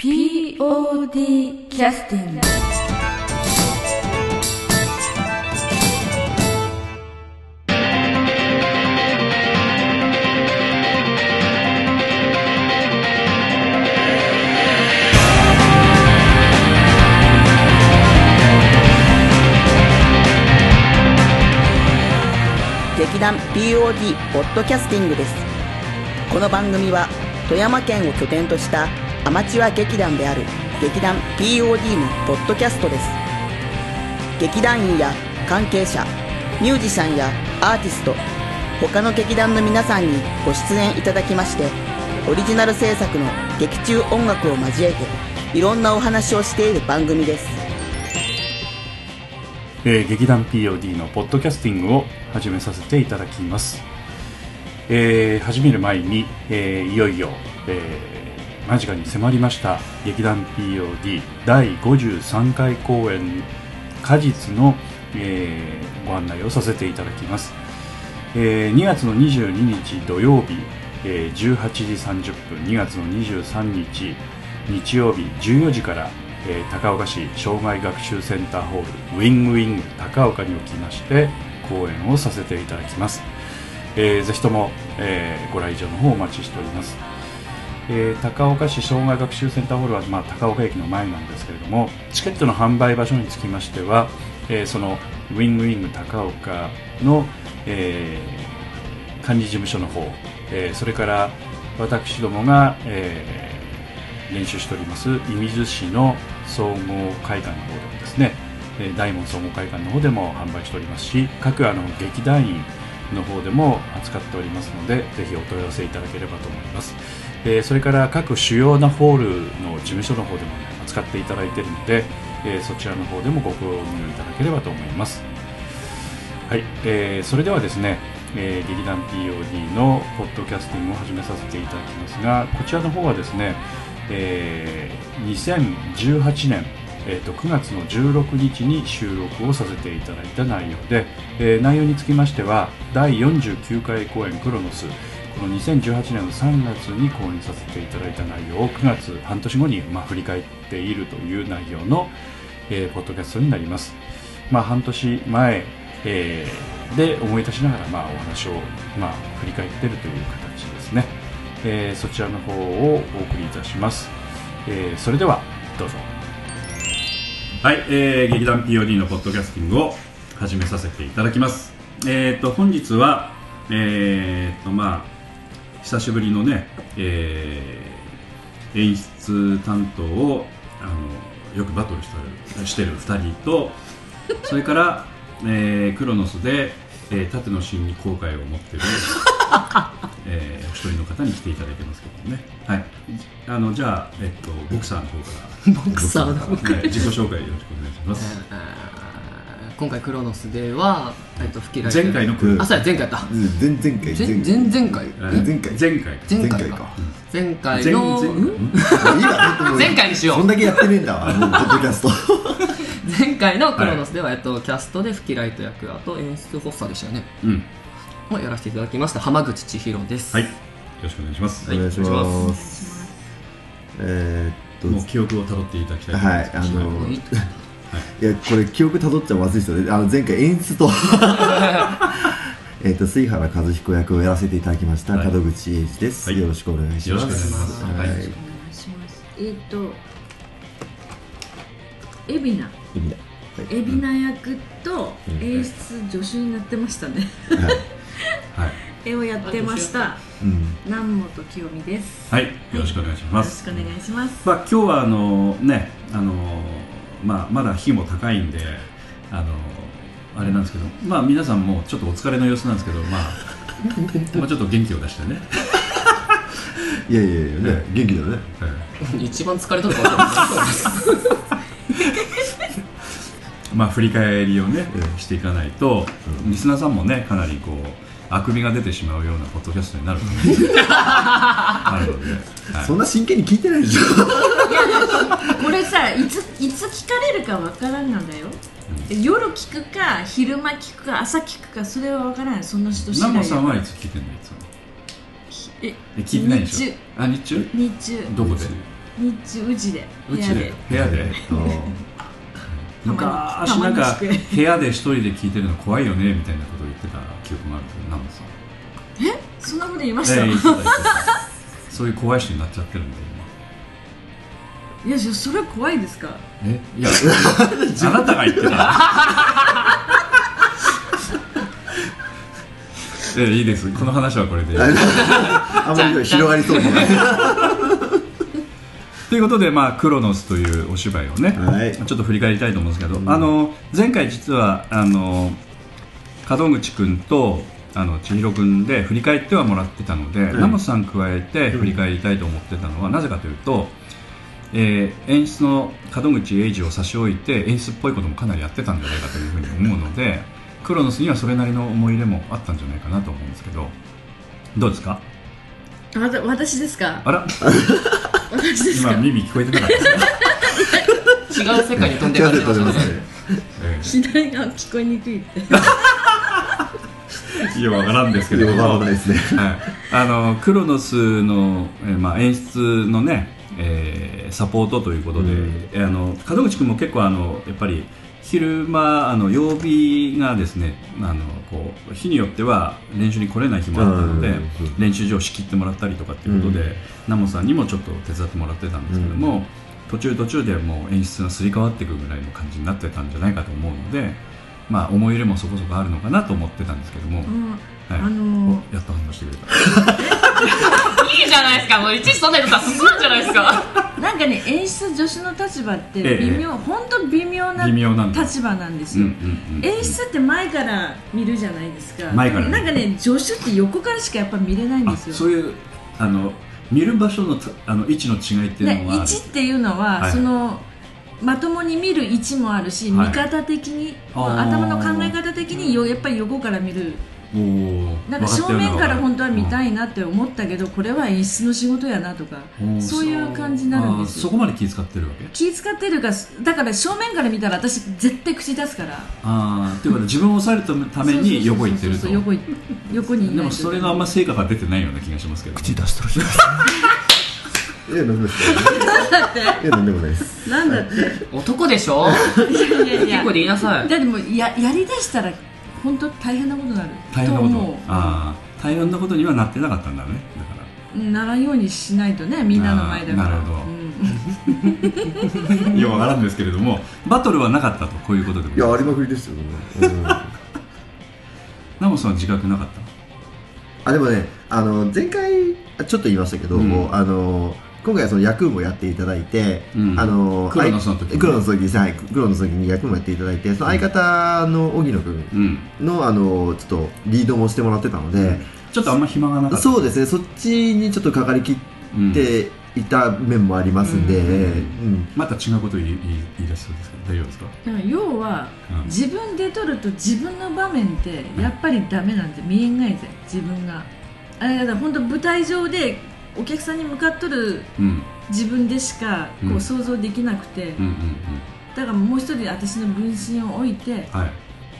[0.00, 2.40] POD キャスティング
[22.96, 25.34] 劇団 POD ポッドキャスティングです。
[26.32, 27.08] この番組は
[27.48, 28.86] 富山県を拠点とした
[29.24, 30.42] アマチュア劇団である
[30.80, 33.04] 劇団 POD のポッドキャストです。
[34.40, 35.12] 劇団員や
[35.48, 36.04] 関係者
[36.60, 37.28] ミュージシャンや
[37.60, 38.14] アーティスト
[38.80, 40.12] 他の劇団の皆さんに
[40.44, 41.68] ご出演いただきまして
[42.30, 43.24] オリジナル制作の
[43.58, 44.92] 劇中音楽を交え
[45.52, 47.48] ていろんなお話をしている番組です。
[49.84, 53.82] えー劇団 POD のポッドキャスティングを始めさせていただきます、
[54.88, 57.30] えー始める前に、えーいよいよ、
[57.66, 58.17] えー
[58.68, 59.78] 間近に迫りました。
[60.04, 63.42] 劇団 POD 第53回公演
[64.02, 64.74] 果実の、
[65.14, 67.52] えーご案内をさせていただきます、
[68.34, 69.50] えー2月の22
[69.84, 70.54] 日土曜日、
[71.04, 71.82] えー18時
[72.30, 74.14] 30分2月の23日
[74.68, 76.10] 日曜日14時から、
[76.46, 81.28] えー高岡市障害学習センターホールウィングウィング高岡におきまして
[81.68, 83.22] 講演をさせていただきます、
[83.96, 86.96] えーぜひとも、えーご来場の方お待ちしております、
[87.88, 94.08] えー高岡市障害学習センターホールは、まあ、高岡駅の前なんですけれどもチケットの販売場所につきましては、
[94.48, 94.98] えーその
[95.30, 96.70] ウィングウィング高岡
[97.02, 97.24] の、
[97.66, 100.00] えー管理事務所の方、
[100.50, 101.30] えーそれから
[101.78, 103.48] 私どもが、えー
[104.34, 106.14] 練習しております射水市の
[106.46, 106.76] 総合
[107.22, 108.32] 会館の方でもですね、
[108.94, 112.62] 大門総合会館の方でも販売しておりますし各あの劇団員
[113.14, 116.94] の方でも扱っておりますのでぜひお問い合わせいただければと思います、
[117.44, 119.24] えーそれから各主要なホール
[119.62, 122.04] の事務所の方でも、ね、扱っていただいているので、
[122.44, 125.22] えーそちらの方でもご購入いただければと思います。
[126.48, 127.98] はい、えーそれではですね、
[128.36, 133.54] えー劇団 POD のポッドキャスティングを始めさせていただきますがこちらの方はですね、
[134.10, 136.64] えー2018年、
[137.06, 141.06] えーと9月の16日に収録をさせていただいた内容で、
[141.38, 144.86] えー内容につきましては第49回公演クロノス
[145.38, 152.08] この2018年の3月に公演させていただいた内容を9月半年後に、まあ、振り返っているという内容の、
[152.70, 153.94] えーポッドキャストになります、
[154.50, 155.64] まあ、半年前、
[156.04, 158.52] えーで思い出しながら、まあ、お話を、
[158.98, 161.04] まあ、振り返っているという形ですね、
[161.64, 164.08] えーそちらの方をお送りいたします、
[164.66, 165.40] えーそれでは
[165.78, 165.96] どうぞ。
[167.62, 169.94] はい、えー劇団 POD のポッドキャスティングを
[170.36, 171.72] 始めさせていただきます。
[172.06, 173.32] えっ、と本日は
[173.70, 175.17] えっ、とまあ
[175.88, 176.66] 久しぶりのね、
[176.98, 180.44] えー演出担当を
[180.82, 180.86] あ
[181.54, 183.70] のよくバトルしてるしてる2人と
[184.42, 185.06] それから、
[185.46, 186.72] えークロノスで、
[187.10, 188.82] えー縦の芯に後悔を持ってる、
[190.26, 192.44] えーお一人の方に来ていただいてますけどもね。
[192.66, 192.84] はい。
[193.48, 195.30] あのじゃあ、えっとボクサーの方か
[195.66, 195.72] ら。
[195.72, 196.76] ボクサーの方から。
[196.76, 198.44] はい自己紹介よろしくお願いします。
[198.50, 199.07] え ー
[199.78, 202.62] 今回クロノスでは、えっと、吹き替え前回のクロノス。
[202.62, 203.28] あそうや前回やった。
[203.30, 204.14] うん前々回。
[204.14, 205.06] 前前回。
[205.06, 205.10] え？
[205.20, 206.94] 前回前回前回か。
[207.32, 208.22] 前回の
[209.78, 210.36] 前回にしよう。
[210.38, 211.32] そんだけやってねえんだわ。
[211.32, 212.10] も うポッドキャスト。
[213.18, 217.22] 前回のクロノスでは、えっと、キャストで吹きライト役あと演出発作でしたよね。
[217.44, 217.62] うん。
[218.30, 219.20] をやらせていただきました。
[219.20, 220.34] 浜口千尋です。
[220.34, 220.44] はい。
[220.44, 220.50] よ
[221.04, 223.08] ろしくお願いします、お願いします。
[224.00, 227.08] えーもうっ記憶をたどっていただきたいとはいあのは
[228.20, 228.24] い。
[228.24, 229.90] いやこれ記憶たどっちゃまずいですよね。
[229.90, 230.90] あの前回演出と。
[232.84, 235.26] えっと杉原和彦役をやらせていただきましたはい。
[235.26, 236.40] 門口英二です、はい。
[236.40, 237.08] よろしくお願いします。
[237.10, 237.84] よろしくお願いします。
[237.84, 237.92] はい。
[237.92, 238.08] はい。
[238.08, 239.92] お願いしますえっ、と
[242.28, 243.16] 海老名意味だ
[243.56, 243.82] はい。
[243.82, 245.42] 海老名役とうん。
[245.44, 245.72] 演出
[246.10, 247.26] 助手になってましたね。
[247.48, 247.58] はい。
[247.58, 248.72] はい、
[249.10, 250.16] 絵をやってました。
[250.42, 250.76] うん。
[250.86, 252.32] 南本清美です。
[252.32, 252.50] はい、よ
[252.80, 254.32] ろしくお願いしよます、ろしくお願いします。
[254.44, 256.62] まあ、今日はあのねあの、
[257.24, 258.58] まあ、まだ日も高いんで
[259.30, 259.54] あの
[260.36, 263.22] あれなんですけど、まあ、皆さんもちょっとお疲れの様子なんですけど、まあ、
[264.38, 265.40] まあちょっと元気を出してね、
[267.08, 268.38] いやいやいやね元気だよね。
[268.60, 268.68] は
[269.20, 269.24] い。
[269.24, 270.66] 一番疲れとるか分かんない。
[273.74, 276.06] まあ、振り返りをね、うんしていかないと、
[276.46, 280.36] リスナーさんもねかなりこうあくびが出てしまうようなポッドキャストになると思う
[280.88, 282.32] あるので、
[282.74, 282.86] はい。
[282.86, 284.02] そんな真剣に聞いてないでしょ
[285.64, 288.46] これさいついつ聞かれるかわからんのだよ、
[289.10, 294.56] 夜聞くか昼間聞くか朝聞くかそれはわからないその人次第南や本さんはいつ聞いてんのいつも？
[295.82, 296.86] ええ聞いてないでしょ？
[296.86, 296.94] 日中。
[297.18, 297.68] あ日中？
[297.74, 298.26] 日中。
[298.36, 298.66] どこで？
[299.18, 299.72] 日中。
[299.72, 300.06] うちで。
[300.28, 300.74] 部うちで屋で。
[300.90, 301.32] 部屋で
[303.12, 308.48] 昔なんか部屋で一人で聞いてるの怖いよねみたいなことを言ってた記憶があるけどナムさん
[309.60, 310.72] そんなこと言いました、ええ言った
[311.90, 313.16] そういう怖い人になっちゃってるんで
[315.06, 319.18] いやいやそれは怖いですかえいやあなたが言ってた
[323.38, 327.06] えいいですこの話はこれであんまり広がりそうもない
[329.28, 331.94] ということで、まあ、クロノスというお芝居をね、はい。
[331.94, 335.50] ちょっと振り返りたいと思うんですけど、あの前回実はあの
[336.48, 337.62] 門口君と
[337.94, 340.60] あの千尋君で振り返ってはもらってたので、ん。
[340.60, 343.88] ナモさん加えて振り返りたいと思ってたのは、なぜかというと、
[344.72, 345.92] えー演出の
[346.22, 350.40] 門口英二を差し置いて演出っぽいこともかなりやってたんじゃないかというふうに思うので
[350.84, 353.88] クロノスにはそれなりの思い入れもあったんじゃないかなと思うんですけど
[354.76, 355.20] どうですか？
[356.14, 357.20] 私ですか？
[357.24, 357.40] あら。
[357.40, 358.27] 私ですか
[359.00, 360.00] 今耳聞こえてなかったで
[361.52, 361.76] すか？
[361.76, 362.92] 違う世界に飛んでかれてましたね。
[363.82, 365.60] え左が聞こえにくいって。
[365.60, 365.64] ー
[367.80, 368.66] いやわからんですけど。
[368.66, 369.36] よくわからないですね。
[369.58, 369.78] はい、
[370.12, 375.88] あのクロノスの、えーまあ、演出のね、えーサポートということで、うん。
[375.92, 378.04] えーあの門口君も結構あのやっぱり
[378.50, 384.54] 昼間あの曜日がですねあのこう日によっては練習に来れない日もあったので、
[384.98, 386.94] 練習場を仕切ってもらったりとかっていうことで、うん。
[387.28, 389.66] ナモさんにもちょっと手伝ってもらってたんですけども、
[390.10, 394.32] 途中途中でもう演出がすり替わっていくぐらいの感じになってたんじゃないかと思うので、
[394.88, 397.70] まあ、思い入れもそこそこあるのかなと思ってたんですけども、うん。
[397.72, 400.12] はいあのおやっと反応してくれた。
[401.30, 402.00] いいじゃないですか。
[402.00, 403.84] もういちいちそんなことは進むんじゃないですか。
[404.18, 406.50] なんかね演出助手の立場ってええ。
[406.50, 409.26] 微妙、本当微妙な微妙なんだ立場なんですよ、
[409.82, 412.24] 演出って前から見るじゃないですか。
[412.34, 412.70] 前からね。
[412.70, 415.34] なんかね助手って横からしかやっぱ見れないんあですよ。
[415.34, 415.74] そういう
[416.18, 416.52] あの
[416.90, 419.22] 見る場所のたあの位置の違いっていうねのはある。
[419.24, 420.32] 1っていうのは、はい。
[420.32, 420.80] その
[421.42, 423.28] まともに見る位置もあるし、はい。
[423.28, 427.14] 見方的に頭の考え方的によやっぱり横から見る
[427.50, 432.58] なんか分正面から本当は見たいいなって思ったけど、これは演出の仕事やなとか
[433.00, 434.36] そういう感じになるんです。
[434.36, 435.46] よそこまで気遣ってるわけ？
[435.52, 436.28] 気使ってるか
[436.62, 439.14] だから正面から見たら私絶対口出すから。
[439.14, 442.54] ああっていうことで自分を抑えるために横行ってるとそうそうそうそう。
[442.54, 442.60] 横い
[443.12, 445.76] 横にでもそれがあんま成果が出てないような気がしますけど。
[445.76, 446.40] 口出してるし
[448.10, 448.62] いや、なんでもないです。
[449.84, 450.70] いや、なんでもないです。
[450.70, 451.12] なんだって。
[451.52, 452.26] 男でしょ
[452.70, 453.36] いやいやいや。
[453.36, 454.08] 結構で言いなさい。
[454.08, 455.52] だってもうややりだしたら
[456.02, 457.10] 本当大変なことになる。
[457.34, 457.78] 大変なこと。
[457.78, 460.30] 思ああ大変なことにはなってなかったんだね。
[460.56, 461.20] だから。
[461.20, 463.78] うならんようにしないとねみんなの前だかなるほど。
[463.82, 463.86] う
[465.94, 465.98] ん。
[465.98, 467.00] いやわからんですけれども。
[467.26, 469.54] バトルはなかったとこういうことでごいや、ありまくりですよ。
[470.02, 470.22] うん。
[472.00, 472.88] ナモさんは自覚なかっ
[474.04, 477.14] あでもねあの前回あちょっと言いましたけど、うん。
[477.14, 477.74] あの
[478.08, 480.18] 今回はその役もやっていただいて、うん。
[480.18, 485.78] あのクロノスの時にあいクロノスの時にはいクロノスの時に役もやっていただいてその相方の荻野君たうん。
[486.00, 488.60] のあのちょっとリードもしてもらってたので、
[488.92, 489.76] ちょっとあんま暇がなかった。
[489.76, 491.76] そうですねそっちにちょっとかかりきっ
[492.32, 494.44] ていた面もありますんで、うん。
[494.44, 494.50] う
[495.16, 495.28] ん。
[495.36, 496.18] また違うこと言い
[496.56, 497.66] 言い出しそうですけど大丈夫ですか？
[498.06, 499.04] 要は、うん。
[499.04, 504.02] 自分で撮ると自分の場面ってやっぱりダメなんて見えんがいぜ自分が。
[504.60, 506.18] あれだから本当舞台上で
[506.58, 508.22] お客さんに向かっとるうん。
[508.50, 510.94] 自分でしかこう想像できなくて、
[511.94, 514.50] だからもう一人私の分身を置いて、はい。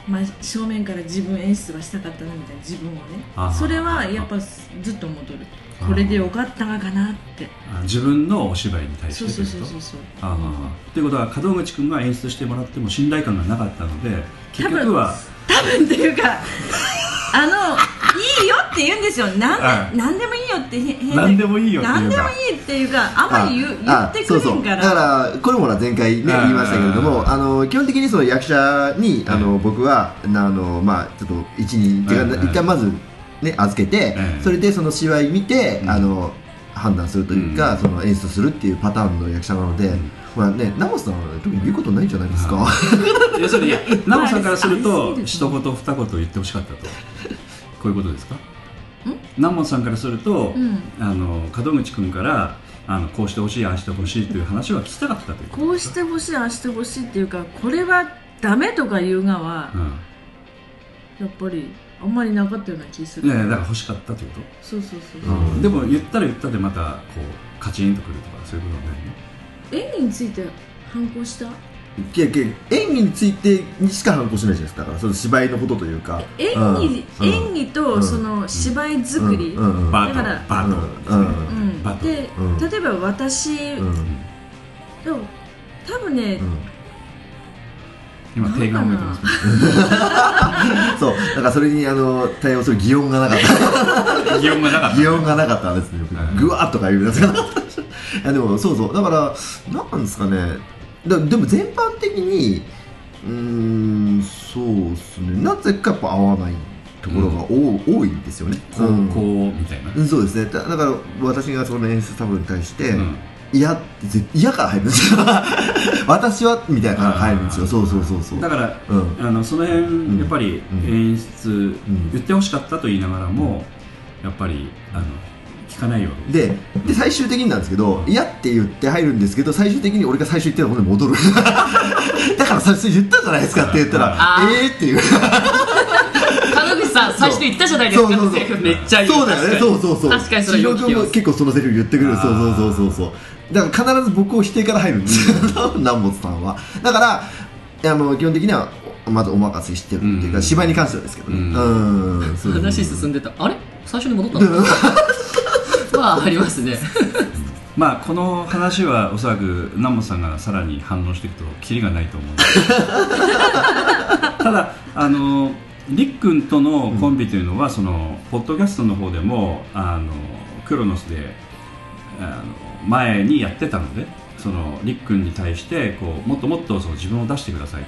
[0.07, 3.53] まあ、正面から自分演出はしたかったなみたいな自分をね。
[3.53, 5.39] それはやっぱずっと戻る。
[5.79, 7.47] これでよかったのかなって。
[7.73, 15.15] あ自分のお芝居に対してそうそうそうそうああということは門口君が演出してもらっても信頼感がなかったので結局は
[15.47, 16.39] 多分っていうか
[17.33, 17.77] あの
[18.19, 19.27] いいよって言うんですよ。
[19.27, 24.75] なんはいでなんでもいいよってへ変な何でもいいよっていうか何でもいいっていうかあんまり言う言ってくれんから。
[24.77, 32.91] だからこれもほら前回ね言いましたけれどもあの基本的にその役者にあの、うん僕はなあのまあちょっと一人一回まず
[33.41, 34.41] ね預けて、うん。
[34.41, 35.89] それでその芝居見て、うん。
[35.89, 36.31] あの
[36.73, 37.77] 判断するというか、うん。
[37.79, 42.67] その演出するっていうパターンの役者なので、うんまあねナモさんは特に言うことないんじゃないですか、
[43.39, 43.73] 要するに
[44.07, 46.79] ナモさんからすると一言二言言ってほしかったと。
[47.81, 48.35] こういうことですか？
[49.37, 50.81] ナモさんからすると、うん。
[50.99, 52.57] あの門口君から
[52.87, 59.71] あのこうしてほしいああしてほしいという話は聞きたかったということこうしてほしいああしてほしいっていうかこれはダメとか言うがは、
[61.19, 61.69] やっぱり
[62.01, 63.35] あんまりなかったような気すうん、る。
[63.35, 65.61] いやいやだから欲しかったってこと、そうそうそうそう、うん。
[65.61, 66.81] でも言ったら言ったでまた
[67.15, 69.13] こうカチンとくるとかそういうことはないね
[69.71, 70.45] 演技について
[70.91, 71.45] 反抗した？
[71.45, 74.81] いやいや演技についてにしか反抗しないじゃないですか。
[74.81, 76.21] だからその芝居のことというか。
[76.37, 77.27] 演技、うん。
[77.27, 79.67] 演技とその芝居作り、だか
[80.21, 80.77] らバート、
[81.97, 82.57] ルで、うん。
[82.69, 83.93] 例えば私、うん。
[85.03, 85.19] でも
[85.87, 86.57] 多分ね、うん。
[88.37, 89.21] 今提案を置いてます
[90.99, 91.13] そう。
[91.35, 93.39] だからそれにあの対応する擬音がなかっ
[94.25, 94.39] た。
[94.39, 94.97] 擬音がなかった。
[94.97, 95.99] 擬音がなかったんですね。
[96.31, 97.33] うんぐわっとかいうやつがな。
[97.33, 97.59] かった
[98.23, 98.93] いやでもそうそう。
[98.93, 99.35] だから
[99.91, 100.57] なんですかね。
[101.07, 102.61] だでも全般的に
[103.25, 103.31] うー
[104.19, 105.41] んそうですね。
[105.43, 106.53] なぜかやっぱ合わない
[107.01, 108.57] ところが多,、多いんですよね。
[108.75, 109.07] 高うん。
[109.09, 109.19] 校
[109.57, 109.91] みたいな。
[109.95, 110.45] うんそうですね。
[110.51, 113.15] だだから私がその演出タブに対して、うん。
[113.51, 115.19] 嫌ってぜ嫌から入るんですよ。
[116.07, 117.65] 私はみたいなから入るんですよ。
[117.67, 118.39] そうそうそうそう。
[118.41, 119.27] だからうん。
[119.27, 120.93] あのその辺やっぱりうん。
[120.93, 121.75] 演出ん。
[122.11, 123.63] 言ってほしかったと言いながらも
[124.23, 125.07] やっぱりあの聞
[125.79, 126.55] かないで
[126.85, 131.13] で最終的になんですけど嫌って言って入るんですけど最終的に俺が最初言ってたことに戻る。
[132.37, 134.53] だから最初言ったじゃないですかって言ったらあー。
[134.65, 134.99] えーっていう。
[136.89, 138.17] さん最初に言ったじゃないですかそう。
[138.17, 138.29] そう。
[138.29, 139.59] そうセリフめっちゃいいそうだよね。
[139.59, 140.11] そうそうそう。
[140.11, 142.17] 確かにそれ君も結構そのセリフ言ってくれる。
[142.17, 142.55] あそうー。
[142.55, 143.05] そうそうそうそ
[143.51, 143.53] う。
[143.53, 145.29] だから必ず僕を否定から入るんです。
[145.29, 146.57] よ南本さんは。
[146.83, 147.23] だから
[147.83, 148.69] いやもう基本的には
[149.07, 150.43] まずお任せしてるっていうか、うん。
[150.43, 151.37] 芝居に関してはですけどね。
[151.37, 152.19] うん。
[152.19, 152.37] うん。
[152.37, 152.61] そうそう。
[152.61, 153.31] 話進んでた。
[153.37, 153.55] あれ？
[153.85, 154.63] 最初に戻ったの？
[155.99, 156.77] まあありますね。
[157.75, 162.35] まあこの話はおそらく南本さんがさらに反応していくとキリがないと思う
[164.43, 165.51] ただあの
[165.89, 170.11] りっくんとのコンビというのは、そのポッドキャストの方でもあの
[170.65, 171.35] クロノスで
[172.19, 172.43] あの
[172.87, 174.05] 前にやってたので
[174.37, 177.83] そのりっくんに対してこうもっともっとその自分を出してください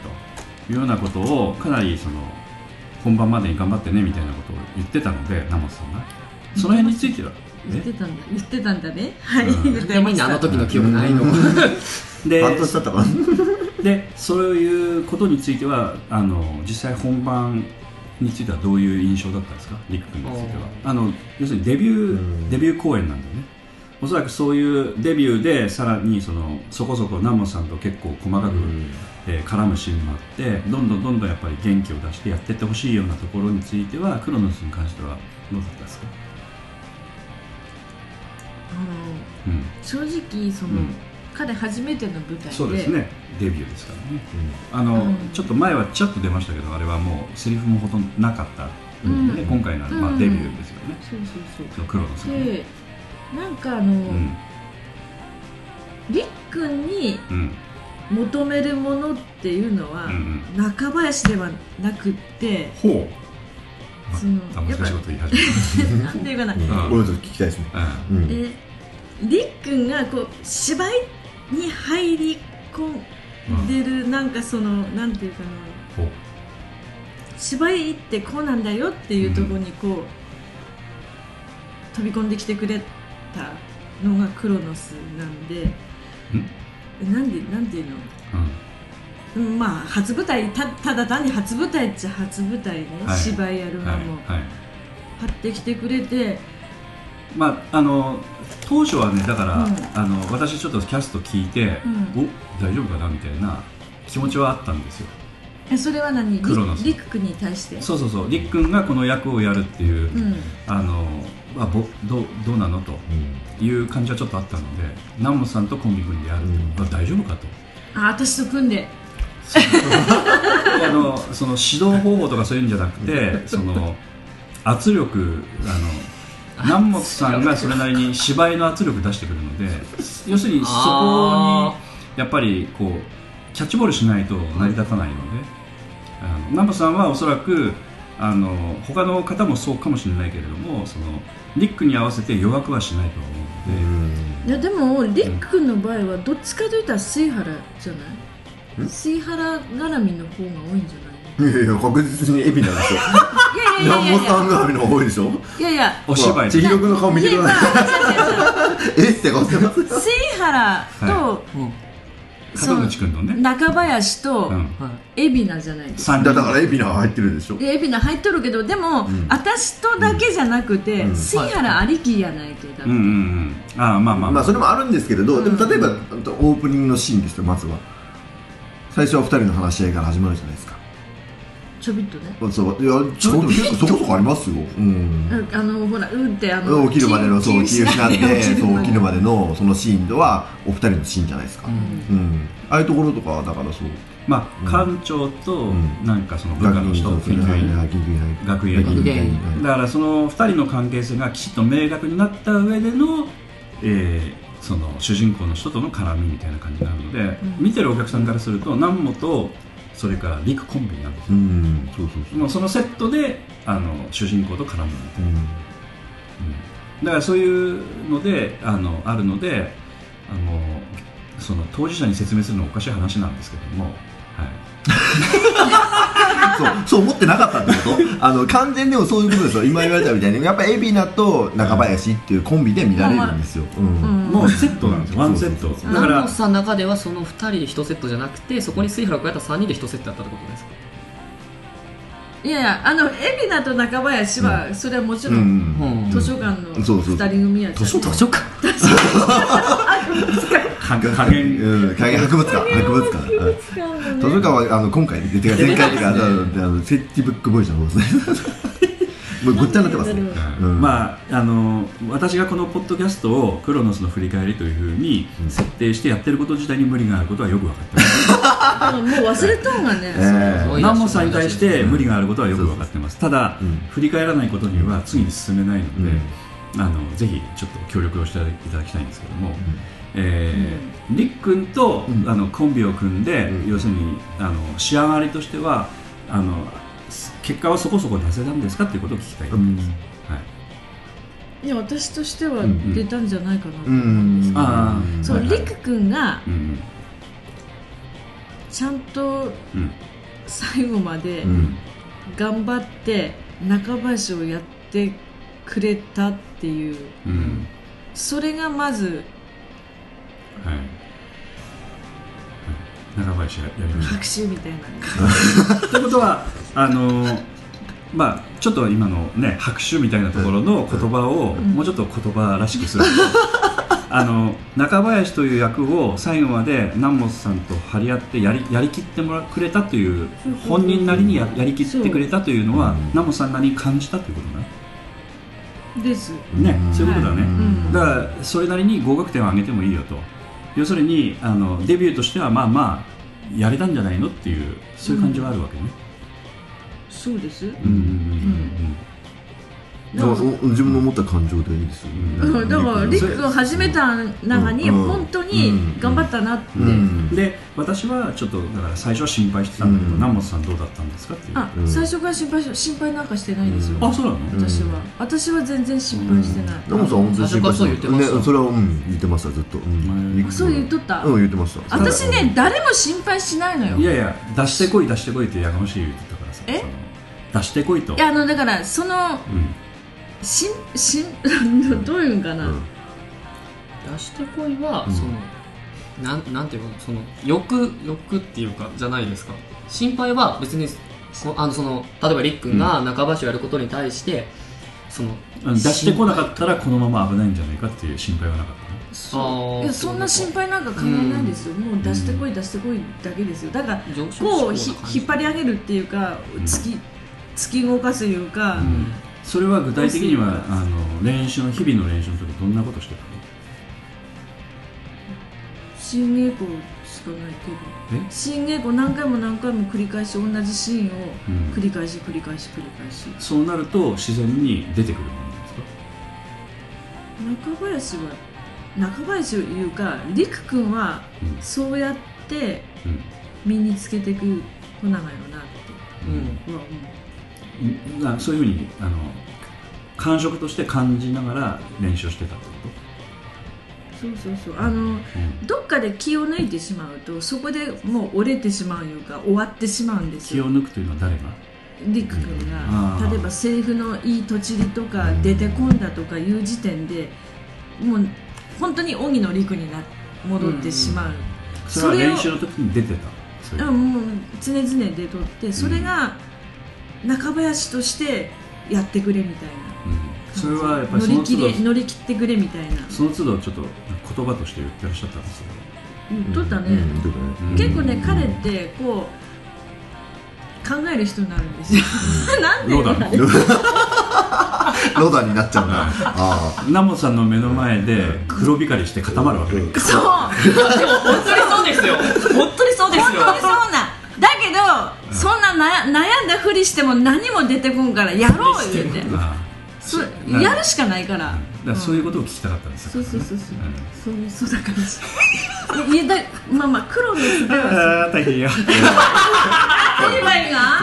[0.68, 2.16] というようなことをかなりその
[3.04, 6.00] 本番までに頑張ってねみたいなことを言ってたので南本さんが。
[6.56, 7.32] その辺については？
[7.32, 9.14] え言ってたんだ言ってたんだね。
[9.24, 9.64] はい、うん。
[9.64, 11.24] 言ってましたみんなあの時の記憶ないの。
[12.28, 13.06] で半年経ったかな。
[13.84, 17.64] でそういうことについてはあの実際本番
[18.20, 19.76] についてはどういう印象だったんですか？
[19.90, 20.64] りっくんについては。
[20.84, 22.50] あの要するにデビュー、うん。
[22.50, 23.44] デビュー公演なんだよね。
[24.04, 28.54] おそらくそういうデビューでさらにそのそこそこ南本さんと結構細かく、
[29.28, 35.10] えー絡むシーンもあってどんどんどんどんやっぱり元気を出してやっていってほしいようなところについてはクロノスに関しては
[35.52, 35.84] どうだった？
[35.84, 35.91] ですか、
[39.84, 40.88] 正直その、うん。
[41.34, 42.52] 彼初めての舞台で。
[42.52, 43.10] そうですね。
[43.40, 44.22] デビューですからね。
[44.72, 45.30] あの、うん。
[45.34, 48.68] ちょっと前はちょっと出ましたけどあれはもうセリフもほとんどなかった。
[49.08, 49.58] ので、ねうん。
[49.58, 51.20] 今回の、まあ、うんデビューですよね、そう
[51.58, 52.66] そうそのクロノスそうがねで
[53.36, 54.38] なんかあの、うん。
[56.10, 57.52] りっくんにうん。
[58.12, 60.44] 求めるものっていうのは、うん。
[60.58, 61.50] 中林では
[61.82, 63.21] なくってほう
[64.56, 66.54] あ難しいやっぱこと言い始めなんていうかな、
[66.92, 67.66] 俺ちょっと聞きたいですね。
[67.72, 68.28] た、うん。
[68.30, 68.52] え
[69.24, 70.94] りっくんがこう芝居
[71.52, 72.38] に入り
[72.74, 73.02] 込
[73.54, 75.50] んでる、なんかそのなんていうかな。
[77.38, 80.04] 芝居ってこうなんだよっていうところにこ
[81.94, 82.80] う、飛び込んできてくれ
[83.34, 83.54] た
[84.08, 85.74] のがクロノスなんで。
[87.04, 87.96] えなんでなんていうの？
[87.96, 88.02] うん
[89.36, 94.44] うんまあ初舞台たただ単に初舞台っちゃ初舞台ね、はい芝居やるのも、はいはい
[95.22, 96.40] 張ってきてくれて。
[97.38, 98.20] まああの
[98.68, 99.76] 当初はねだから、うん。
[99.94, 102.26] あの私ちょっとキャスト聞いて、うん。
[102.26, 103.64] お大丈夫かなみたいな
[104.08, 105.08] 気持ちはあったんですよ。
[105.70, 106.34] えそれは何？
[106.34, 107.82] りクロノスりっくんに対して？
[107.82, 108.30] そうそうそう。
[108.30, 110.36] りっくんがこの役をやるっていう、うん。
[110.68, 111.06] あの
[111.58, 112.94] あぼどうどうなのと
[113.64, 114.84] いう感じはちょっとあったので
[115.18, 116.74] 南本さんとコンビ組んでやる、うん。
[116.78, 117.48] あ大丈夫かと。
[117.94, 118.88] あ私と組んで
[120.88, 123.96] あのその指導方法とかそういうんじゃなくて その
[124.64, 125.80] 圧力あの
[126.64, 129.66] 南本さんがそれなりに芝居の圧力出してくるので
[130.28, 131.74] 要するにそこあ
[132.16, 135.20] にやっぱりこうキャッチボールしないと成り立たないので
[136.22, 137.74] あの南本さんはおそらく
[138.20, 141.06] あの他の方もそうかもしれないけれどもその
[141.58, 144.22] リックに合わせて弱くはしないとは思うので。
[144.48, 147.46] いやでもりっくんの場合はどっちかといったら水原
[147.80, 148.02] じゃない？
[148.90, 153.00] 水原絡みの方が多いんじゃないいやいや確実に海老名ですよ。
[153.80, 155.32] いやいやいやい南本さやん絡みの方が多いでしょ？
[155.60, 156.04] いやいや。
[156.08, 157.74] お芝居千尋君の顔見てください。
[158.98, 159.10] え？
[159.10, 159.80] って顔してます。
[159.80, 161.44] まあ水原と、
[162.90, 164.68] 君のね、中林とうん、
[165.16, 166.12] 海老名じゃないですか。
[166.18, 166.26] 3人。
[166.26, 167.58] だだから海老名入ってるでしょ？
[167.58, 169.28] で海老名入っとるけどでも、ん。
[169.30, 171.16] 私とだけじゃなくて、うん。
[171.16, 173.82] 水原ありきやないけど、うんうんうん。
[173.82, 174.32] ああまあまあ。
[174.32, 177.78] まあそれもあるんですけれど、うんでも例えばオープニングのシーンですよまずは
[178.94, 180.82] 最初は二人の話し合いから始まるじゃないですか。
[181.80, 182.52] ちょびっとね。
[182.52, 182.84] そう。
[182.84, 185.48] いやちょっと結構そこそこありますよ、うん。
[185.52, 191.74] あのほらうんってあの起きるまでのそう気気失ってそう起きるまででのそのシーンとはお二人のシーンじゃないですか、うん。
[191.74, 192.50] うん。
[192.70, 193.88] ああいうところとかはだからそう。
[194.28, 196.06] まあ館長とうん。
[196.06, 197.78] なんかその部下の人そう研究員。
[197.78, 203.28] はい研究員学園学園だからその2人の関係性がきちっと明確になった上での
[203.82, 209.50] えーその主人公の人との絡みみたいな感じになるので、見てるお客さんからすると南本と
[209.94, 211.90] それからリクコンビなんですよ、うん。
[211.96, 212.40] そうそうそう。
[212.40, 215.30] もうそのセットであの主人公と絡むみたいな。
[215.30, 215.36] うん。
[217.04, 219.74] だからそういうのであのあるので
[220.30, 220.60] あの
[221.40, 223.94] その当事者に説明するのはおかしい話なんですけども、はい、
[226.58, 229.64] そうそう思ってなかったってことあの完全でもそういうことですよ。
[229.64, 230.44] 今言われたみたいに。
[230.44, 233.86] やっぱり海老名と中林っていうコンビで見られるんですよ、うん。
[233.86, 235.72] うんもうセットなんですよ、ワンセットそう。
[235.72, 240.70] そうそうだから南本さんの中ではその2人で1セットじゃなくてそこに水原を加えた3人で1セットだったってことですか？
[242.44, 243.14] いやいやあの海
[243.50, 246.12] 老名と中林は、それはもちろん、うん。
[246.12, 248.12] 図書館のそうそう二人組や図書館？
[248.12, 248.42] 図書館？
[250.82, 252.74] 加加減うん、海外博物館。
[252.74, 253.34] 博物館。
[253.36, 253.52] う
[254.18, 258.06] ん図書館はあの今回出て前回というかあのあのセッティブックボーイズの方ですね
[259.46, 260.22] ごっちゃになってますね、
[260.62, 260.82] うん。
[260.82, 268.96] まああの私がこのポッドキャストをクロノスの振り返りというふうに設定してやってること自体に無理があることはよく分かってます。
[268.96, 273.18] で ももう忘れとんがね、えそう南本さんに対して無理があることはよく分かってます。
[273.18, 276.12] ただ、うん振り返らないことには次に進めないので、
[276.78, 279.56] あのぜひちょっと協力をしていただきたいんですけども、
[280.16, 282.30] えーりっくんと、うん。
[282.30, 283.70] あのコンビを組んで、うん。
[283.70, 285.90] 要するにあの仕上がりとしては
[286.30, 286.66] あの
[287.42, 289.76] 結果はそこそこ出せたんですかっていうことを聞きたい、うん。
[289.76, 289.82] は
[291.64, 294.58] い、いや私としてはん出たんじゃないかなとう思うんですん。
[294.58, 295.60] あーそう、はいはい。
[295.60, 296.80] りく君がうん
[298.70, 299.92] ちゃんとうん。
[300.48, 301.76] 最後までうん。
[302.38, 303.34] 頑張って
[303.68, 305.14] 中林をやって
[305.66, 306.98] くれたっていう。
[307.26, 307.68] うん。
[308.14, 309.24] それがまず
[310.64, 311.01] はい
[313.18, 314.80] はい中林ややりました拍手みたいな
[315.90, 317.40] ということはあの
[318.14, 323.10] まあちょっと今のね拍手みたいなところの言葉をもうちょっと言葉らしくすると、
[324.10, 330.28] あの中林という役を最後まで南本さんと張り合ってやりやりきってもらくれたという
[330.68, 332.98] 本人なりにややりきってくれたというのはうん。
[333.10, 334.66] 南本さんなりに感じたということね
[336.04, 336.34] です。
[336.54, 337.92] ねそういうことだね、ん。
[337.92, 340.18] だからそれなりに合格点を上げてもいいよと
[340.76, 345.84] 要するにあのデビューとしてはまあまあやれたんじゃないのっていうそういう感じはあるわけね、
[347.10, 349.11] そうです、うんうんうんだからその
[350.14, 352.10] 自分の思った感情でいいですよ。
[352.10, 352.70] ねうん。
[352.70, 355.04] だからりっくん始めた中にうん。
[355.08, 356.88] 本当に頑張ったなって、うん。
[356.88, 357.30] うん。
[357.30, 360.16] で私はちょっとだから最初は心配してたんだけど、うん。
[360.16, 361.58] 南本さんどうだったんですかっていう。
[361.58, 361.88] あ、うん。
[361.88, 365.00] 最初から心配し心配なんかしてないんですよ、うんあそうなの、私は。
[365.20, 368.36] 私は全然心配してない、ナモさん本当に心配して最初からそう言ってました。
[368.36, 369.78] ねそれはうん言ってましたずっと。
[369.78, 369.84] うん。
[369.84, 370.46] うん。
[370.46, 371.98] あそう言っとった、うん言ってました。
[371.98, 373.98] 私ね誰も心配しないのよ。
[373.98, 376.64] いやいや出してこい出してこいってやかましい言ってたからさ。
[376.68, 376.84] え？
[377.54, 378.16] 出してこいと。
[378.16, 379.38] いやあのだからそのうん
[380.42, 381.26] しんしん
[382.04, 382.82] どういうんかな、うん。
[384.12, 385.14] 出してこいは、うん。
[385.14, 385.30] その
[386.22, 389.54] なんなんていうかその欲欲っていうかじゃないですか。
[389.88, 390.88] 心配は別に
[391.44, 394.48] こあのその例えばりっくんが中橋をやることに対して、
[395.10, 395.30] その
[395.66, 398.88] あの出してこなかったらこのまま危ないんじゃないかっていう心配はなかったの？
[399.12, 403.72] そいやそんな心配なんか考えないですよ、もう出してこい出してこいだけですよ。
[403.72, 407.00] だから上昇こうひ引っ張り上げるっていうか突き
[407.56, 409.08] 突き動かすいうか、うん
[409.44, 413.28] それは具体的にはあの練習の日々の練習の時どんなことしてたの？
[415.98, 416.70] 新稽古
[417.06, 417.54] しかない
[418.10, 418.22] けど。
[418.24, 418.26] え？
[418.30, 421.12] 新稽古何回も何回も繰り返し同じシーンを
[421.48, 421.74] うん。
[421.74, 423.28] 繰り返し繰り返し繰り返し。
[423.40, 425.82] そうなると自然に出てくるものですか？
[427.76, 428.22] 中林は
[428.98, 431.62] 中林いうか陸君はうん。
[431.62, 432.16] そうやっ
[432.48, 433.20] てうん。
[433.66, 434.62] 身につけていく
[435.02, 435.68] 子なのよなって。
[436.28, 436.76] うん。
[436.76, 437.21] は思うな
[438.40, 439.18] そういうふうにあの
[440.18, 442.72] 感触として感じながら練習してたってこ
[444.22, 444.76] そうそうそう。
[444.78, 445.68] あのと、うん。
[445.68, 450.66] どっかで気を抜いてしまうとそこでもう折れてしまういうか終わってしまうんですよ。
[450.66, 451.42] 気を抜くというのは誰が？
[452.08, 453.30] りく君が。
[453.30, 457.30] 例えばセリフのいいとちりとか出てこんだとかいう時点で
[458.00, 458.28] もう
[458.80, 460.04] 本当に荻野陸にな
[460.48, 461.34] 戻ってしまう、
[461.88, 463.16] それは練習の時に出て
[463.78, 463.86] た？
[463.86, 464.24] うんもう
[464.60, 466.36] 常々出とってそれが
[467.26, 468.52] 中林として
[468.90, 469.74] やってくれみたいな。
[470.06, 470.62] うん。
[470.62, 471.78] それはやっぱり乗り切その都度。
[471.78, 473.10] れ乗り切ってくれみたいな。
[473.10, 473.82] その都度ちょっと
[474.36, 475.66] 言葉として言ってらっしゃったんですよ。
[476.32, 476.98] 言っとったね、
[477.76, 479.28] 結構ね彼ってこ
[480.86, 482.02] う考える人になるんですよ。
[482.62, 483.32] なんでロダン。
[485.20, 489.90] ロダンになっちゃうなあ南本さんの目の前で黒光りして固まるわけ、う。
[489.90, 490.88] んそう本当
[491.56, 492.16] にそうですよ。
[492.16, 493.92] 本当にそうですよ本当にそうなん
[494.40, 499.24] だけどそんな悩悩んだふりしても何も出てこんからやろう言うて。
[499.36, 499.56] あ
[500.02, 503.94] そやるしかないから、だからそういうことを聞きたかったんですよ、そうそうそうそう、うん。
[504.24, 504.98] そういうそうだから。
[505.06, 505.20] し
[506.12, 506.42] いやだ
[506.72, 508.76] まあまあ黒のやつではあー大変や、ア
[510.36, 511.02] リバイが。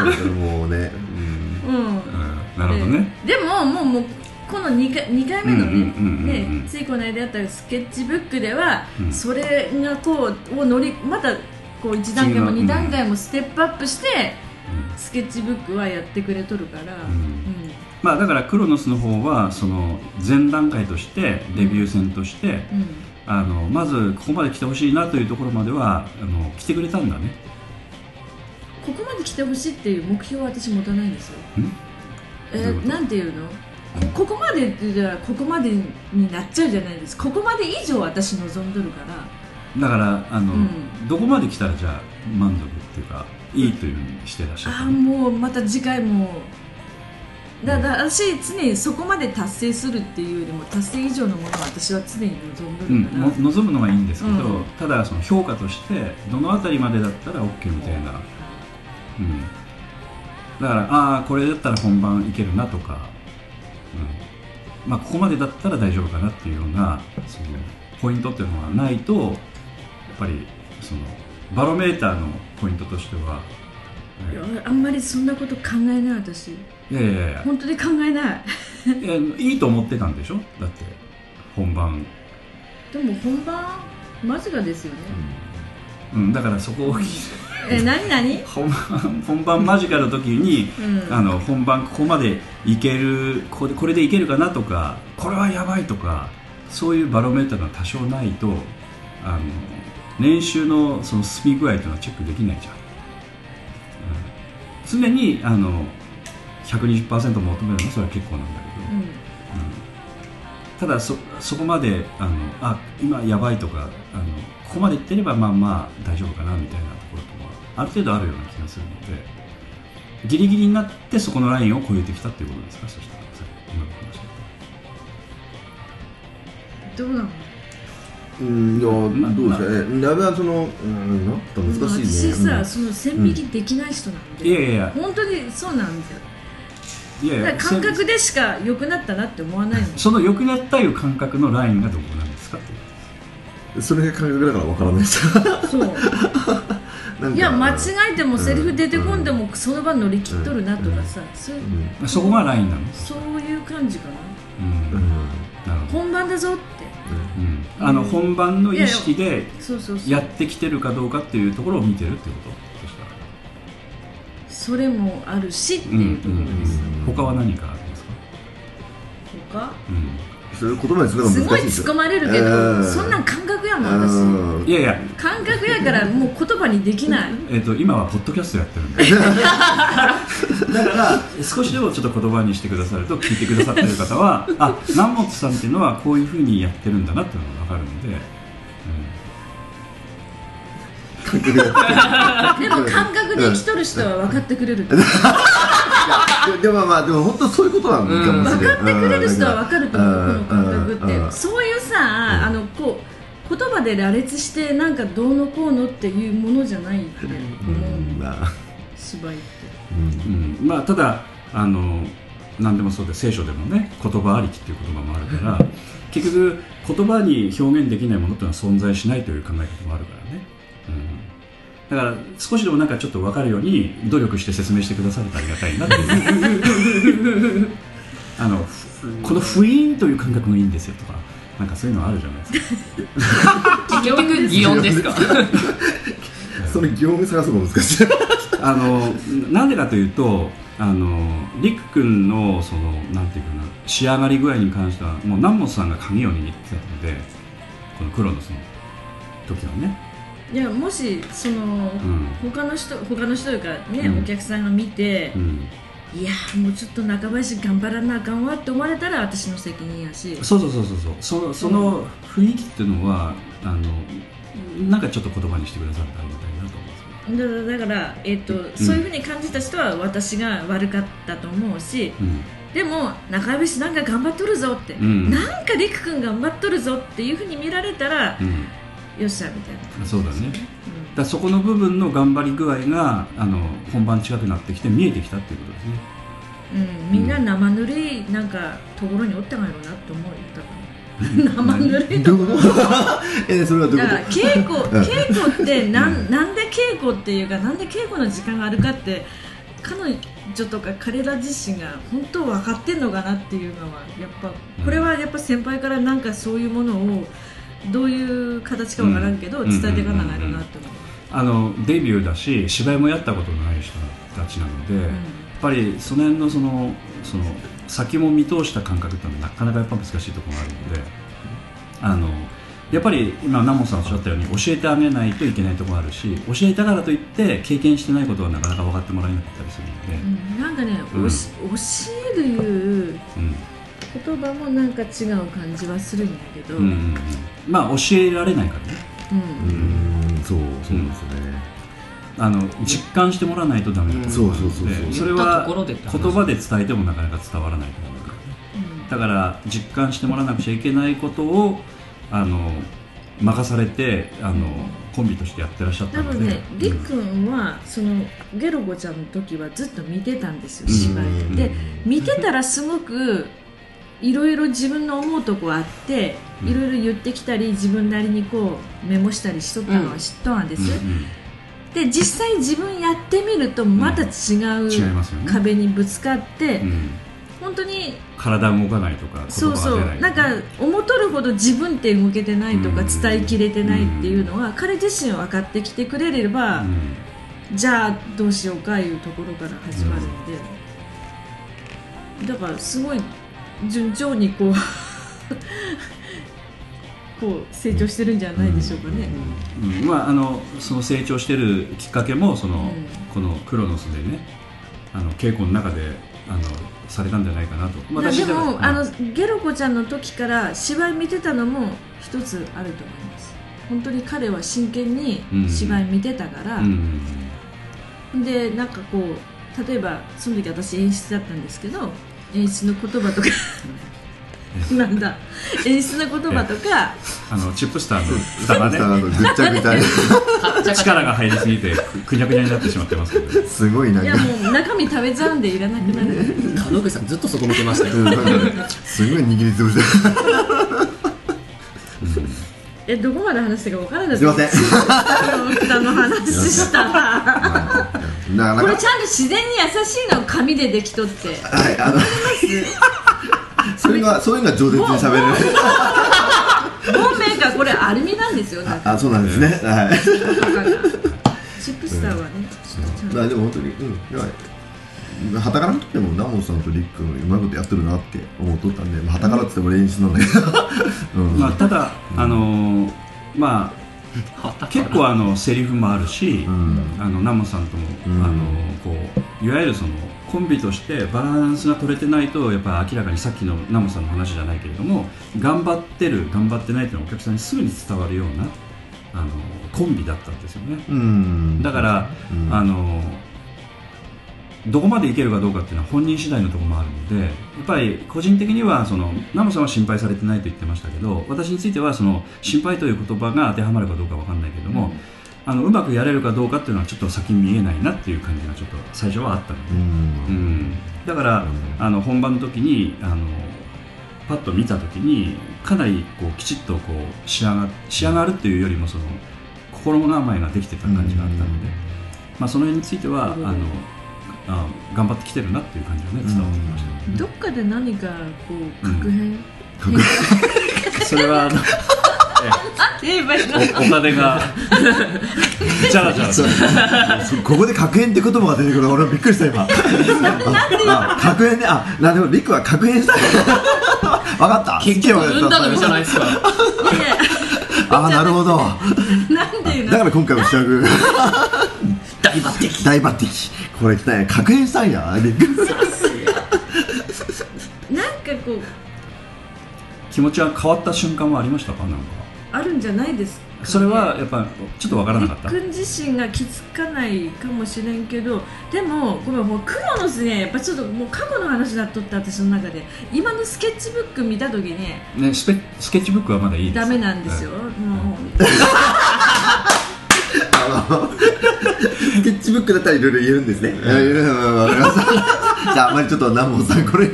[2.56, 4.04] なるほどね、でももうもう
[4.50, 5.78] この2回二回目のうんうんうんう
[6.24, 9.12] んねねついこの間やったスケッチブックでは、うん。
[9.12, 11.36] それがこうを乗りまた
[11.82, 14.34] こう1段階も次の2段階もステップアップして、
[14.96, 17.70] スケッチブックはやってくれとるから、うん。
[18.02, 22.86] まあだからクロノスの方はその前段階としてデビュー戦として、うん。
[23.26, 27.30] あのまずここまで来てほしいなというところまではあの来てくれたんだね。
[28.86, 31.38] ここまで来てほしいっていう目標は私持たないんですよ。
[31.58, 31.70] ん？
[32.54, 32.88] えどういうこと？
[32.88, 33.46] なんていうの？
[34.14, 37.24] こここまでって言ったらここまでになっちゃうじゃないですか。
[37.24, 39.14] ここまで以上私望んどるから
[39.76, 41.08] だからあの、うん。
[41.08, 42.00] どこまで来たらじゃあ
[42.36, 46.42] 満足っていうかいいというふうにしてらっしゃったあもうまた次回も。
[47.64, 54.64] だだ私常にそこまで達成するっていうよりも達成以上のものを私は常に望んどうん望むのはいいんですけど、うん。
[54.78, 58.20] ただその評価としてどのあたりまでだったら OK みたいな、
[59.18, 59.42] うん、
[60.60, 63.08] だからああこれだったら本番いけるなとか、
[64.86, 64.90] うん。
[64.90, 67.46] まあ、ここまでだったら大丈夫かなっていうようなその
[68.00, 69.34] ポイントっていうのはないと
[70.18, 70.46] ぱり
[70.80, 71.00] その
[71.54, 72.28] バロメーターの
[72.60, 73.40] ポイントとしては、
[74.32, 76.48] いやあんまりそんなこと考えない私。
[76.48, 76.54] い
[76.90, 77.42] やいやいや。
[77.44, 78.42] 本当に考えない。
[79.02, 80.36] いやいいと思ってたんでしょ？
[80.60, 80.84] だって
[81.54, 82.04] 本番、
[82.92, 83.80] でも本番
[84.22, 85.00] 間近ですよね、
[86.14, 86.96] うん、だからそこを
[87.70, 88.38] え何何？
[88.46, 91.14] 本番本番間近の時に、うん。
[91.14, 96.28] あの本番ここまでいけるこれこれでいけるかなとかこれはやばいとか
[96.70, 98.48] そういうバロメーターが多少ないと
[99.24, 99.38] あの
[100.18, 102.80] 練習のその進み具合というのはチェックできないじゃん、うん、
[105.02, 105.84] 常にあの
[106.64, 109.08] 120%求めるのはそれは結構なんだけど、うん。
[110.78, 114.24] ただそそこまであのあ今やばいとかあの
[114.68, 119.06] ここまでいってればまあまあ大丈夫かなみたいなところとはある程度あるような気がするので
[120.26, 122.88] ギリギリになってそこのラインを超えてきたっていうことですか？
[122.88, 124.22] そしたらさ今の話だ
[126.96, 127.28] どうなの？
[128.40, 130.02] うん、いや、まあどうですかね。
[130.02, 132.32] やべはその、うん、なんか難しいね。
[132.32, 134.92] 私さ、うんその線引きできない人なんで、といやいやいや。
[134.94, 136.18] 本当にそうなんですよ。
[137.20, 139.88] いやいやだから感覚でしか良くなったなって思わないの。
[139.96, 142.58] その良くなったいう感覚のラインがどこなんですか？
[143.80, 145.26] それが感覚だからわからないです。
[145.26, 145.32] よ。
[145.68, 145.80] そう。
[147.20, 147.74] なんかいや間違
[148.12, 151.62] えてもセリフ出てこんでもその場乗り切っとるなとかさ、そういう。
[152.02, 152.08] うん。
[152.08, 152.82] そこがラインなの？
[152.94, 154.14] そういう感じかな。
[154.60, 155.08] うん、うん。
[155.66, 156.60] なるほど、本番だぞって。
[157.38, 159.44] うん、あの本番の意識で
[160.06, 162.50] やってきてるかどうかっていうところを見てるってこと？
[164.48, 168.10] それもあるしっていうところです、他は何かありますか、
[169.52, 169.72] 他？
[169.88, 171.84] うんそれ言葉にするのすごいが難しいですよ。
[171.84, 174.12] 突っ込まれるけど、うんそんなん感覚やもん私。
[174.14, 174.68] うん。
[174.68, 177.30] いやいや、感覚やからもう言葉にできない。
[177.48, 179.04] えー、と今はポッドキャストやってるんで。
[180.74, 188.38] だから少しでもちょっと言葉にしてくださると聞いてくださってる方は あ南本さんっていうのはこういうふうにやってるんだなっていうのが分かるので、
[191.24, 194.86] 感覚がでも感覚で生きとる人は分かってくれる
[196.62, 198.58] でもまあでも本当そういうことなんかもしれない。
[198.58, 201.32] 分かってくれる人は分かると思うこの感覚って。
[201.32, 201.96] そういうさ
[202.46, 203.00] あのこ
[203.50, 208.52] う言葉で羅列してなんかどうのこうのっていうものじゃないって思うんうまあ。
[208.96, 209.44] 芝居って。
[209.92, 210.60] うん。
[210.60, 210.66] うん。
[210.66, 212.04] まあ、ただあの
[212.58, 215.58] 何でもそうで聖書でもね言葉ありきっていう言葉もあるから
[216.10, 220.44] 結局言葉に表現できないものっていうのは存在しないという考え方もあるからね、
[220.88, 220.94] うん、
[221.90, 227.68] だから少しでもなんかちょっと分かるように努力して説明してくださるとありがたいなっていう
[228.38, 231.14] あのふこの不意という感覚がいいんですよとか
[231.58, 235.14] なんかそういうのあるじゃないですか結局擬音ですか
[236.72, 238.06] それ擬音探すの難しい。
[238.60, 239.12] あの
[239.50, 241.28] なんでかというとあの
[241.60, 247.16] りく君のそのなんていうかな仕上がり具合に関してはもう南本さんが鍵を握ってたので
[247.98, 248.56] このクロノスの
[249.48, 249.96] 時はね、
[250.52, 252.26] いやもしそのうん。
[252.50, 254.18] 他の人他の人というかねうん。
[254.20, 255.68] お客さんが見てうん、
[256.14, 260.36] いやもうちょっと中林頑張らなあかんわって思われたら私の責任やし。
[260.42, 263.90] そうそうそうそうそのその雰囲気っていうのはあの
[264.88, 272.40] なんかちょっと言葉にしてくださるとありがたいなと思うんですだだから、えっとそういうふうに感じた人は私が悪かったと思うしうん。
[272.72, 275.30] でも中林なんか頑張っとるぞって、うん。
[275.30, 278.66] なんかりく君頑張っとるぞっていうふうに見られたら、うん
[279.18, 280.48] よっしゃみたいな、そうだね。
[280.50, 280.62] だか
[281.16, 283.58] らそこの部分の頑張り具合があの
[283.92, 286.18] 本番近くなってきて見えてきたっていうことですね。
[286.74, 292.58] うん、みんな生ぬるいなんかところにおったんやろうなって思うよだから生ぬるいところ。
[293.48, 295.04] えそれはどういだからうこ稽古 うん。
[295.04, 299.26] 稽古ってなんなんで稽古っていうかなんで稽古の時間があるかって
[299.82, 300.16] 彼
[300.54, 304.52] 女とか彼ら自身が本当分かってんのかなっていうのはやっぱ
[304.84, 307.26] これはやっぱ先輩からなんかそういうものを
[307.86, 309.68] どういう形か分からんけどうん。
[309.70, 310.90] 伝えていかなないとなって思う。
[311.30, 313.92] あのデビューだし芝居もやったことのない人
[314.34, 315.10] たちなので、やっ
[315.60, 317.44] ぱりその辺のそのその
[317.86, 321.00] 先も見通した感覚ってのはなかなかやっぱ難しいところがあるので
[322.00, 322.28] あの
[322.92, 330.62] やっぱり今南本さんおっしゃったように教えてあげないといけないところがあるし教えたからといって経験してないことはなかなか分かってもらえなかったりするので、うん。
[330.62, 331.28] なんかね、うん。
[331.28, 331.34] 教
[332.34, 333.54] えるいううん
[334.14, 337.14] 言葉もなんか違う感じはするんやけど、うん
[337.66, 338.98] まあ教えられないからね。
[339.32, 340.42] うん。
[340.42, 341.62] そうそうですね。
[342.38, 344.74] あの実感してもらわないとダメなところがあるので。
[344.74, 345.12] そうそうそうそう。
[345.12, 348.28] それは言葉で伝えてもなかなか伝わらないと思うから
[349.10, 351.80] だから実感してもらわなくちゃいけないことを
[352.30, 352.70] あの
[353.40, 354.66] 任されてあの
[355.14, 361.24] コンビとしてやってらっしゃったので、多分ね、りっくんはそのゲロゴちゃんの時はずっと見てたんですよ芝居。
[361.24, 361.56] うん。
[361.56, 361.70] で
[362.04, 363.46] 見てたらすごく
[364.20, 366.68] いろいろ自分の思うとこあってうん。
[366.68, 371.26] いろいろ言ってきたり自分なりにこうメモしたりしとったのは知っとんです、うん
[371.94, 374.90] で実際自分やってみるとまた違う
[375.46, 377.10] 壁にぶつかって、うん。
[377.60, 380.00] 本当に体動かないとかそうそう。
[380.00, 380.20] ない。
[380.20, 380.46] なんか
[380.78, 383.22] 思っとるほど自分って動けてないとかうん。
[383.22, 387.16] 伝えきれてないっていうのは彼自身分かってきてくれれば、うん。
[387.74, 390.24] じゃあどうしようかいうところから始まるん
[392.46, 393.20] で、だからすごい
[393.86, 394.74] 順調にこう
[397.40, 399.28] こう成長してるんじゃないでしょうかね。
[399.80, 400.06] うん。
[400.06, 402.90] まあ、あのその成長してるきっかけもその、うん。
[403.32, 404.40] このクロノスでね
[405.12, 406.16] あの稽古の中で
[406.48, 406.62] あの
[407.08, 413.54] されたんじゃないかなと、まあだで私はも、あのゲロコちゃんの時から芝居見てたのも一つあると思います。
[413.88, 417.20] 本当に彼は真剣に芝居見てたから、うん。
[418.44, 422.10] でなんかこう例えばその時私演出だったんですけど
[422.54, 423.48] 演出の言葉とか。
[424.92, 425.36] なんだ。
[425.84, 427.14] 演出の言葉とか。
[427.50, 428.98] あのチップスターの蓋がね。
[428.98, 433.68] のぐっちゃぐちゃ力が入りすぎてくくにゃくにゃになってしまってますけど。
[433.68, 434.22] すごいな。
[434.22, 436.54] いやもう中身食べちゃうんでいらなくなる。
[436.90, 438.14] 門口さんずっとそこ見てましたよ。
[439.04, 439.96] すごい握りつぶし。
[439.96, 440.02] て
[443.08, 444.68] えどこまで話したか分からないすいません。
[445.80, 447.97] 蓋の話したら
[448.56, 448.82] なかなか。
[448.82, 451.48] これちゃんと自然に優しいの紙でできとって。
[451.48, 452.20] はいあの
[453.96, 455.46] それがそういうのが饒舌に喋れる。
[457.18, 458.82] 本命がこれアルミなんですよ。
[459.04, 459.66] あそうなんですね。
[459.82, 460.18] はい。
[461.82, 462.50] チップスターはね
[462.84, 465.58] ちょっとちゃんあでも本当にうん。
[465.60, 470.60] はたから見とってもナモさんとリックンうまいことやってるなって思っとったんではたからって言っても練習なんだけど、
[471.36, 473.12] うんまあ、ただ、あのー
[473.56, 473.97] まあ、
[474.90, 477.00] 結構あのセリフもあるし、うん。
[477.18, 478.44] あのナモさんとも、うん。
[478.44, 478.54] あの
[479.04, 479.16] こ
[479.62, 480.10] ういわゆるその
[480.50, 485.26] コンビとしてバランスが取れてないとやっぱり明らかにさっきのナモさんの話じゃないけれども
[485.58, 488.64] 頑張ってる頑張ってないというのはお客さんにすぐに伝わるような
[489.34, 489.50] あの
[489.92, 491.04] コンビだったんですよね。
[491.08, 491.82] うん。
[491.82, 492.74] だから、うん。
[492.74, 493.22] あの
[494.86, 497.50] どこまでいけるかどうかっていうのは本人次第のところもあるのでや
[497.82, 505.12] っぱり個人的にはそのナモさんは心配されてないと言ってましたけど私についてはその心配という言葉が当てはまるかどうかわかんないけども、
[505.66, 509.98] あのうまくやれるかどうかっていうのはちょっと先見えないなっていう感じがちょっと最初はあったので、うん。
[509.98, 510.94] うん。
[511.26, 511.68] だから、うん。
[511.98, 513.46] あの本番の時にあの
[514.48, 519.24] パッと見た時にかなりこうきちっとこう仕上が仕上がるっていうよりもその
[519.92, 521.88] 心構えができてた感じがあったので、
[522.58, 523.76] まあ、その辺についてはあの
[524.68, 528.28] あ頑張ってきてるなっていう感じがね伝わってきましたね、どっかで何か
[528.68, 529.58] こう確変、
[529.98, 531.76] 確それはあの
[533.20, 534.60] おお金が
[536.10, 536.52] じゃらじゃら
[537.62, 539.86] ここで確変って言葉が出てくる俺はびっくりした今。
[541.40, 541.86] 確変ね。
[541.86, 545.00] あなるほどリックは確変したい分かった。
[545.04, 546.46] 結局産んだのにじゃないですか。
[548.10, 548.80] あなるほど。
[550.10, 551.04] だから今回は主役
[552.48, 553.04] 大抜擢。
[553.04, 553.98] 大抜擢。
[553.98, 555.36] これね確変したんや。
[555.42, 555.66] リック
[558.14, 558.80] なんかこう。
[560.32, 562.04] 気持ちが変わった瞬間はありましたか？
[562.04, 562.18] なんか。
[562.72, 564.66] あるんじゃないですか、ね、それはやっぱ
[564.98, 565.68] ちょっとわからなかった。
[565.70, 573.02] りっくん自身が気づかないかもしれんけどでもごめんもうクロノスねやっぱちょっともう過去の話だっとって私の中で。
[573.32, 575.22] 今のスケッチブック見た時ね。
[575.36, 577.78] ねスペスケッチブックはまだいいですダメなんですよ、もう
[580.48, 583.90] スケッチチブックだったらいろいろ言えるんですね。
[583.90, 585.14] うん、わかりまし
[585.86, 585.94] た。
[585.94, 587.30] じゃあ、あまりちょっと南本さん、これ。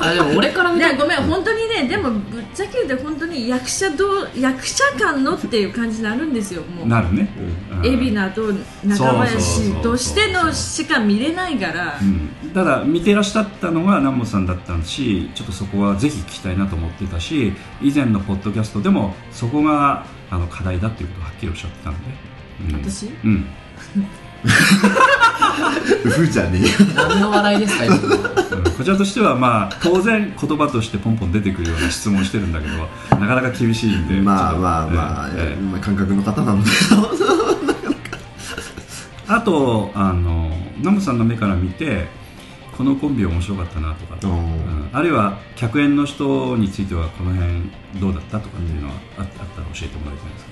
[0.00, 6.86] あでも俺から見たねごめん本当にねでもぶっちゃけ言うと本当に役者どう役者間のっていう感じになるんですよもう。
[6.86, 7.28] なるね、
[7.72, 7.86] うん。
[7.86, 8.52] 海老名と
[8.84, 11.98] 中林としてのしか見れないから。
[12.00, 22.14] うん、ただ見てらっしゃったのが南本さんだったしちょっとそこはぜひ聞きたいなと思ってたし以前のポッドキャストでもそこがあの課題だっていうことをはっきりおっしゃってたので、うん、
[22.84, 23.06] 私？
[23.24, 23.46] うん。
[26.10, 26.62] ふーちゃんに。
[26.94, 27.84] 何の話題ですか？
[27.84, 28.00] 今うん。
[28.76, 32.76] こちらとしてはまあ当然言葉としてポンポン出てくるような質問をしてるんだけど
[33.18, 35.56] なかなか厳しいんでまあまあまあ、ええ。
[35.56, 35.60] ええ。
[35.62, 36.70] まあ感覚の方なので。
[39.28, 40.50] あとあの
[40.82, 42.08] ナムさんの目から見て
[42.76, 44.88] このコンビ面白かったなとか、うんうん。
[44.92, 47.70] あるいは客演の人についてはこの辺
[48.00, 50.49] どうだったとかっていうのはああったら教えてもらいたいんです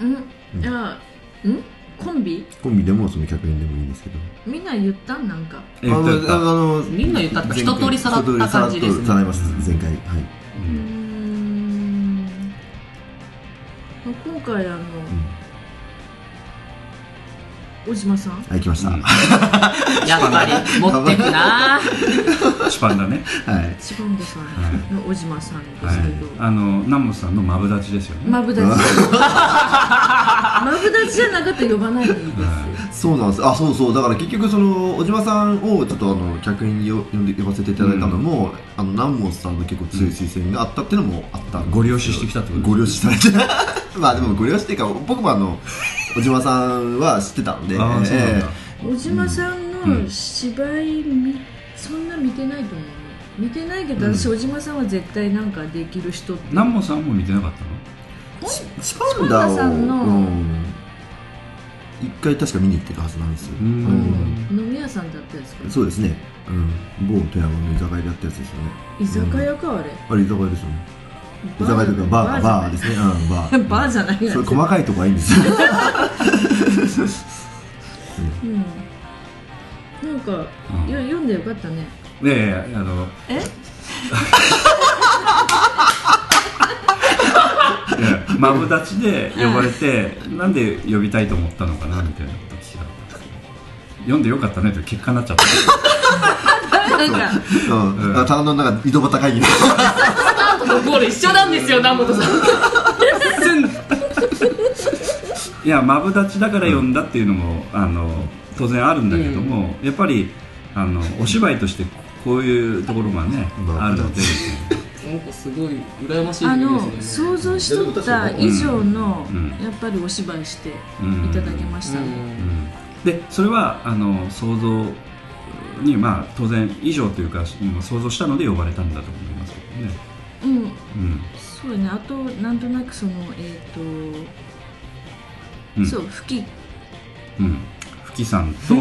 [0.00, 0.12] うん。
[0.62, 0.98] いや
[1.44, 1.62] うん？
[1.98, 2.46] コンビ？
[2.62, 4.18] コンビでもその客演でもいいんですけど。
[4.46, 5.16] みんな言った？
[5.18, 5.62] んなんか。
[5.82, 6.36] え言った言った。
[6.36, 7.40] あの、みんな言った。
[7.40, 9.06] って一通りさらった感じですね。
[9.06, 9.90] さらいました、前回。
[9.90, 9.98] はい。
[9.98, 12.26] うーん。
[14.24, 14.78] 今回あの、
[17.86, 18.42] 小島さん？
[18.42, 18.90] はい、来ました。
[18.90, 19.00] うん。
[20.06, 21.80] やっぱり持ってくな。
[22.70, 23.76] シパンだね、はい。
[23.80, 28.68] シバンドさんの小島さんではいすけど、、あのナムさんのマブダチですよね、マブダチ。
[30.60, 33.46] マブダチじゃなかったら呼ばないでいいですそうなんです。
[33.46, 33.94] あ、そうそう。
[33.94, 41.76] だから結局その小島さんをちょっとあの客員によ呼んで呼ばせていただいたのも、あの南本さんの結構強い推薦があったっていうのもあったんですよ。
[41.76, 43.30] ご了承してきたってことご了承されて。
[43.98, 45.58] まあでもご了承っていうか僕もあの
[46.14, 47.74] 小島さんは知ってたんだ。
[48.82, 51.40] 小島さんうんの芝居み
[51.76, 52.88] そんな見てないと思う
[53.38, 57.70] 見てないけどうん私小島さんは絶対なんかできる人って南本さんも見てなかったの？
[58.82, 59.94] シパンダさんの。
[60.04, 60.64] うん。
[62.02, 63.52] 一回確か見に行ってるはずなんですよ。
[63.60, 65.70] 飲み屋さんだったやつか。
[65.70, 66.16] そうですね。
[66.48, 66.70] うん。
[67.06, 68.70] 某富山の居酒屋でやったやつですよね。
[69.00, 69.90] 居酒屋かあれ。
[70.08, 70.86] あれ居酒屋ですよね。
[71.58, 72.94] 居酒屋とかバーバーですね。
[72.94, 73.68] うんバー。
[73.68, 75.44] バーじゃない それ細かいとこはいいんですよ。
[78.44, 78.64] うん。
[80.08, 80.90] なんか、うん。
[80.90, 81.86] よ読んでよかったね。
[82.22, 83.40] いやいやあのえ？
[88.38, 92.32] マブダチで呼ばれて、なんで呼びたいと思ったのかなみたいな
[94.10, 96.98] 読んでよかったねという結果になっちゃった。
[96.98, 97.30] なんか。
[97.70, 98.16] うん。
[98.20, 99.46] あただのなんか井戸端会議で。
[100.84, 102.24] ゴール一緒なんですよ南本さん。
[105.64, 108.24] いやマブダチだから呼んだっていうのも、あの
[108.56, 110.30] 当然あるんだけども、やっぱり
[110.74, 111.84] あのお芝居として
[112.24, 114.22] こういうところがね、まああるので。
[115.10, 115.70] なんかすごい
[116.06, 117.26] 羨ましいあですね。
[117.28, 119.48] の想像しとった以上の、うん。
[119.62, 121.30] やっぱりお芝居していうん。
[121.32, 122.68] ただきましたね、うん
[123.04, 124.84] でそれはあの想像
[125.82, 129.92] にまあ当然以上というかうん想像したので呼ばれたんだと思いますけどね、
[130.44, 130.52] うん。
[130.52, 131.20] うん。
[131.38, 131.88] そうね。
[131.90, 133.80] あとなんとなくそのえっ、と、
[135.78, 135.86] うん。
[135.86, 136.46] そう吹き。
[137.38, 137.58] うん、
[138.04, 138.74] ふきさんと。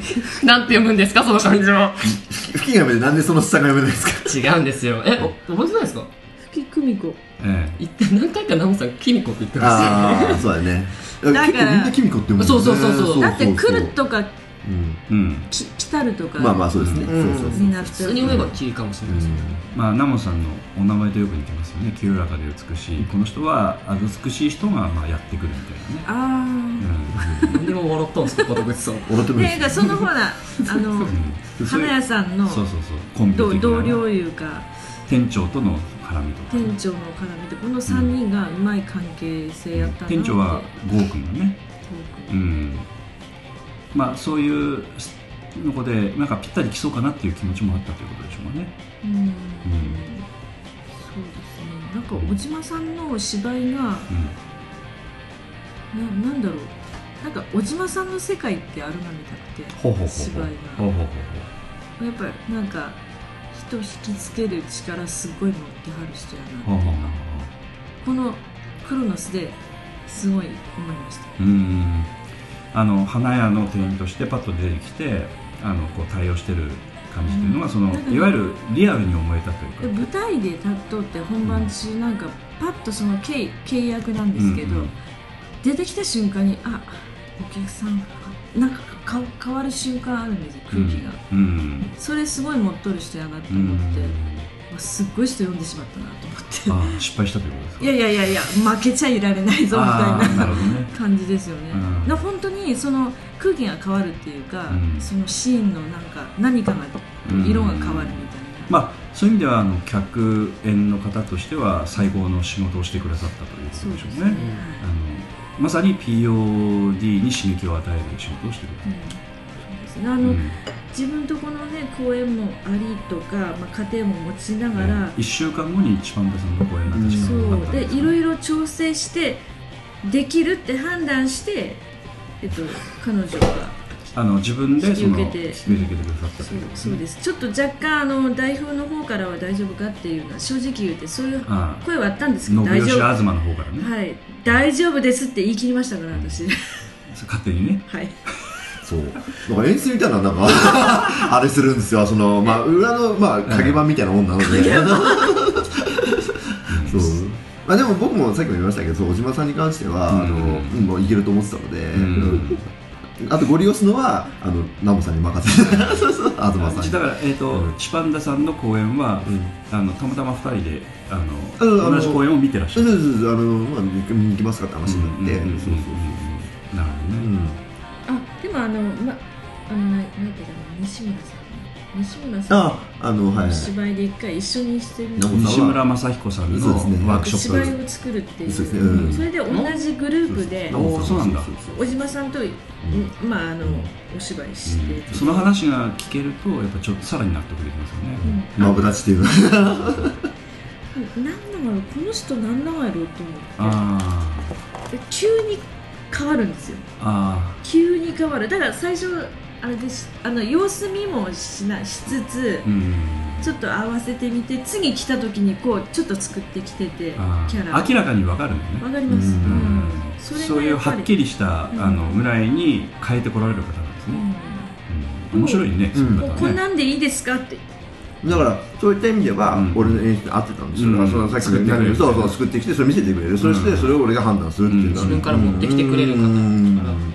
[0.46, 4.50] なんて読むんですかその漢字は吹きが読めてなんでその下が読めないですか？
[4.54, 5.02] 違うんですよ。
[5.04, 6.04] えお覚えてないですか？
[6.52, 7.14] 吹き久美子。
[7.44, 10.86] え一体何回か南本さんキミコって言ってましたよああ、そうだね。
[11.22, 12.46] だから結構みんなキミコって読むもんね。
[12.46, 13.22] そうそうそうそう。
[13.22, 14.24] だって来るとかうん。
[14.24, 15.36] えうん。
[15.50, 16.38] き来たるとか。
[16.40, 17.04] まあまあそうですね。
[17.04, 17.34] うん。
[17.34, 17.60] そうそうそう。
[17.60, 19.34] になっ普ちゃう通に読めばキリかもしれないですね
[19.76, 20.48] まあ、ナモさんの
[20.78, 21.92] お名前とよく似てますよね。
[21.92, 23.04] 清らかで美しい。
[23.04, 26.46] この人はあ美しい人がまあやってくるみたいなね、あ
[27.52, 28.94] 何でも笑ったんですか門口さん。
[29.10, 31.66] 俺ともあでなんかそのほらあのうん。
[31.66, 32.98] 花屋さんのそうそうそう。
[33.16, 34.62] コンビ的な同同僚いうか。
[35.08, 41.58] 店長との絡みとか店長の絡みでこの3人がうまい関係性やったな店長は郷君がね。
[42.30, 42.78] うん。
[43.94, 44.84] まあそういう
[45.64, 48.68] の子でなんかぴったり来そうかなっていう気持ちもあったということでしょうね。
[49.04, 49.32] うん。
[50.94, 51.70] そうですね。
[51.94, 53.96] なんか小島さんの芝居がな
[56.30, 56.58] なんだろう。
[57.24, 60.08] なんか小島さんの世界ってあるなみたくて。
[60.08, 60.44] 芝居
[60.78, 60.86] が。
[62.04, 62.90] やっぱりなんか
[63.68, 66.94] 人引きつける力すごい持ってはる人やなほうほうほう
[68.04, 68.34] この
[68.86, 69.50] クロノスで
[70.06, 71.24] すごい思いました。
[71.40, 72.04] うん
[72.74, 75.22] あの花屋の店員としてパッと出てきて
[75.62, 76.70] あのこう対応してる
[77.14, 79.82] 感じっていうのが、そのなんかいわゆるリアルに思えたというか。
[79.82, 82.26] で舞台で立っとって本番中なんか
[82.60, 84.90] パッとその契契約なんですけど、うんうん。
[85.64, 86.82] 出てきた瞬間にあ
[87.40, 87.98] お客さん
[88.54, 96.92] なんかか変わる瞬間あるんですよ空気が、うんそれすごい持っとる人やなってうん思って、すっごい人読んでしまったなと思って。
[96.92, 97.84] ああ失敗したということですか？
[97.84, 100.52] いやいやいやいや負けちゃいられないぞみああたいなね。
[100.96, 102.08] 感じですよね、うん。
[102.08, 105.00] な本当にその空気が変わるっていうか、うん。
[105.00, 106.78] そのシーンのなんか何かが
[107.30, 108.16] うん色が変わるみたいな、
[108.70, 113.98] まあそういう意味ではあの客演の方としては最高の仕事をしてくださったということでしょうね。
[113.98, 114.36] そうですね。
[114.82, 115.15] あの
[115.58, 119.16] まさに POD に刺激を与える仕事をしてくれうんそ
[119.72, 120.08] うですね。
[120.08, 120.50] あた、の、うん。
[120.90, 127.72] 自分とこのね公演もありとか、まあ、家庭も持ちながら、1週間後に一番田さんの公演が確かそう。
[127.72, 129.38] でいろいろ調整して
[130.10, 131.76] できるって判断して、
[132.42, 132.62] えっと、
[133.04, 133.75] 彼女が
[134.18, 137.18] あの自分でその引き受けて引き受けてくださったとそうそうです。
[137.22, 141.44] ちょっと若干あの代表の方からは大丈夫かっていうのは正直言ってそういう
[141.84, 142.86] 声はあったんですけど信大丈夫。
[142.86, 144.16] 吉東の方からね、はい。
[144.42, 146.44] 大丈夫ですって言い切りましたから私。
[147.26, 147.82] 勝手にね。
[147.86, 148.08] はい。
[148.82, 149.00] そう。
[149.00, 150.48] なんか演出みたいななんか
[151.36, 152.06] あれするんですよ。
[152.06, 154.46] その、まあ、裏の、まあ、影板みたいなもんなので。
[156.90, 157.00] そう。
[157.66, 160.20] まあ、でも僕もさっきも言いましたけどそう小島さんに関しては、うん。
[160.22, 160.36] あの
[160.74, 162.58] うんもういけると思ってたので、ん
[163.30, 165.76] あとご利用するのはあのナモさんに任せて。
[165.76, 166.90] 東さんに。
[166.90, 167.74] だから、えーとうん。
[167.78, 169.40] チパンダさんの公演は、うん。
[169.72, 171.16] あのたまたま2人であ
[171.60, 172.90] うんあのの同じ公演を見てらっしゃる。
[172.90, 177.38] そうそうそうあの、まあ、見に行きますかって話になって、うんうんうんうんそうそうなるほどね、
[178.08, 179.16] あでもあのま
[179.70, 181.35] あのななんていうかな西村さん
[181.98, 186.68] 西村さんああのはいお芝居で一回一緒にしてる西村雅彦さんの
[187.08, 188.74] ワークショ芝居ッを作るっていう。
[188.74, 188.80] ね。
[188.80, 189.12] うん。
[189.12, 191.42] それで同じグループでおーそうなんだ。
[191.78, 192.38] 小島さんと、
[193.22, 193.66] まああの
[194.16, 198.18] お芝居して、プ、その話が聞けるとやっぱちょっとさらに納得できますよね、
[198.58, 198.64] うん。
[198.64, 199.18] マブダチっていう。
[199.20, 199.24] の
[201.22, 203.22] なんだろうこの人なんだろうと
[203.62, 204.98] 思って。
[205.10, 205.58] 急に
[206.16, 206.76] 変わるんですよ。
[207.00, 208.48] ああ急に変わる。
[208.48, 209.26] だから最初
[209.62, 210.08] あれです。
[210.22, 212.94] あの様子見もしなしつつあうん。
[213.42, 217.84] ちょっと合わせてみて次来た時にこうちょっと作ってきててあキャラ。
[217.84, 218.84] ー明らかにわかるんだよね。
[218.84, 219.34] わかります、うん。
[219.34, 219.90] うん。
[220.18, 221.82] そうそれがいうはっきりした、うん。
[221.82, 224.14] あのぐらいに変えてこられる方なんですね、
[225.34, 225.92] 面白いね
[226.38, 227.56] こんなんでいいですかって
[228.28, 229.72] だからそういった意味では、うん。
[229.74, 230.94] 俺の演出に合ってたんですよ、うん。
[230.94, 231.96] だからそのさっき作ってくれる。
[231.96, 236.26] そうそう作ってきてそれ見せてくれる、そしてそれを俺が判断するっていう自分から持ってきてくれる方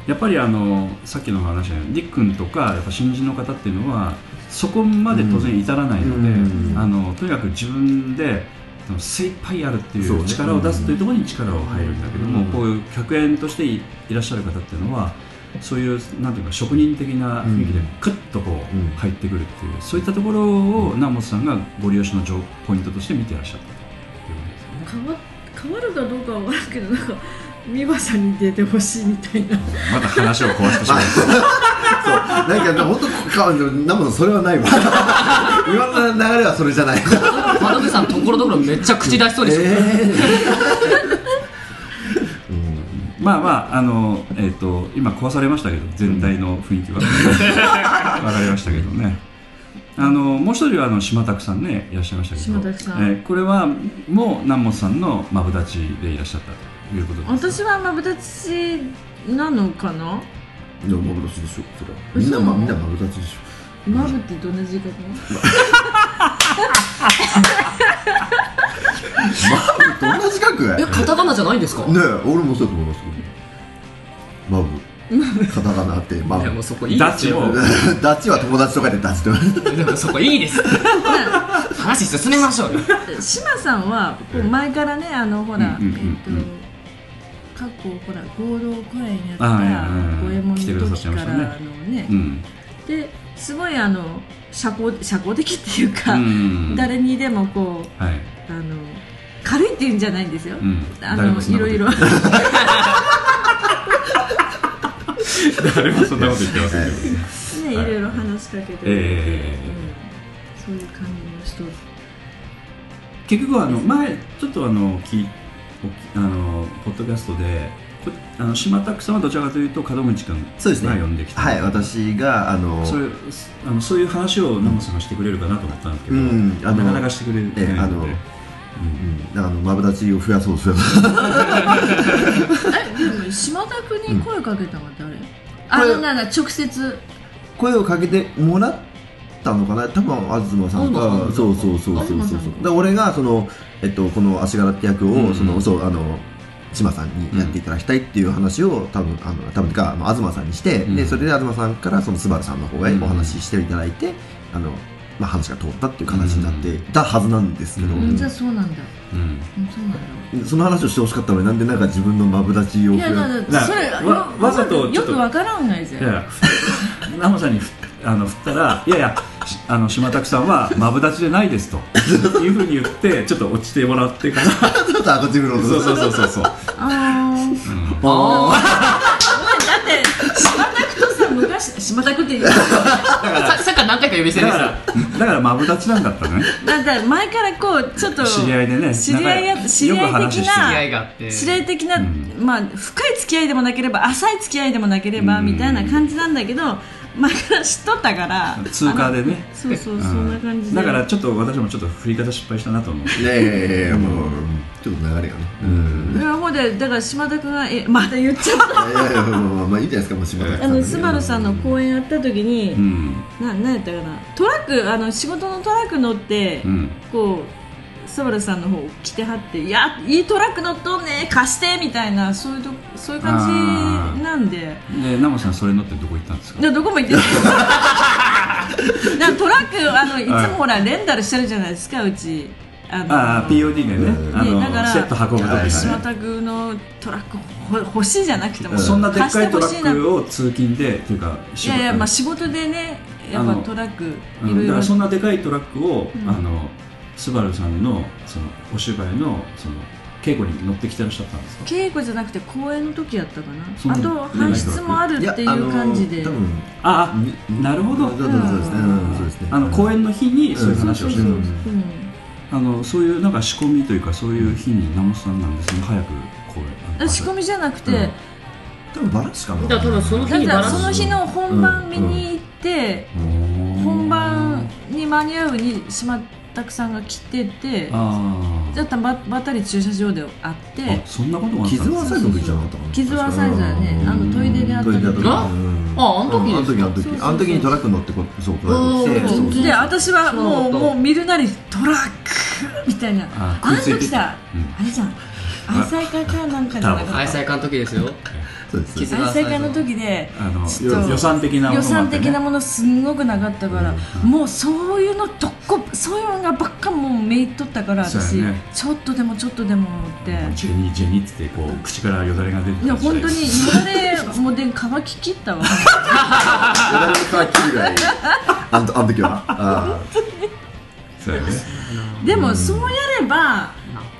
[0.07, 4.13] やっぱりあのさっきの話でディックンとかやっぱ新人の方っていうのは
[4.49, 6.77] そこまで当然至らないので、うん。
[6.77, 8.43] あのとにかく自分で
[8.87, 12.45] その精一杯やるっていう力を出すというところに力を入るんだけども、うん。
[12.51, 15.13] こういう客演としていいらっしゃる方っていうのは
[15.59, 17.85] そういうなんていうか職人的な雰囲気でうん。
[17.99, 18.93] クッとこうん。
[18.93, 23.71] う入ってくるっていう、そういったところを南本さんがご利用しの情ポイントとして見てらっしゃったと。
[23.71, 25.03] いうことですよね。
[25.05, 25.19] 変わ
[25.61, 27.13] 変わるかどうかは分からんけどなんか
[27.73, 29.57] 美和さんに出てほしいみたいな。
[29.93, 31.01] また話を壊してしまう。
[32.49, 34.65] なんか本当かなんもそれはないわ。
[35.67, 37.03] 今の流れはそれじゃない。
[37.61, 39.61] 窓口さんところどころめっちゃ口出しそうでしょ、
[43.21, 46.99] まあまああの、えー、と今壊されましたけど全体の雰囲気は。
[48.25, 49.17] わかりましたけどね。
[49.97, 52.45] あのもう一人はあの島拓さんねいらっしゃいましたけど。
[52.45, 53.01] 島拓さん。
[53.03, 53.67] えーこれは
[54.11, 56.57] もう南本さんのマブダチでいらっしゃったと
[56.97, 58.81] いうことです私はまぶたち
[59.29, 60.19] なのかな？
[60.87, 63.37] いやマブダチでしょそれみんな、嘘ま、みんなマブダチでしょ。
[63.91, 64.91] マブってどんな字書くの？
[69.99, 73.31] どんな字書くえカタカナじゃないんですか、ねえ俺もそうだと思いますけど
[74.49, 74.91] マブ。
[75.47, 76.43] カタカナってマブ。
[76.43, 77.41] いやもうそこいいですよ。
[78.01, 79.31] ダ ダチは友達とかでダチと。
[79.75, 80.61] でもそこいいです。
[81.81, 82.79] 話進めましょうよ。
[83.19, 86.37] 島さんはこう前からねあのほら、うんうんうんうん。
[86.37, 86.61] えっと
[87.61, 89.45] 過去ほら合同公演やった
[90.21, 91.37] 五右衛門の時からてましたね。
[91.87, 92.43] のねうん。
[92.87, 94.21] ですごいあの
[94.51, 96.75] 社交社交的っていうか、うん。
[96.75, 98.75] 誰にでもこうはい、あの
[99.43, 101.57] 軽いっていうんじゃないんですよ、うん、あのい。
[101.57, 101.87] ろいろ。
[105.75, 107.19] 誰もそんなこと言ってませんけどね。
[107.69, 107.75] ね、い。
[107.75, 109.57] ろいろ話しかけてえ
[110.57, 111.91] うん、そういう感じの人。
[113.27, 115.25] 結局あの前ちょっとあのき
[116.15, 117.69] おあのポッドキャストで
[118.03, 120.89] こあの島拓さんはどちらかというと門口君そうですね。
[120.89, 121.41] が呼んできた。
[121.41, 123.11] はい私があのそういう
[123.65, 128.40] あのそういう話を南本さんがしてくれるかなと思ったんですけど、うんなかなかしてくれてないので、えあの
[129.35, 131.13] うん、あのマブダチを増やそう増やそう。
[132.97, 135.15] えでも島田君に声かけたのは誰、
[135.69, 136.97] あこれのなんだ直接。
[137.57, 138.75] 声をかけてもらっ
[139.43, 139.87] たのかな？
[139.87, 140.15] 多分
[140.49, 140.99] 東さんか。
[140.99, 143.47] 東さんそうそうそうそうそう東さんで俺がその、
[143.83, 146.17] えっと、この足柄って役を、うんそのそうあの
[146.73, 150.95] 島さんにやっていただきたいっていう話を多分あの多分かあの東さんにして、うん。
[150.95, 154.13] でそれで東さんからそのスバルさんの方へうんお話ししていただいて、
[154.53, 154.71] あの
[155.21, 158.17] まあ、話が通ったっていう形になっていたはずなんですけど、うん。
[158.17, 158.81] じゃあそうなんだ。
[159.13, 159.19] うん。
[159.19, 160.47] うんそうなんだ。
[160.49, 165.11] その話をしてほしかったのになんでなんか自分のマブダチをいやだからそれわわざとちょっと。
[165.11, 165.97] よくわからんないぜ。
[165.99, 166.23] いやいや。
[167.19, 167.69] ナモさんにふ
[168.03, 169.15] あの振ったらいやいや
[169.45, 171.77] しあの島拓さんはマブダチでないですと。
[172.39, 174.47] いうふうに言ってちょっと落ちてもらってから。
[174.87, 175.57] ちょっとあこっち振ろ。
[175.57, 176.27] うとそうそうそうそう。
[176.29, 176.43] そう
[176.79, 177.61] あー。
[178.03, 178.80] あお前だって島田
[181.41, 182.45] 区とさ昔島田区って言う。
[182.47, 182.51] あ
[183.57, 184.57] ささっきから何回か呼び捨てです。
[184.57, 186.45] だからだからマブダチなんだったのね。
[186.65, 190.47] だって前からこうちょっと知り合いでね知り合いや知り合い的よく話して。
[190.47, 191.31] な知り合いがあって。
[191.31, 192.33] 知り合い的な、うん。
[192.39, 195.45] まあ深い付き合いでもなければ浅い付き合いでもなければ、うん。
[195.45, 196.77] みたいな感じなんだけど
[197.15, 199.43] 前から知っとったから通過でね。
[199.53, 200.75] そうそう、うんそんな感じで。
[200.75, 204.29] だからちょっと私もちょっと振り方失敗したなと思ういやいやいやいやもう
[204.83, 205.31] ちょっと流れがね。
[205.63, 206.17] うん。
[206.19, 208.89] いやほんでだから島田君がえまだ言っちゃった。
[208.89, 213.15] いやいやまあまあまあいいじゃないですかもう島田あのスバルさんの公演やった時に、うん。
[213.39, 214.19] ななんやったかな。
[214.35, 216.89] トラックあの仕事のトラック乗って、うん。
[217.11, 217.60] こう
[218.11, 224.75] スバルさんの方来てはって「いやいいトラック乗っとんね貸して」みたいなそういうとそういう感じなんで。
[225.01, 226.71] でナモさんそれ乗ってどこ行ったんですか？
[226.71, 227.21] どこも行ってな
[229.37, 230.25] トラックあのい。
[230.25, 232.49] つもほらレンタルしてるじゃないですかうち。
[232.93, 233.95] あのああ POD でね。
[233.95, 235.99] うんあのねだからセット運ぶ時島ね。
[236.03, 237.37] 田君のトラック
[237.69, 242.99] ほ欲しいじゃなくても、そんなでっかいトラックを通勤でっていうかいやいやまあ仕事でね
[243.31, 244.03] やっぱトラック
[244.43, 244.49] うん。
[244.49, 246.29] だかいろいろらそんなでかいトラックを、うん。
[246.29, 246.69] あの
[247.21, 249.75] スバルさんのそのお芝居のその
[250.23, 251.65] 稽古に乗ってきてらっしゃったんですか？
[251.65, 253.93] 稽古じゃなくて公演の時やったかな？
[253.95, 256.23] なあと搬出もあるっていう感じで。
[256.23, 256.49] 多分
[256.81, 258.09] ああなるほど。
[258.09, 258.79] そうそうそうですね。
[258.79, 259.15] うん。
[259.17, 259.47] そうですね。
[259.51, 261.35] あの公演の日にそういう話をしてる、うん。
[261.35, 261.43] うん。
[262.51, 265.81] あのそういうなんか仕込みというかそういう日にナモさんなんですね。
[265.81, 266.07] 早く
[266.53, 266.65] 公演
[266.99, 268.09] あの仕込みじゃなくて、うん。
[268.93, 270.71] 多分バラシかなじゃあ多分その日だからにバラす。
[270.71, 273.07] その日の本番見に行って、
[273.83, 276.19] 本番に間に合うに島
[276.53, 282.91] 田さんが来ててあじゃあばばったり駐車場で会ってそんなことがあったんです傷はサイズの時じゃなかったかな。
[282.93, 284.95] 傷はサイズだねあのトイレであった時。
[284.95, 285.27] あった時。
[285.27, 285.95] あうん。
[285.97, 287.21] ああの時うんあの時あの時。
[287.21, 289.19] あの時にトラック乗ってこそうトラック来て。
[289.19, 292.09] うんそうそうで私はもうもう見るなりトラッ
[292.83, 293.25] クみたいな。
[293.37, 294.75] ああの食いついて時さ、うん。
[294.79, 295.13] あれじゃん。
[295.67, 297.17] 愛妻会かなんかじゃなかった？
[297.17, 298.09] 愛妻家の時ですよ
[298.77, 298.85] 愛
[299.33, 300.61] 妻会の時であの
[301.09, 303.93] 予算的なもの予算的なものすんごくなかったから、
[304.23, 308.41] もうそういうのどっこそういうのがばっかもうめいっとったから私、
[308.73, 309.87] ちょっとでもちょっとでも
[310.23, 310.31] って。
[310.55, 312.91] ジェニージェニーってこう口からよだれが出て。
[312.91, 313.27] 本当によ
[313.73, 315.63] だれもうで乾ききったわ。
[316.93, 317.95] 誰も乾きるぐらい。
[318.71, 319.43] あのあの時は。
[319.47, 319.99] あ
[321.19, 321.47] そうやね。
[322.25, 322.85] でもそうや
[323.19, 323.73] れば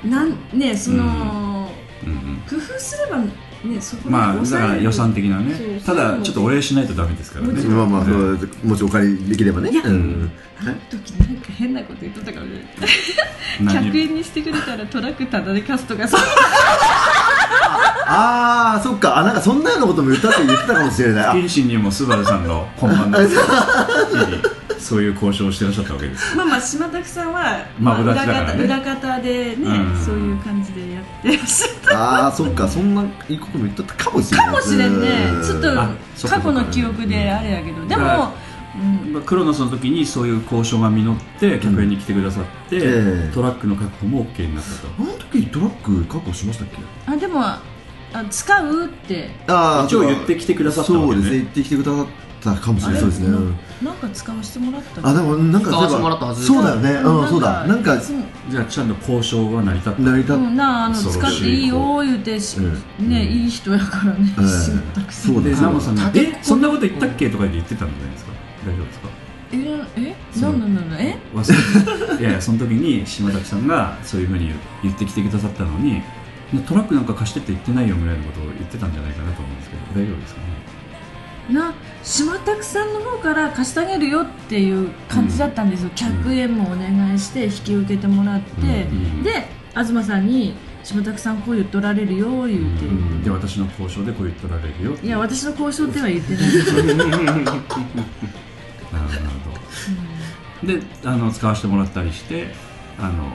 [0.04, 1.70] なんねその、
[2.04, 2.42] うんうん。
[2.50, 3.24] 工夫すれば
[3.64, 5.56] ねそこでまあだから予算的なね。
[5.84, 7.62] そうただちょっとお礼しないとダメですからね。
[7.64, 9.70] あまあまあそうもしお借りできればね。
[9.72, 10.32] いやうん。
[10.60, 12.58] あの時なんか変なこと言っとったかもしれ
[13.66, 16.18] ない何？100円にしてくれたらトラックタダで貸すとかさ
[18.08, 19.18] ああそっか。
[19.18, 21.26] あなんかそんなようなことも言ったって言ってたかもしれない。
[21.26, 23.18] あ不謹慎にもスバルさんの本番の
[24.82, 26.36] そういう交渉をしてらっしゃったわけです。
[26.36, 29.98] まあまあ島田さんは、まあ裏裏方だからね方裏方でね、うん。
[29.98, 32.24] そういう感じでやってらっしゃった。
[32.24, 34.48] ああそっかそんないいことも言ったかもしれない。
[34.48, 35.08] かもしれんね。
[35.36, 35.44] うん。
[35.44, 38.34] ちょっと過去の記憶であれやけど、でだからも、
[39.06, 43.32] うん、まあクロノスの時にそういう交渉が実って客演に来てくださって、ええ。
[43.34, 44.88] トラックの確保も OK になったと。
[45.00, 46.78] あの時トラック確保しましたっけ？
[47.06, 47.62] あでもあ
[48.30, 49.30] 使うって。
[49.48, 51.12] あー一応言ってきてくださったわけね。
[51.14, 52.08] そうですね言ってきてくださっ
[52.42, 53.28] たかもしれないそうですね。
[53.28, 53.56] うん。
[53.84, 56.92] なんか使わせてもらったあでもなんか使わせてもらったはずそうだよね。
[56.92, 57.66] うんそうだ。
[57.68, 57.98] なんか
[58.50, 60.02] じゃあちゃんと交渉は成り立った。
[60.02, 63.10] 成り立っうん、なああの使っていいよ言うてし、うん。
[63.10, 68.32] ねいい人やからね、うん島田さんそうだでナモさんが「立てえそんなこと言ったっけ?」とか言ってたんじゃないですか？
[68.66, 69.08] 大丈夫ですか？
[69.54, 69.58] え
[69.98, 71.18] えそうなんなんなんえ？
[71.36, 71.40] 忘
[72.10, 76.02] れていやいやその時に島崎さんがそういうふうに言ってきてくださったのに
[76.68, 80.42] トラックなんか貸してって言ってないよぐらいのことを言ってたんじゃないかなと思うんですけど大丈夫ですか
[81.50, 81.60] ね？
[81.60, 81.74] な
[82.04, 89.24] 島拓さんの方から貸してあげるよっていう感じだったんですよ、100円もお願いして引き受けてもらって、うん。
[89.24, 92.86] で東さんに「島拓さんこう言っとられるよ」言うて、
[93.24, 96.42] で私の交渉でこう言ってられるよいや私の交渉では言ってない。
[98.92, 99.08] なる
[99.44, 99.52] ほ
[100.64, 100.68] ど。
[100.68, 102.54] であの使わせてもらったりして
[103.00, 103.32] あの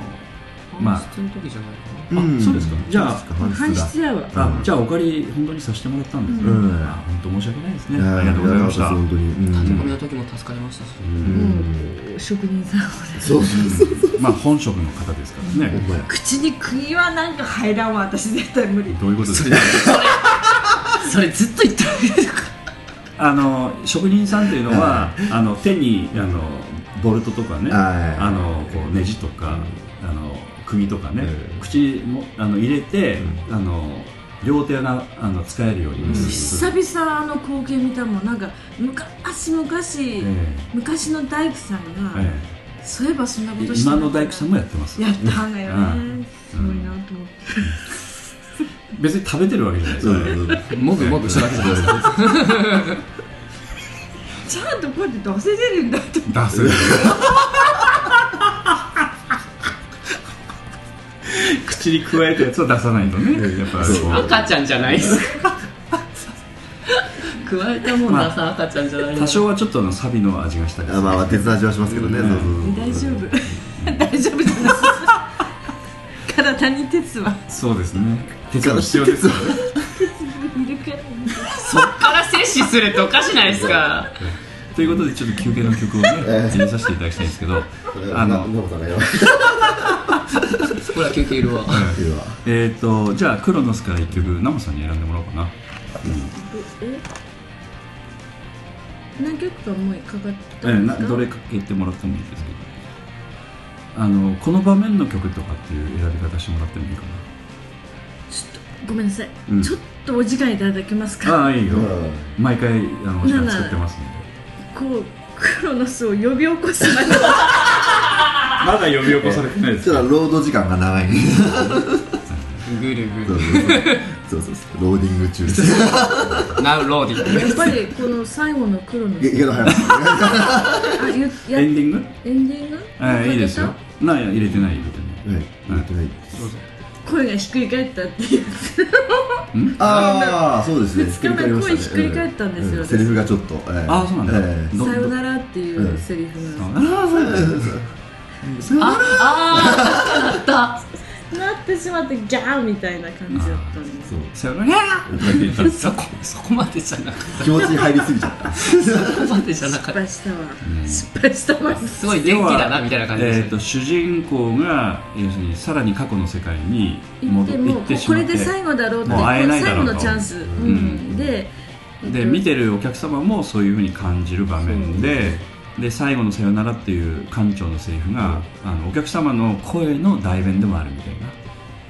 [0.80, 1.00] まあ。
[1.00, 2.20] 搬出の時じゃないかな。
[2.20, 2.76] あそうですか。
[2.88, 4.28] じゃあ搬出やわ。
[4.34, 6.82] あじゃあお借り本当にさせてもらったんですね、うん。
[6.82, 8.88] あ本当申し訳ないですね、ありがとうございました。
[8.88, 9.22] 本当に。
[9.22, 9.52] うん。
[9.52, 10.88] 立て込みの時も助かりましたし。
[11.00, 12.80] もう職人さん
[13.20, 14.20] そうそうそう。
[14.20, 18.94] まあ本職の方ですからね、口に釘はなんか入らんわ私絶対無理。
[18.94, 19.56] どういうことですか？
[21.10, 21.88] それずっと言ってる。
[23.18, 26.40] あの職人さんというのは、あの手にあの
[27.02, 28.16] ボルトとかねはい。
[28.18, 29.58] あのこうネジとか、
[30.66, 34.04] 釘とかね、うん口にもあの入れて、うあの
[34.44, 40.22] 両手があの使えるようにする、久々あの光景見たもんなんか昔昔、え
[40.74, 41.78] 昔の大工さん
[42.14, 42.56] が、ええ。
[42.86, 45.00] そういえばそんなこえとして今の大工さんもやってます。
[45.02, 46.20] やったんだようん。
[46.20, 47.34] ね、すごいなと思って、
[49.00, 50.84] 別に食べてるわけじゃないですうよね、ん。
[50.84, 52.14] もぐもぐしただけじゃないですか
[54.48, 56.20] ちゃんとこうやって出せてるんだって。
[56.20, 56.70] 出せる
[61.86, 63.58] 口に加えたやつは出さないとね。
[63.58, 63.80] やっぱ
[64.38, 65.38] 赤ちゃんじゃないです。
[65.38, 65.56] か
[67.48, 70.88] 加えたもん出さ赤ちゃんじゃない多少はちょっとあのサビの味がしたり。
[70.88, 72.18] するあまあまあ鉄の味はしますけどね、
[72.76, 73.28] 大丈夫？
[73.96, 74.72] 大丈夫じゃない。
[76.34, 77.36] 体に鉄は。
[77.48, 78.26] そうですね。
[78.50, 79.28] 鉄も必要ですそ
[81.78, 84.06] っから摂取するっておかしないですか。
[84.74, 86.10] ということでちょっと休憩の曲をね
[86.50, 87.62] 入れさせていただきたいんですけどあ
[88.14, 88.46] あの
[90.96, 91.62] のノブさんがよこれは休憩いるわ。
[91.62, 91.66] い
[92.04, 95.48] るわえっ、とじゃあクロノスから一曲ナモさんに選んでもらおうかな、
[96.82, 96.98] え
[99.22, 102.56] 何曲かもうかかったえんですかなどれかけてもらってもいいですけど。
[103.98, 107.02] あのこの場面の曲とかっていう選び方してもらってもいいか
[108.30, 109.62] ちょっとごめんなさい、うん。
[109.62, 111.30] ちょっとお時間いただけますか？
[111.30, 112.72] なああいいよ、う毎回
[113.06, 114.06] あのお時間作ってますんで。
[114.74, 117.14] こうクロノスを呼び起こすまで
[118.66, 121.08] まだ呼び起こされてないですちょっと労働時間が長い。
[122.80, 123.40] ぐるぐる。
[124.28, 124.92] そうそうそうそう。
[124.92, 125.62] ローディング中です。
[126.60, 127.38] Now loading.
[127.38, 129.70] やっぱりこの最後のクロノスいけど早く。
[129.70, 132.04] あゆやエンディング？
[132.24, 132.78] エンディング？
[132.98, 133.72] あいいですよ。
[134.00, 134.98] な入れてない入れて
[135.28, 135.36] ない。
[135.36, 136.08] はい入れてない
[137.08, 138.44] 声がひっくり返ったっていう。
[139.78, 141.04] ああそうですね。
[141.04, 143.86] 二日目声ひっくり返ったんですようセリフがちょっとええ。
[143.88, 144.32] あそうなんだ。
[144.84, 146.66] さよならっていうセリフが。
[146.66, 147.38] ああそうなんだ
[148.80, 150.96] ああーあっ
[151.32, 158.72] なってしまってギャーみたいな感じだったんですそうさよならそこそこまでじゃなかっ気持ちに入りすぎちゃったそ
[159.26, 160.38] こまでじゃなかっ失敗したわ
[160.86, 170.74] 失敗したわすごい元気だなみたいな感じでえー、と主人公が要するにさらに過去の世界に戻っても行ってしこまってれで最後だろうってもう会えないだろう最後のチャンス、うん
[171.14, 171.48] んで
[172.12, 175.38] で見てるお客様もそういうふうに感じる場面で
[175.78, 181.26] で最後の「さよなら」っていう館長のセリフが、あのお客様の声の代弁でもあるみたいな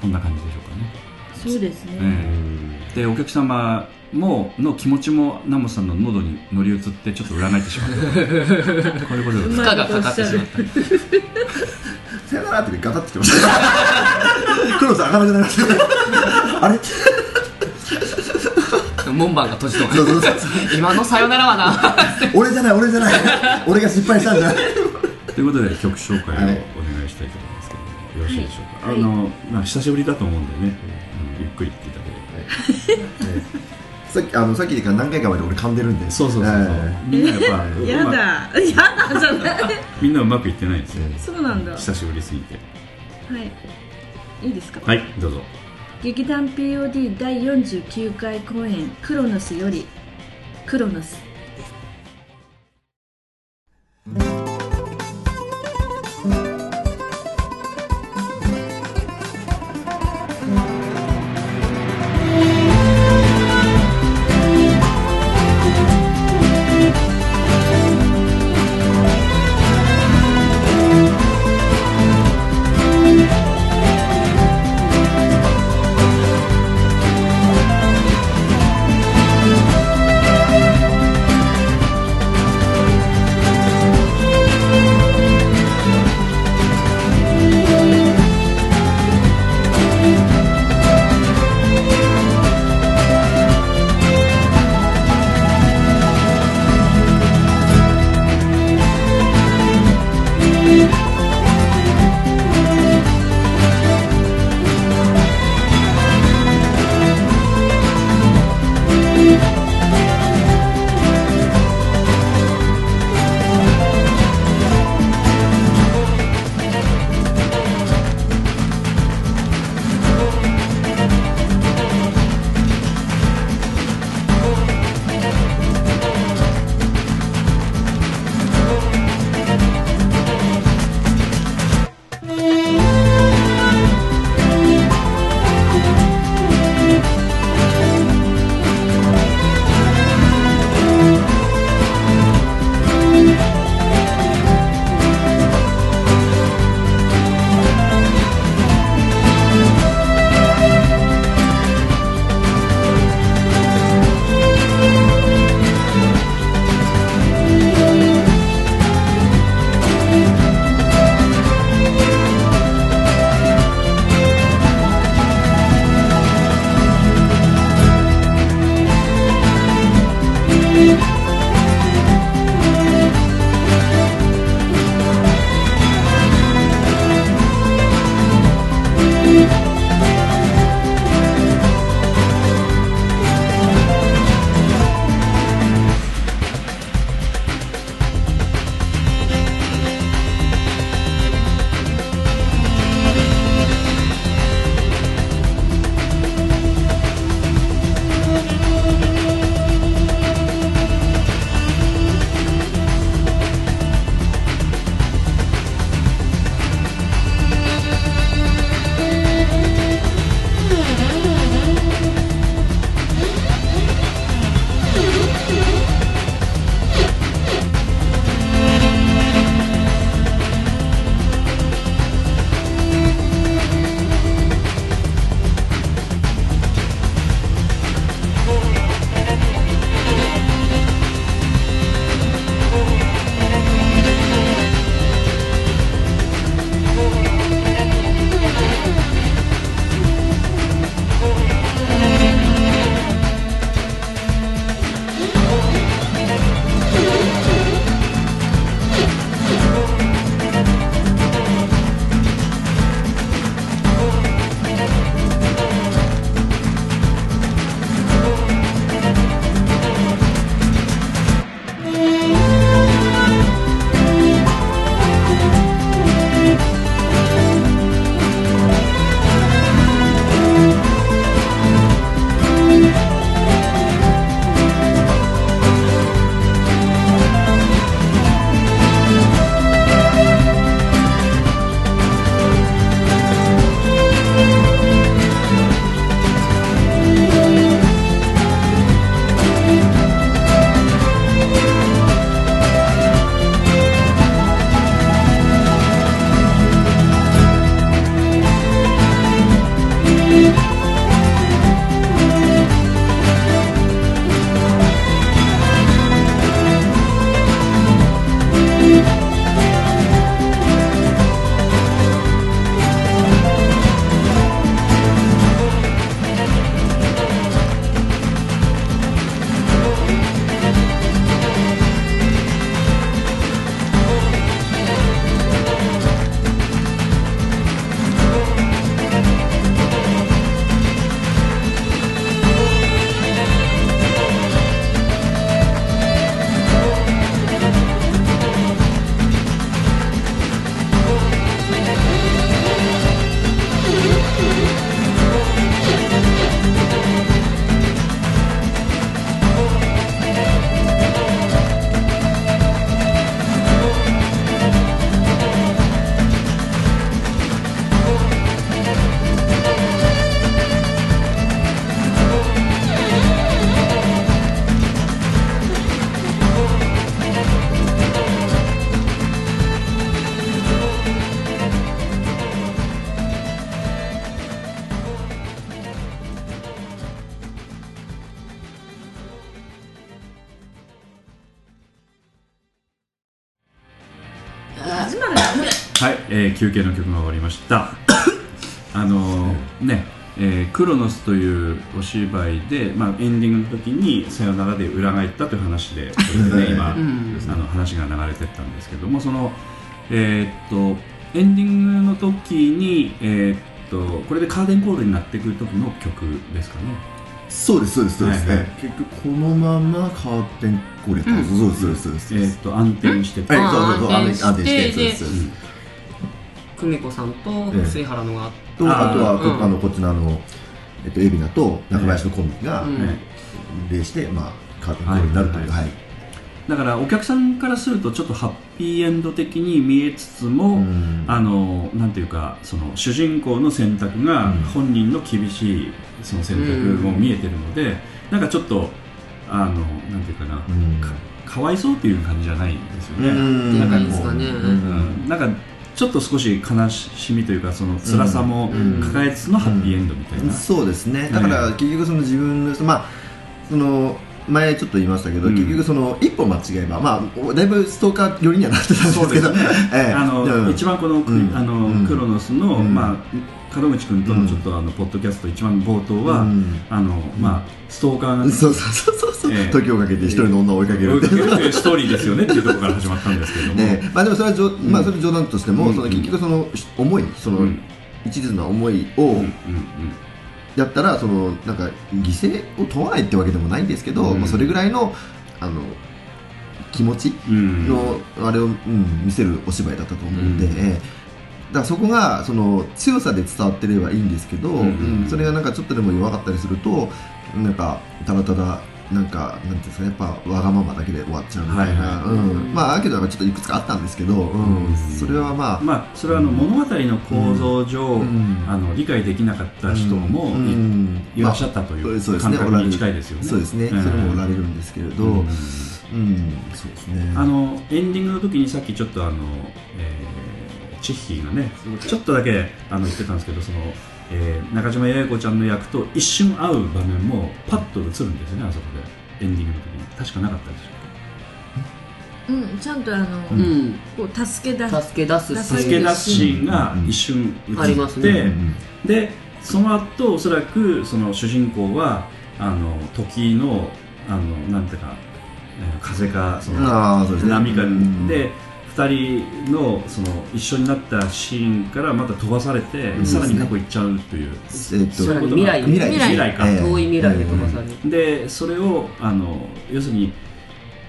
[0.00, 0.92] こんな感じでしょうかね。
[1.34, 3.00] そうですね、ええ。
[3.02, 7.90] でお客様もの気持ちもナモさんの喉に乗り移ってちょっと裏返ってしまう
[9.06, 9.50] こういうことです。
[9.50, 10.58] 負荷がかかってしまった。
[12.26, 13.48] さよならってガタってきました。
[14.78, 15.56] 黒さん開かなくなりまし
[16.60, 16.64] た。
[16.66, 16.78] あれ？
[19.12, 20.34] 門番が閉じとそうそうそう。
[20.76, 21.96] 今のさよならはな。
[22.34, 23.14] 俺じゃない俺じゃない。
[23.66, 24.56] 俺が失敗したんじゃない。
[25.34, 26.54] ということで曲紹介をおはい。
[26.96, 27.88] 願いしたいと思いますけども、
[28.18, 28.96] よろしいでしょうか、はい。
[28.96, 30.78] あのまあ、久しぶりだと思うんでね、
[31.38, 31.44] うん。
[31.44, 33.06] ゆっくり言っていただければ
[34.08, 36.10] さっきあのさっきから何回かまで俺噛んでるんで。
[36.10, 37.46] そうそうそうそう、えみんなやっぱ
[37.82, 38.12] やだ。
[38.12, 38.74] や
[39.12, 39.62] だじゃない。
[40.00, 41.72] みんなうまくいってないですよそうなんだ。
[41.72, 42.54] は久しぶりすぎて。
[42.54, 44.46] い。
[44.48, 44.80] いいですか？
[44.84, 45.42] はいどうぞ
[46.02, 49.86] 劇団 POD 第49回公演「クロノス」より
[50.66, 51.16] 「クロノス」
[386.00, 387.92] 「はい、えー休憩の曲が終わりました。
[388.92, 390.04] あのーね、
[390.36, 396.22] えークロノスというお芝居で、まあ、エンディングの時に「さよなら」で裏返ったという話でこ
[396.54, 397.38] れでね今、うん。
[397.48, 399.52] あの話が流れてったんですけどもその
[400.10, 400.98] えーっと
[401.34, 403.58] エンディングの時にえーっ
[403.90, 406.82] とこれでカーテンコールになってくる時の曲ですかね。
[407.48, 408.66] そうですそうですそうです、はいはい。
[408.82, 413.40] 結局このままカーテンコールやったそうですそうですそうですえーっと安定して。
[413.40, 415.65] て、はい、そうそうそう、あ安定安定して、でそうです、そうです。
[416.78, 420.40] 久美子さんとええ末原のがと、あーあとは、こうんあの、こっちのあの、
[421.04, 422.84] えっと、海老名と中林のコンビが
[423.90, 425.88] 礼して、まあ、カーテンコールになるという、ははい。
[425.88, 425.90] い。
[426.68, 431.24] だからお客さんからするとちょっとハッピーエンド的に見えつつも、うん。
[431.28, 434.52] あのなんていうかその主人公の選択がうん。
[434.74, 436.62] 本人の厳しいその選択
[437.00, 437.96] も見えてるので、
[438.30, 438.90] なんかちょっと
[439.48, 441.00] あのなんていうかな、うん。
[441.00, 441.12] か
[441.46, 443.78] かわいそうっていう感じじゃないですよね、うん。
[443.78, 445.28] なんかこうん。
[445.28, 445.48] なんか
[445.96, 449.00] ちょっと少し悲しみというかその辛さもうん。
[449.00, 451.30] 抱えつつのハッピーエンドみたいな、そうですね。
[451.32, 453.04] だから、結局その自分の、まあ、
[453.68, 454.18] その、
[454.48, 455.54] 前ちょっと言いましたけど、うん。
[455.54, 459.50] 結局その一歩間違えば、まあ、だいぶストーカー寄りにはなってたんですけど、
[459.92, 460.12] ええ。
[460.12, 461.50] あの、うん一番この,、うん。
[461.54, 462.06] あのうん。
[462.06, 462.94] クロノスの、うん。
[462.94, 463.16] まあ
[463.80, 466.64] 門口君とのちょっとあのポッドキャスト一番冒頭は、うん。
[466.88, 469.70] あのまあストーカーがねそうそうそうそう、ええ。
[469.70, 471.72] 時をかけて一人の女を追いかけるっていう。
[471.72, 475.94] ストーリーですよねっていうところから始まったんですけれども、ね まあ、でもそれはじょ、まあ、それ冗談としても、うん。
[475.94, 477.78] その結局その思いその、うん。
[478.24, 479.38] 一途な思いをうん。
[479.38, 479.46] うん
[480.76, 484.40] やったらそのなんか犠牲を問わないってわけでもないんですけど、うん。
[484.40, 485.12] まあ、それぐらいの
[485.58, 485.80] あの
[486.92, 490.72] 気持ちの、あれを、うん、見せるお芝居だったと思うんで、うん。
[490.78, 491.26] ええ
[491.66, 495.22] だからそこがその強さで伝わってればいいんですけど、うん。
[495.22, 497.08] うんそれがなんかちょっとでも弱かったりすると
[497.54, 498.80] なんかただただ
[499.12, 502.36] なんかなんていうんですかねやっぱわがままだけで終わっちゃうみたいな、はいはい。
[502.36, 502.74] うん。
[502.74, 504.86] まあだけどちょっといくつかあったんですけど、うん。
[504.86, 504.96] うん。
[504.96, 508.64] それはまあ、まあそれはあの物語の構造上、うん。
[508.68, 510.56] あの理解できなかった人も
[511.36, 513.44] い,、らっしゃったという感覚に近いですよね。
[513.44, 514.02] そうですね、うん。
[514.02, 515.44] それもおられるんですけれど、ううん。
[515.44, 515.46] ん
[516.74, 517.32] そうですね。
[517.36, 519.34] あのエンディングの時にさっきちょっとあの、
[519.98, 520.46] えー
[521.06, 523.78] チッヒーがねちょっとだけあの言ってたんですけどその、
[524.30, 528.86] えー中島八重子ちゃんの役と一瞬会う場面もパッと映るんですよねあそこ
[529.40, 529.44] で。
[529.44, 530.04] エンディングの時に。
[530.16, 530.80] 確かなかったでし
[532.48, 533.94] うんちゃんとあの、うん。
[534.16, 535.02] こう助け出す。
[535.08, 538.30] 助け出すょ助助け出すシーンが一瞬映って、ありますね。
[538.30, 538.74] うん
[539.06, 539.30] で
[539.62, 543.88] その後おそらくその主人公はあの時の
[544.28, 545.14] あのなんていうか、
[545.80, 546.80] えー風かその
[547.48, 548.28] 波かうん。
[548.28, 548.50] で
[548.96, 553.26] 2人のその一緒になったシーンからまた飛ばされて、うん。
[553.26, 560.32] さらに過去行っちゃうという、えっとそういうことが未来未来未来かええ遠い未来で飛ばされるでそれをあの要するに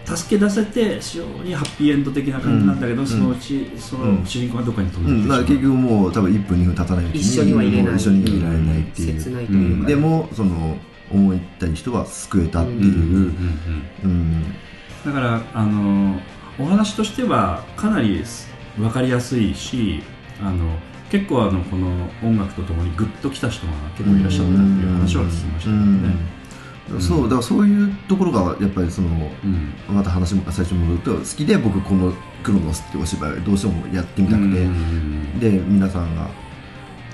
[0.06, 3.08] 助け出せて非常にハッピーエンド的な感じなんだけど、うん。
[3.08, 4.20] そのうちそうん。
[4.20, 5.20] の主人公がどっかに飛うん。
[5.20, 9.88] ん、でまう、結局もう多分1分2分経たないうちに一緒にはいれないもう一緒にいられないっていう、切ないというか。
[9.88, 10.78] でもその
[11.12, 12.92] 思いたい人は救えたっていう、うん。
[14.04, 14.12] うん。
[14.12, 14.44] うん。
[15.06, 16.20] だからあの
[16.60, 18.24] お話としてはかなり
[18.78, 20.03] 分かりやすいし
[20.41, 20.78] あの
[21.10, 25.78] 結構あのこの音楽とともにグッときた人が結構いらっしゃったっていう話は聞きましたね。
[26.89, 27.01] うん。
[27.01, 29.08] そうだからそういうところがやっぱりその
[29.43, 29.74] うん。
[29.88, 35.39] また話も最初に戻ると好きで僕この「クロノス」ってお芝居をどうしてもやってみたくて、うん。
[35.39, 36.30] で皆さんが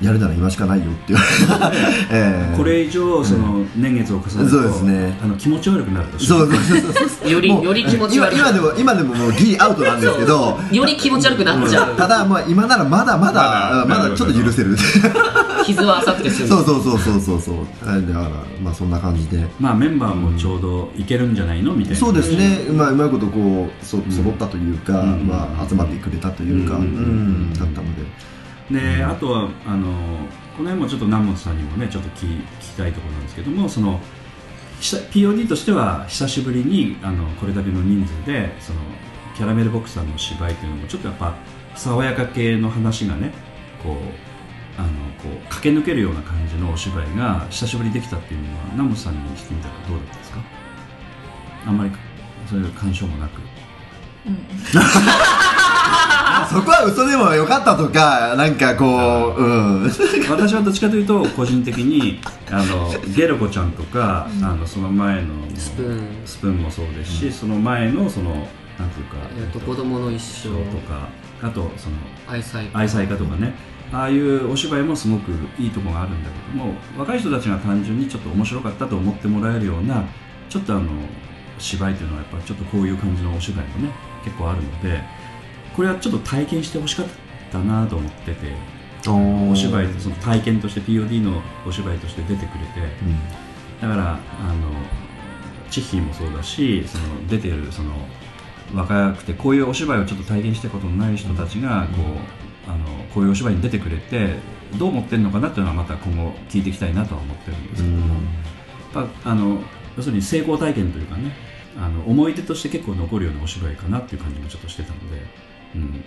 [0.01, 1.23] やるなら今しかないよって言わ
[1.69, 2.57] れて、 ええ。
[2.57, 5.19] これ以上その年月を重ねると、そうですね。
[5.23, 6.19] あの気持ち悪くなると。
[6.19, 6.49] そうそう。
[6.49, 11.95] そうそうよりより気持ち悪い今今でも今でももうギリアウトなんですけどより気持ち悪くなっちゃう。
[11.95, 14.75] ただまあ今ならまだまだまだまだちょっと許せる。
[15.65, 17.55] 傷は浅くて済むそうそうそうそうそうそう。
[17.85, 18.29] だから
[18.61, 19.45] まあそんな感じで。
[19.59, 21.73] まあメンバーもちょうどいけるんじゃないの？
[21.73, 21.99] みたいな。
[21.99, 25.25] そうですね、まあ、うまいことこうそ揃ったというか、うん。
[25.27, 26.85] まあ、集まってくれたというか、ううん。
[26.85, 27.53] ん。
[27.53, 28.03] だったので、
[28.71, 29.91] であとはあの
[30.57, 33.99] この辺もちょっと南本さんにもねちょっと聞聞きたいところなんですけどもその
[34.79, 38.79] 久 POD としては久しぶりにあのこれだけの人数でその
[39.35, 41.35] キャラメルボックスさんの芝居というのもちょっとやっぱ
[41.75, 43.31] 爽やか系の話がね
[43.81, 43.95] こう
[44.79, 44.89] あの
[45.21, 50.39] こう駆け抜けるような感じのお芝居が久しぶりにできたっていうのは南本さんにしてみたらどうだったですか？
[51.65, 51.91] あんまり
[52.49, 53.39] そういう干渉もなく
[56.49, 59.91] そこは嘘でもよかったとかなんかこううん。
[60.29, 62.19] 私はどっちかというと個人的に
[62.51, 66.07] あのゲロコちゃんとか、あのその前のスプーン。
[66.25, 70.49] スプーンもそうですし、その前のそのなんていうか、えっと子供の一生。
[70.49, 71.07] とか
[71.41, 71.95] あとその
[72.27, 73.53] 愛妻愛妻家とかね。
[73.91, 80.03] ああいうお芝居もすごくいいところがあるんだけども若い人たちが単純にちょっと面白かったと思ってもらえるような
[80.49, 80.89] ちょっとあの
[81.59, 84.99] 芝居というのはやっぱりちょっとこういう感じのお芝居もね結構あるので
[85.75, 87.05] これはちょっと体験してほしかっ
[87.51, 88.53] たなと思ってて
[89.07, 92.81] おお芝居その体験として POD のお芝居として出てくれて
[93.81, 94.71] だからあの
[95.69, 97.91] チッヒーもそうだしその出てるその
[98.73, 104.35] 若くてこういうお芝居をちょっと体験したことのない人たちがこうあのこういうお芝居に出てくれて
[104.77, 107.95] どう思ってるのかなっていうのはまた今後聞いていきたいなとは思ってるんですけど。
[107.95, 108.13] も、
[108.95, 109.59] やっぱあの
[109.97, 111.31] 要するに成功体験というかね
[111.77, 115.21] あの思い出として結構残るようなお芝居かなっていう感じもちょっとしてたので、
[115.75, 116.03] うん、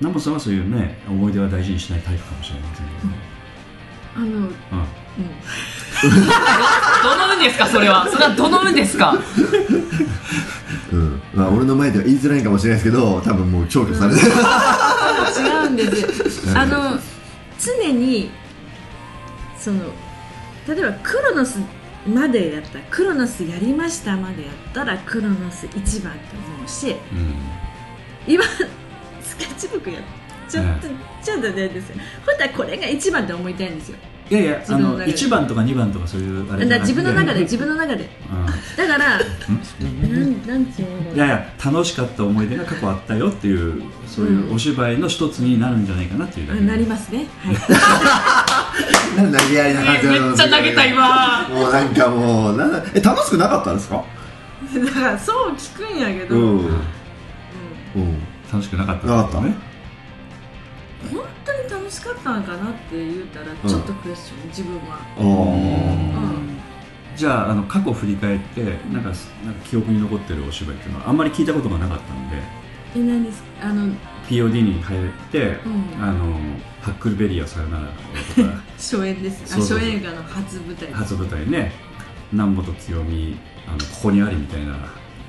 [0.00, 3.08] 南本さんはそういうね思い出は大事にしないタイプかもしれませんけど。
[3.08, 3.14] ね、
[4.16, 4.48] あの、うん、うん。
[7.02, 8.06] どの運ですかそれは？
[8.10, 9.16] それはどの運ですか？
[10.92, 11.22] うん。
[11.34, 14.28] まあ、俺の前では言いづらいかもしれないですけど多分もう消去されてる。
[14.28, 14.32] 違
[15.66, 15.90] うんで
[16.30, 16.58] すよ。
[16.58, 16.98] あの
[17.58, 18.30] 常に
[19.58, 19.78] その
[20.66, 21.58] 例えばクロノス
[22.06, 26.18] までやったらクロノスやりましたまでやったらクロノス一番と
[26.56, 27.34] 思うしうん
[28.26, 28.44] 今
[29.22, 30.02] スケッチブックやっ
[30.48, 30.88] ちゃって、
[31.22, 31.96] ちゃったんですよ。
[32.26, 33.98] 本当はこれが一番って思いたいんですよ。
[34.30, 35.12] いやいやあの自分の中で。
[35.12, 38.04] 1番とか2番とかそういうあれだから自分の中でで、自分の中で。
[38.04, 38.08] う
[38.78, 46.60] だからなんなんていうのん、いやいや楽しかった思い出が過去あったよっていうそういうお芝居の一つになるんじゃないかなっていうだけ。
[46.60, 47.26] あなりますね。
[47.40, 47.56] はい。
[49.32, 51.48] 投げやりな感じめっちゃ投げた今。
[51.48, 54.02] もうなんかもうなんだえ楽しくなかったんですか？
[54.72, 56.80] だからそう聞くんやけど、うんうんうん
[58.52, 59.40] 楽しくなかったなかった？
[59.40, 59.54] ね。
[61.10, 65.24] 本当に楽しかったのかなって言ったらちょっとクエスチョン、自分は、あー。
[65.24, 66.58] うん、
[67.16, 69.12] じゃああの過去を振り返ってなんかなんか
[69.64, 72.36] 記憶に残ってるお芝居っていうのはあんまり聞いたことがなかったんで。
[72.94, 73.48] え何ですか？
[73.68, 73.92] あの
[74.28, 76.02] POD に入って、うん。
[76.04, 76.32] あの
[76.82, 77.92] ハックルベリーをさよならと
[78.42, 78.62] か。
[78.76, 79.42] 初演です。
[79.44, 80.92] あそうそう初演映画の初舞台。
[80.92, 81.72] 初舞台ね。
[82.32, 83.36] 南本清美
[83.66, 84.74] あのここにありみたいな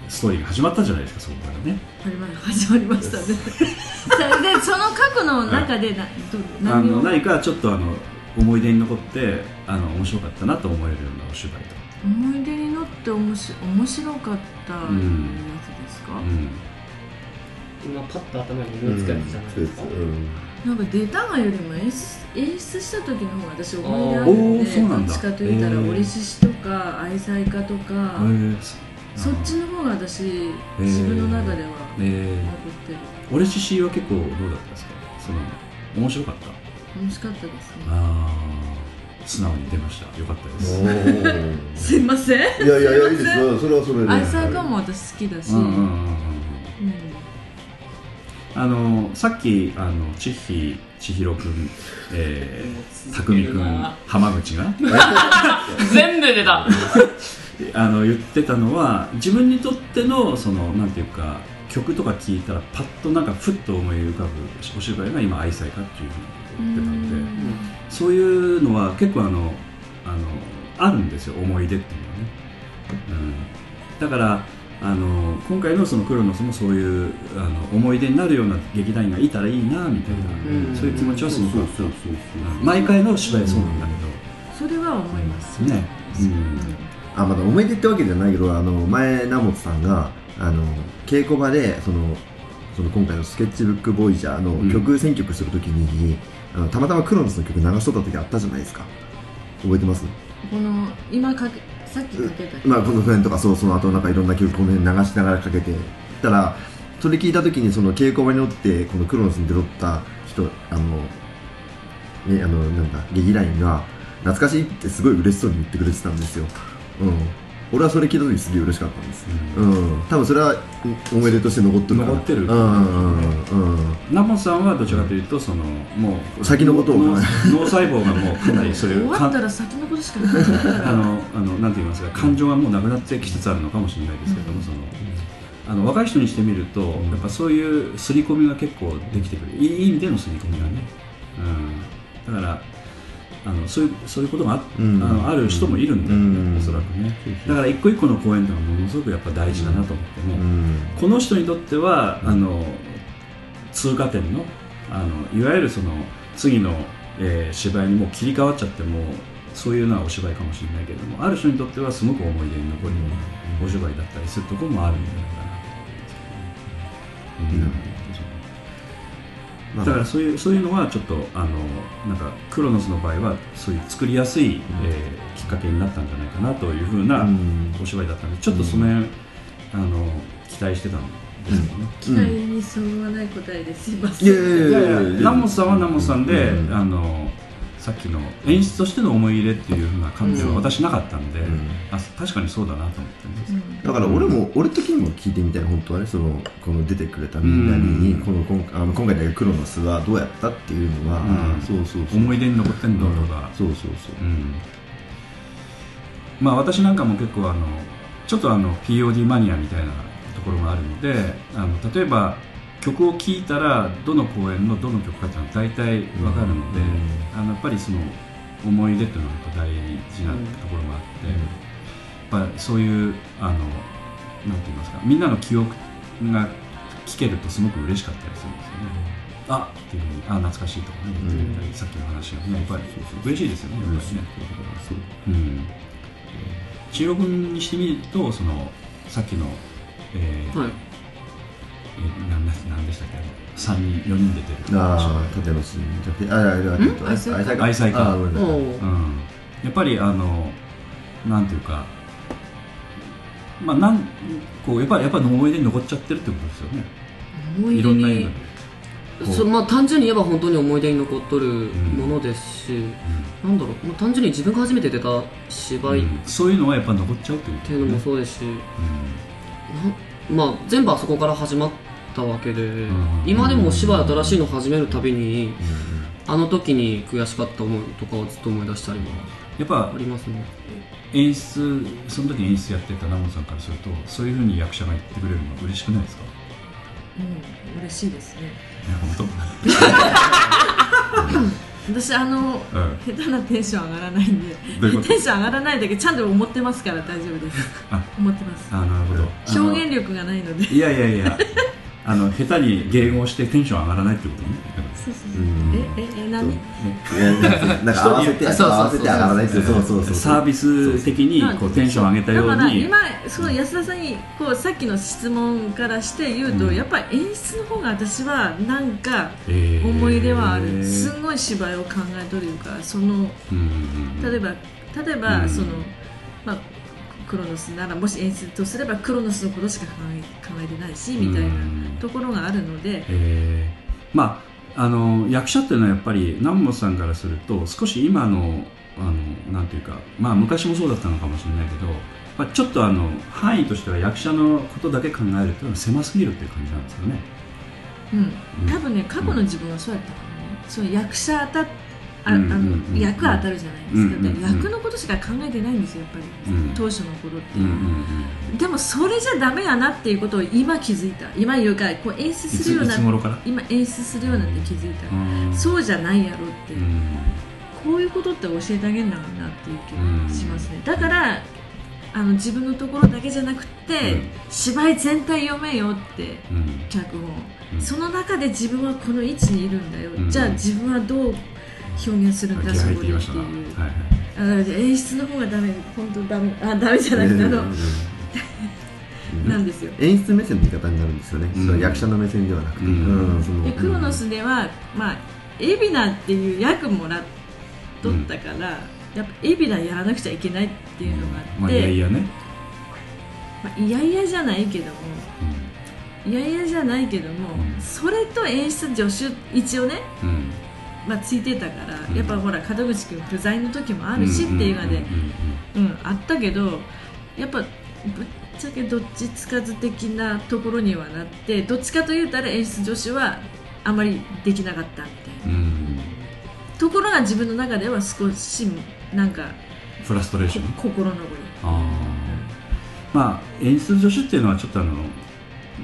[0.10, 1.80] ストーリーが始まったじゃないですかそこからね。
[2.04, 3.24] 始まり始まりましたね。
[4.44, 6.98] でその過去の中でなどあ何を？
[6.98, 7.96] の何かちょっとあの
[8.38, 11.70] 思い出に残ってあの面白かったなと思えるようなお芝居と。
[11.70, 11.76] か、
[12.06, 14.38] 思い出に乗っておもし面白かっ
[14.68, 14.92] たやつ
[15.84, 16.50] ですか、うん。
[17.86, 19.84] 今パッと頭に思いつくやつじゃないですか、
[20.66, 25.14] なんか出たがよりも演出演出した時の方が私思い出あるおんでーそうなんだ。
[25.14, 25.90] どっちかと言ったらへー。
[25.90, 28.58] 折り獅子とか愛妻家とか、えー
[29.16, 30.24] そっちの方が私
[30.80, 32.46] 自分の中ではえー。
[32.46, 32.98] 残ってる、
[33.32, 34.92] 俺獅子は結構どうだったですか？
[35.20, 35.40] その
[35.96, 37.00] 面白かった？
[37.00, 37.84] 面白かったですね。
[37.90, 40.20] ああ素直に出ました。
[40.20, 40.84] よかったです。
[41.94, 42.40] すいません。
[42.40, 42.48] いや
[42.80, 43.58] いやいやいいですよ。
[43.60, 44.10] それはそれで。
[44.10, 45.86] 愛妻家も私好きだし、うんうんうんうんうん。
[45.86, 46.14] うん。
[48.56, 51.70] あのさっきあの千尋千尋くん、
[52.14, 54.66] えー、匠くん浜口が？
[55.92, 56.68] 全部出た
[57.74, 61.40] あの言ってたのは自分にとってのそのなんていうか
[61.70, 64.30] 曲とか聴いたらパッとなんかふっと思い浮かぶ
[64.78, 69.54] お芝居が今愛妻家っていうふうに言ってたのでそういうのは結構あの
[70.06, 70.28] あの
[70.78, 72.26] あるんですよ思い出っていうのはね、
[73.10, 73.12] う
[73.96, 74.46] ん、だから
[74.82, 80.76] あの今回のそのクロノスもそういうあの思い出になるような劇団員がいたらいいなみたいな、うん。
[80.76, 82.12] そういう気持ちはすごくそうそうそう
[82.60, 83.94] うん毎回の芝居そうなんだけ
[84.60, 85.84] それは思います、どね、
[86.20, 90.64] うんあまだ思い出ってわけじゃないけどあの前名本さんがあの
[91.06, 92.16] 稽古場でその
[92.76, 94.68] その今回の「スケッチブックボイジャー」うん。
[94.68, 96.18] の曲選曲するときに、
[96.56, 98.84] あのたまたまクロノスの曲流しとった時あったじゃないですか。
[99.62, 100.04] 覚えてます？
[100.50, 105.72] この今かけさっきかけたまあこの辺とかそうその後なんかいろんな曲この辺流しながらかけて。
[106.22, 106.56] たら
[107.02, 110.82] それ聞いた時にその稽古場におってこのクロノスに出とった人あの
[112.34, 113.84] ねあのなんだ劇団員が
[114.20, 116.46] 懐かしいってすごい嬉しそうに言ってくれてたんですよ
[117.02, 117.14] うん。
[117.74, 119.26] 俺はそれ聞いた時すげえ嬉しかったんです
[119.58, 120.54] うん、多分それは
[120.86, 121.96] うん思い出として残ってる。
[121.96, 122.46] 残ってる。
[122.46, 123.96] うんうんうんうん。
[124.10, 127.20] 南本さんはどちらかというとそのもう先のことを脳脳
[127.66, 134.78] 細胞がもうかなりそれ終をわったら先のことしかなかったからあのあのなんて言いますか感情がもうなくなってきつつあるのかもしれないですけども、その
[135.68, 139.58] あの若い人にしてみると、やっぱそういう刷り込みが結構できてくる。
[139.58, 140.82] いい意味での刷り込みがね、
[142.28, 142.62] うん、だから
[143.46, 145.04] あのそういうそういうことがあ,、うん。
[145.04, 146.58] あのある人もいるんだよね、うん。
[146.58, 147.16] おそらくね。
[147.48, 150.78] だから一個一個の公演というのはものすごくやっぱ大事だなと思っても、うん。
[151.00, 152.66] この人にとってはあの
[153.72, 154.46] 通過点の
[154.92, 155.92] あのいわゆるその
[156.36, 156.74] 次の、
[157.20, 159.04] えー芝居にもう切り替わっちゃっても
[159.54, 162.94] そういうのはお芝居かもしれないけれどもある人にとってはすごく思い出に残る
[163.64, 165.50] お芝居だったりするところもあるんじゃないかなと
[167.40, 167.60] 思うん。
[167.60, 167.93] ですけど、まあ
[169.78, 171.48] だからそういうそういうのはちょっとあの
[172.08, 177.76] なんかクロノスの場合はそういう作りやすい、えーきっかけになったんじゃないかなというふうなうん。
[177.82, 179.10] お芝居だったのでちょっとその辺、
[179.74, 180.08] あの
[180.48, 181.02] 期待してたん
[181.44, 181.82] ですもん。
[181.82, 183.92] ね、期待にそぐわない答えです。
[183.92, 184.68] いませんいやいやいや。
[184.68, 186.74] いやいや南本さんは南本さんで、うん。
[186.74, 187.30] あの
[187.84, 191.70] さっきの演出としての思い入れっていうふうな観点は私なかったんで、ん。
[191.92, 193.84] あ確かにそうだなと思ってね、うん。
[193.84, 198.22] だから俺も俺的にも聞いてみたい本当はねそのこの出てくれたみんなに、うん。
[198.22, 201.20] この今あの今回のクロノスはどうやったっていうのは、
[202.14, 203.90] 思い出に残ってんのとか、そうそうそう。
[204.22, 204.56] うん。
[206.40, 207.68] まあ私なんかも結構あの
[208.28, 209.92] ちょっとあの POD マニアみたいな
[210.36, 211.16] ところもあるので
[211.54, 212.38] あの例えば
[212.84, 217.40] 曲を聴いたらどの公演のどの曲かっていうのは大体わかるので、うん。
[217.40, 218.00] あのやっぱりその
[218.66, 223.68] 思い出っていうのはやっぱ大事なところもあって、やっぱそういうあのなんて
[224.44, 225.74] 言いますかみんなの記憶
[226.26, 226.50] が
[227.06, 228.86] 聞けるとすごく嬉しかったりするんですよね。
[229.48, 229.72] あ。
[229.74, 232.84] っていうふうにあ懐かしいとかね言ってくれたり、さっきの話がねやっぱり
[233.24, 234.04] 嬉しいですよねやっぱりね。
[234.90, 235.68] そううん。
[236.92, 238.70] 千代君にしてみるとその
[239.08, 239.48] さっきの、
[240.16, 240.93] えーはい
[241.98, 243.18] えなんだなんでしたっけ？
[243.18, 243.26] あの
[243.56, 246.32] 3人4人出てるああ縦のシーンじゃなくて。
[246.32, 247.18] ああれだけど愛
[247.74, 248.16] 妻家？
[248.16, 248.20] う。
[248.20, 249.20] うん、
[249.64, 250.52] やっぱりあの
[251.28, 251.86] なんていうか
[253.64, 254.00] まあなん
[254.66, 256.84] こうやっぱりやっぱり思い出に残っちゃってるってことですよね。
[257.58, 257.84] い思い出に。
[257.84, 258.26] ろんな意味
[259.20, 262.84] で、そまあ、単純に言えば本当に思い出に残っとるものですし、
[263.44, 263.88] なんだろう。
[263.88, 266.20] もう単純に自分が初めて出た芝居っうん。
[266.26, 268.50] そういうのはやっぱ残っちゃうってことていうのもそうですし、な
[270.30, 271.72] まあ、全部あそこから始まっ
[272.16, 273.24] たわけで、ん。
[273.26, 275.54] 今でもお芝居新しいの始めるたびに、
[276.28, 279.06] あの時に悔しかった思いとかをずっと思い出したりは
[279.60, 280.44] やっぱありますね。
[281.14, 286.24] 演出その時に演出やってた南本さんからするとそういうふうに役者が言ってくれるのは嬉しくないですか？
[287.76, 288.42] うん嬉しいですね。
[288.88, 289.28] いや本
[291.90, 293.16] 私あの、うん。
[293.16, 294.56] 下手なテンション上がらないんで
[295.08, 297.58] テンション上がらないだけちゃんと思ってますから大丈夫です。
[297.92, 298.68] あ思ってます。
[298.70, 299.28] 当あなるほど。
[299.62, 300.66] 表現力がないので。
[300.66, 301.38] いやいやいや
[302.06, 304.48] あの下手に迎合してテンション上がらないってことね。
[304.94, 305.44] そうそう
[305.98, 306.50] えええ何
[307.84, 312.50] なんか合わせてそうそうそう合わせて上がらないってそうそうそうサービス的にこうテンション上げたように。
[312.52, 312.98] だから今
[313.28, 316.76] その安田さんにこうさっきの質問からして言うと、うん。
[316.76, 319.90] やっぱり演出の方が私はなんかえー。
[319.90, 321.92] 思い出はある、すんごい芝居を考
[322.22, 323.30] えとるいうかその
[324.22, 324.50] 例えば
[325.06, 325.50] 例えば、うん。
[325.50, 325.68] その
[326.46, 326.58] まあ
[327.34, 329.92] クロノスならもし演出とすればクロノスのことしか考
[330.62, 331.98] えてないしみたいなうん。
[332.00, 334.16] ところがあるので、えー。
[334.16, 334.44] ま
[334.76, 338.66] ああの役者っていうのはやっぱり南本さんからすると少し今の
[338.98, 339.14] あの
[339.52, 341.88] なんていうかまあ昔もそうだったのかもしれないけど、
[342.38, 347.20] まあ、ちょっとあの範囲としては役者のことだけ考えるというのは狭すぎるっていう感じなんですよね。
[348.14, 348.16] う
[348.66, 351.68] ん、多分ね過去の自分はそうやったかもね、その役者当たっ
[352.26, 356.74] あ、うんあの役当たるじゃないですか、役のことしか考えてないんですよやっぱり、うん。
[356.74, 357.60] 当初の頃って。
[357.60, 357.98] うんいううのは、
[358.54, 358.58] ん。
[358.58, 361.28] でもそれじゃダメやなっていうことを今気づいた。
[361.36, 362.96] 今言うかこう演出するような
[363.46, 365.56] 今演出するようになって気づいた、うん。
[365.56, 367.02] そうじゃないやろって、うん。
[367.84, 371.44] こういうことって教えてあげるんだろうなっていう気がしますね、だから
[372.14, 374.30] あの自分のところだけじゃなくて、うん。
[374.50, 376.82] 芝居全体読めよってうん。
[376.90, 377.28] 脚本、
[377.74, 377.82] うん。
[377.82, 380.30] その中で自分はこの位置にいるんだよ、うん。
[380.30, 381.36] じゃあ自分はどう
[381.94, 383.44] 表現するんだ気そこでっ合入ってきましてたいう。
[383.44, 384.42] な、はいはいあ
[384.80, 385.74] 演出の方がダメ。
[385.96, 386.52] 本当ダメ。
[386.62, 387.64] あダメじゃなくてあの、
[389.48, 389.92] なんですよ。
[390.00, 391.66] 演出目線の言い方になるんですよね、うん。
[391.68, 393.36] その役者の目線ではなくて、うん。
[393.36, 393.64] うんその。
[393.64, 395.18] でクロノスでは、まあ、
[395.60, 397.22] 海老名っていう役もらっ
[398.02, 398.80] とったから、
[399.16, 402.28] やっぱ海老名やらなくちゃいけないっていうのがあって、まあいやいやね、
[403.64, 404.92] まあいやいやじゃないけども
[406.26, 407.82] いやいやじゃないけども、うん。
[407.82, 410.02] それと演出助手一応ね、
[411.08, 412.16] まあ、ついてたから、うん。
[412.16, 414.98] やっぱほら門口君不在の時もあるしっていうので、
[415.76, 416.80] うんうんあったけど
[417.38, 417.68] やっぱぶっ
[418.60, 423.40] ちゃけどっちつかず的なところにはなってどっちかというたら演出助手は
[423.84, 425.60] あまりできなかったみたいな。
[426.78, 428.68] ところが自分の中では少し
[429.14, 429.48] なんか
[430.04, 430.74] フラストレーション？
[430.74, 431.28] 心残り。
[433.14, 434.94] まあ演出助手っていうのはちょっとあの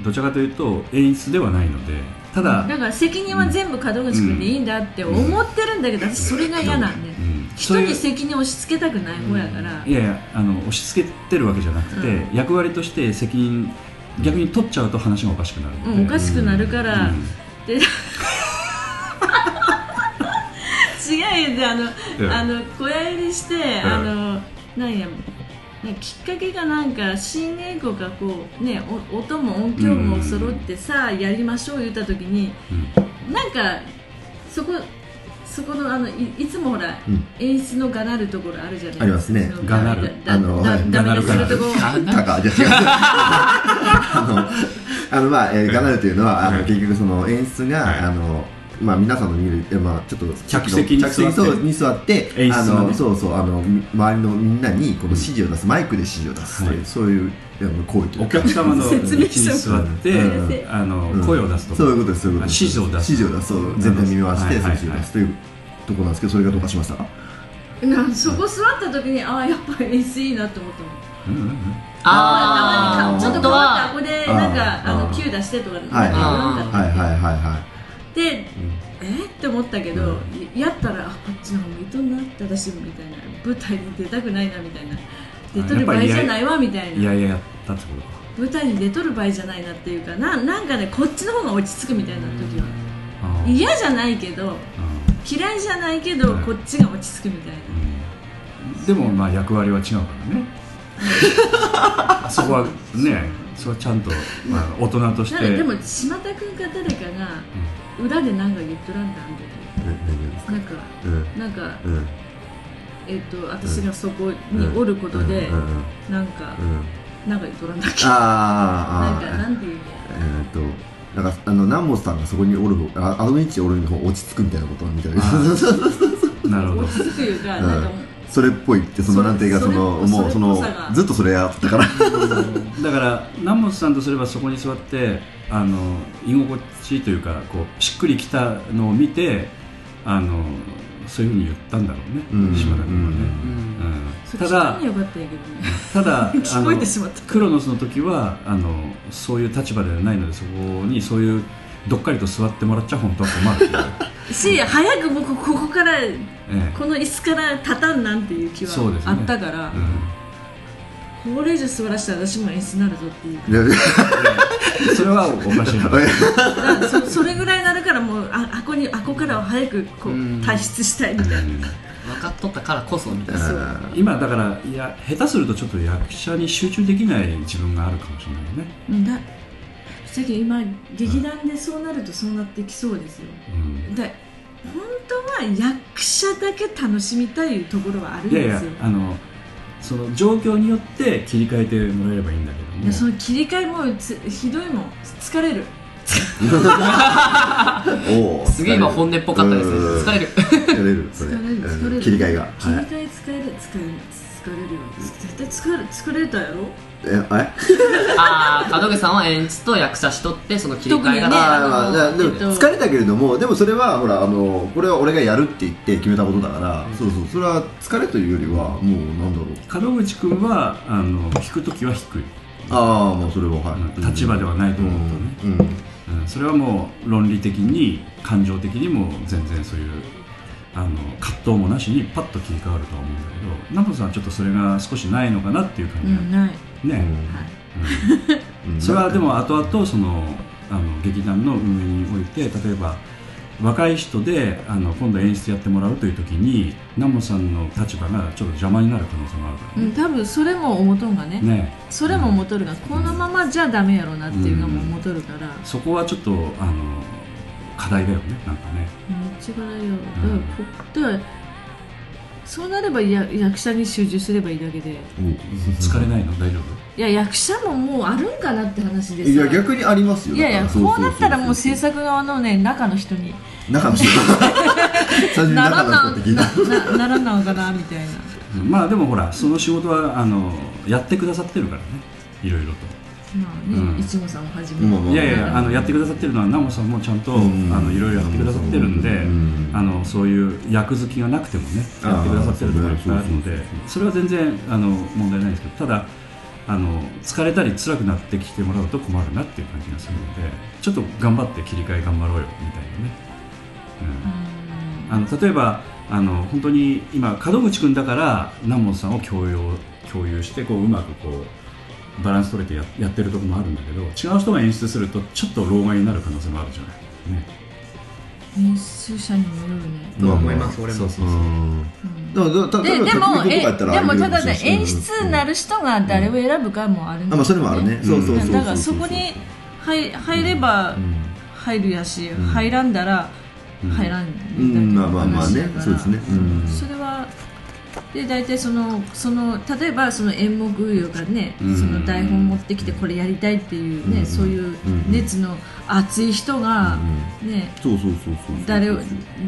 [0.04, 1.94] どちらかというと演出ではないので
[2.34, 7.50] ただ、だから責任は全部門口君でいいんだって思ってるんだけど、私それが嫌なんで、うん。
[7.56, 13.72] 人に責任を押し付けたくない方やから、いやいやあの押し付けてるわけじゃなくて、う役割として責任
[14.22, 16.02] 逆に取っちゃうと話がおかしくなるう。
[16.02, 17.24] ん、おかしくなるから、うん。
[17.66, 17.74] で
[21.10, 21.56] 違うよ。
[21.56, 22.30] であの、うん。
[22.32, 24.40] あの小屋入りして、あの
[24.76, 25.06] なんや
[25.84, 28.82] なんかきっかけがなんか新英語がこうね
[29.12, 32.52] お音も音響も揃ってさあやりましょう言った時に
[33.32, 33.80] なんか
[34.50, 34.72] そこ
[35.50, 37.26] そこのあのいいつもほら、うん。
[37.40, 39.52] 演出のがなるところあるじゃないありますね。
[39.64, 40.12] がなる。
[40.24, 41.32] だあのはいだダメにす。
[41.32, 41.98] るところ あ
[44.28, 44.48] の
[45.10, 46.66] あのまあ、えー、ガナルというのは、あのはい。
[46.66, 47.98] 結局その演出が、はい。
[47.98, 48.44] あの
[48.80, 51.22] まあ皆さんの見るえまあちょっと客席に座って。
[51.22, 56.86] 客席に座ってあのそうそうあのみ周りのみんなにこの指示を出す、マイクで指示を出すという、はい。
[56.86, 60.70] そういうあの行為おか客様の説明に座って、うん。
[60.70, 61.26] あのうん。
[61.26, 62.62] 声を出すとそういうことですそういうことです。
[62.62, 63.12] 指示を出す。
[63.12, 63.48] 指示を出す。
[63.48, 65.28] そう全体耳回して、指示を出すという
[65.86, 66.94] ところなんですけどそれがどうかしました？
[66.94, 67.06] か
[67.82, 70.82] なそこ座った時にああやっぱり演出いいなって思った
[71.30, 71.56] もんうんうんうん。
[72.04, 73.00] あー。
[73.00, 76.78] たまにかちょっと変わったここでなんかあの Q 出してとかなんかはい言わんかった。
[76.78, 77.70] はいはいはいは
[78.14, 78.44] で、
[79.00, 79.04] え？
[79.04, 80.18] ーって思ったけど、
[80.54, 83.16] やったらあこっちの方向いとんなって私もみたいな。
[83.44, 84.96] 舞台に出たくないなみたいな。
[85.54, 87.02] 出とる場合じゃないわみたいな。
[87.02, 92.64] いやいややったってことか舞台に出とる場合じゃないなっていうかななんかねこっちの方が落ち着くみたいな時は
[93.46, 94.56] 嫌じゃないけどうん
[95.28, 97.58] 嫌いじゃないけど、うんこっちが落ち着くみたいな、
[98.78, 100.44] うんでもまあ役割は違うからね
[102.30, 102.64] そこは
[102.94, 103.24] ね
[103.56, 104.10] そこはちゃんと、
[104.48, 107.42] まあ、大人としてでも島田君か誰かが
[107.98, 111.38] 裏で何か言っとらんかあん時いなんかうん。
[111.40, 112.06] なんか、うん。
[113.08, 115.48] えっと私がそこにおることで、
[116.10, 117.30] なんか、うん。
[117.30, 118.04] なんか言っとらんだっけ？
[118.04, 119.80] なんかなんていうの
[120.10, 120.46] えーっ
[121.14, 125.22] となんかあの南本さんがそこにおる方ああの位置におる方が落ち着くみたいなことみたいな。
[126.56, 126.82] なるほど。
[126.82, 127.90] 落ち着くいうか、うんなんか
[128.30, 130.62] それっぽいってそのなんていうかそそのもうその
[130.92, 131.84] ずっとそれやったから。
[131.84, 135.20] だから南本さんとすればそこに座って
[135.50, 135.96] あの
[136.26, 139.48] 居心地というかこうしっくりきたのを見て
[140.04, 140.44] あの
[141.06, 143.16] そういうふうに言ったんだろうね、うん島田君はね、
[144.32, 144.38] うん。
[144.38, 144.78] ただ
[145.92, 147.20] ただ あ聞こえのてしまった。
[147.22, 148.68] クロノスの時はあの
[149.10, 151.42] そういう立場ではないのでそこにそういう
[151.88, 156.14] どっかりと座ってもらっちゃ本当は困るっていう、し早くもうこここからえ
[156.52, 156.72] え。
[156.76, 158.72] この椅子から立たんなんていう気は
[159.04, 163.40] あったから、うこれ以上座らせたら私も演出になるぞっていう。
[163.48, 163.78] いやい
[164.88, 164.92] や。
[164.92, 165.90] ん、それはおかしい話
[166.36, 170.40] だからそそれぐらいになるからもうああこにあこからは早くこううん。
[170.40, 171.60] 退出したいみたいな、うん。
[171.60, 171.70] 分
[172.20, 173.80] かっとったからこそみたいな。
[173.94, 179.20] 今だからいや下手するとちょっと役者に集中できない自分があるかもしれないよね、うんだ
[180.12, 180.60] さっき今
[180.96, 183.26] 劇団でそうなるとそうなってきそうですよ。
[183.54, 183.58] う
[183.90, 183.94] ん。
[183.94, 184.12] で
[184.64, 184.72] 本
[185.08, 185.14] 当
[185.44, 189.16] は役者だけ楽しみたいところはあるんいやいやですよあの
[189.80, 192.84] その状況によって切り替えてもらえればいいんだけども。
[192.84, 194.84] でその切り替えもつひどいもん。
[195.20, 195.64] 疲れる。
[198.50, 199.76] すげえ今本音っぽかったですね。
[199.76, 200.26] うん疲れる。
[200.28, 201.30] 疲れるそれ。
[201.30, 201.96] 疲れる疲れる。
[201.96, 202.42] うん切り替えが。
[202.42, 202.52] はい。
[202.58, 203.08] 切り替え疲れる疲れる。
[204.44, 204.80] 疲れるよ。
[204.98, 206.56] 絶対疲れ疲れたやろ
[207.04, 207.48] えあれ？
[208.18, 218.82] ああ門口さんは演出と役者しとってその切り替えがあーまあでもえっと疲れたけれどもでもそれはほらあのこれは俺がやるって言って決めたことだからそうそうそれは疲れというよりはもう
[219.22, 219.46] なんだろ
[219.80, 219.90] う。
[219.90, 222.24] 門口君はあの弾く時は低い、
[222.70, 224.00] ああもうそれははい。
[224.02, 225.10] うん立場ではないと思うとね。
[225.44, 225.58] うんうん。
[226.22, 229.90] うん、それはもう論理的に感情的にも全然そういう
[230.74, 230.88] あの
[231.20, 236.50] 葛藤もなしにパッと切り替わるとは思うんだけど南本さんはちょっとそれが少しないのかなっていう感じが、うんない
[236.84, 237.04] ね、はい。
[238.66, 238.74] うん。
[238.74, 238.80] うん。
[238.80, 240.24] それはでも後々その
[240.70, 242.96] あの劇団の運営において例えば
[243.62, 249.86] 若い人であの今度演出やってもらうという時に南本さんの立場がちょっと邪魔になる可能性もあるからね。
[249.86, 251.40] うん、多分それも思とんがね。
[251.40, 251.72] ね。
[251.90, 256.34] それも思とるが、このままじゃダメやろうなっていうのも思とるから、そこはちょっとあ
[256.66, 256.72] の
[257.76, 258.88] 課題だよねなんかね。
[259.08, 259.94] めっちゃ辛いよ。
[260.22, 261.39] だからこだから
[262.50, 264.96] そうなればや役者に集中すればいいだけで。
[265.78, 266.32] 疲れないの？
[266.32, 266.62] 大丈夫？
[266.96, 269.30] いや役者ももうあるんかなって話です。
[269.30, 270.34] いや逆にありますよ。
[270.34, 273.32] いやいやこうなったらもう制作側のね中の人に。
[273.66, 274.04] そ中の人
[275.54, 278.04] なら中なななならんのかなみたいな。
[278.64, 280.52] まあでもほらその仕事はあの
[280.88, 281.86] やってくださってるからね。
[282.42, 282.78] いろいろと
[283.38, 287.72] まあいちごさんをはじめ、いやいやあのやってくださってるのは南本さんもちゃんと、うん。
[287.72, 289.60] あのいろいろやってくださってるんで、うん。
[289.72, 296.06] あのそういう役付きがなくてもねやってくださってるところがいっぱいあるのでそれは全然あの問題ないですけどただ
[296.66, 300.42] あの疲れたり辛くなってきてもらうと困るなっていう感じがするので
[300.80, 303.14] ちょっと頑張って切り替え頑張ろうよみたいなね、
[305.08, 309.58] うん、あの例えばあの本当に今門口君だから南本さんを共有
[310.10, 311.59] 共有してこううまくこう
[312.22, 316.92] バランス取れてややってるところもあるんだけど違う人が演出するとちょっと老害になる可能性もあるじゃない、
[317.32, 317.46] ね、
[318.58, 319.80] 演出者にもよるね、
[320.18, 320.98] と思います俺も。
[320.98, 321.36] そうそうそう。
[321.36, 321.40] うん。
[321.42, 322.34] うん。
[322.34, 328.00] だからたでもえでもただね演出になる人が誰を選ぶかもあるんだよあまあそれもあるね。
[328.02, 329.32] そうそうだからそこに
[329.80, 331.16] 入入ればうん
[331.54, 332.34] 入るやし、ん。
[332.46, 333.28] 入らんだら
[333.84, 334.94] うん入らんだけうん。
[334.94, 335.70] まあまあまあね。
[335.80, 336.18] そうですね。
[336.28, 336.32] う
[336.64, 336.68] ん。
[336.68, 337.26] それは
[338.14, 341.76] で大体そのその例えばその演目がね、うん。
[341.76, 344.26] その台本持ってきてこれやりたいっていうね、うん。
[344.26, 344.76] そういう
[345.08, 345.56] 熱の
[345.86, 346.98] 熱い人が、
[347.42, 348.56] ねそうそうそうそう。
[348.66, 348.98] 誰を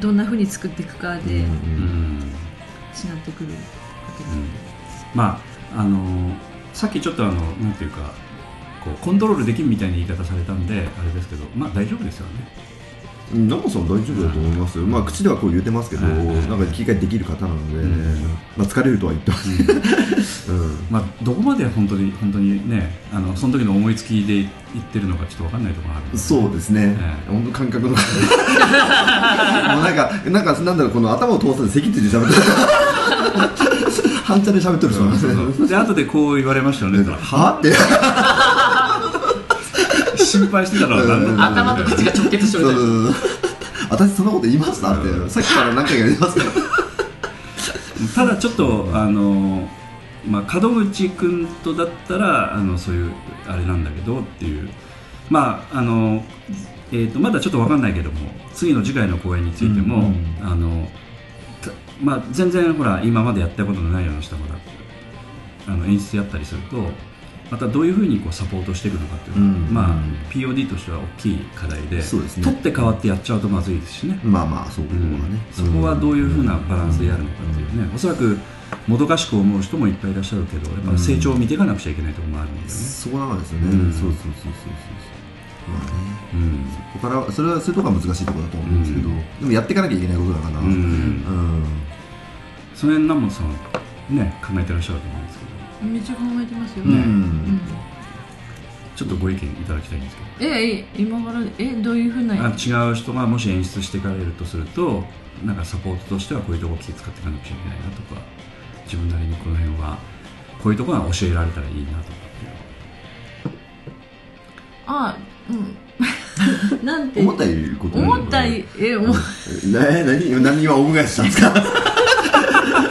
[0.01, 1.45] どんな風に作っていくかで違うん。
[1.45, 2.33] うん
[3.15, 3.57] ってくるわ
[4.17, 5.41] けです、ま
[5.75, 6.37] ああの
[6.75, 8.13] さっきちょっとあのなんていうか
[8.85, 12.49] こうコントロールできるみたいな言い方されたんであれですけどまあ大丈夫ですよね
[13.35, 18.23] ナモさん大丈夫だと思いますよ、まあ、口ではこう言ってますけど、はいなんか切り替えできる方なので、ん。
[18.57, 20.77] まあ、疲れるとは言ってます、うん。
[20.91, 24.49] まあどこまで本当に本当にねあのその時の思いつきで言っ
[24.93, 27.33] てるのかちょっとわかんないところがあるそうですね、ええ。
[27.33, 27.91] 本当感覚の。
[27.93, 27.99] もう
[29.83, 32.43] なんかなんかなんだろうこの頭を通さず席ついて喋ってる。
[34.25, 35.35] 半チャで喋ってる人なんですね。
[35.35, 35.69] そうそう。
[35.69, 37.05] で後でこう言われましたよね。
[37.05, 37.59] は？
[37.59, 37.73] って
[40.39, 43.33] 心配してたのは頭と口が直結してそうるそうそう。
[43.91, 46.51] 私そんなこと言いましたって、うんさっきから何回か言いますから
[48.27, 49.69] ただちょっとあの、
[50.27, 53.13] まあ、門口君とだったらあのそういう
[53.47, 54.71] あれなんだけどっていう。
[55.31, 56.23] まああの、
[56.93, 58.19] えー、とまだちょっと分かんないけども
[58.53, 60.89] 次の次回の公演についても、うんうんあの
[61.63, 61.71] た
[62.03, 64.43] まあ、全然ほら今までやったことのないような人が
[65.69, 66.91] あの演出やったりすると
[67.53, 69.75] またどういうふうにこうサポートしていくのかっていうのは、うん。
[69.75, 69.97] まあ、
[70.31, 72.45] POD としては大きい課題でそうですね。
[72.45, 74.19] 取って変わってやっちゃうとまずいですしね。
[74.25, 78.39] まあまあそことはね、そこはどういうふうなバランスでやるのかっていうね、おそらく
[78.89, 83.93] もどかしく思う人もいっぱいいらっしゃるけどやっぱ成長を見ていかなくちゃいけないところもあるんだよね、そこなんですよね、うん。
[83.93, 84.53] そうそうそうそうそう。
[85.69, 85.93] まあね。
[86.33, 86.65] うん。
[86.95, 89.17] ここからそれはそういうところが難しいところだと思うんですけど、うん。
[89.41, 90.71] でもやっていかなきゃいけないことだから、ううん。
[90.73, 91.65] ん
[92.75, 93.55] その辺南本さんは
[94.09, 95.22] ね考えてらっしゃると思う？
[95.83, 96.93] めっちゃ考えてますよ、うん。
[96.93, 97.61] うん。
[98.95, 100.51] ちょっとご意見いただきたいんですけど。
[100.53, 105.05] ええ今からえどういうふうなあ違う人がもし演出していかれるとすると
[105.45, 108.21] なんかサポートとしてはこういうとこ気使っていかなくちゃいけないなとか
[108.85, 109.99] 自分なりにこの辺は
[110.63, 112.05] こういうところが教えられたらいいなとかっ
[113.43, 113.57] ていう。
[114.87, 115.17] あ
[115.51, 115.77] うん。
[116.85, 117.21] なんて。
[117.21, 121.55] 思ったいうこと思ったいえ思な何何今オウム返ししたんですか？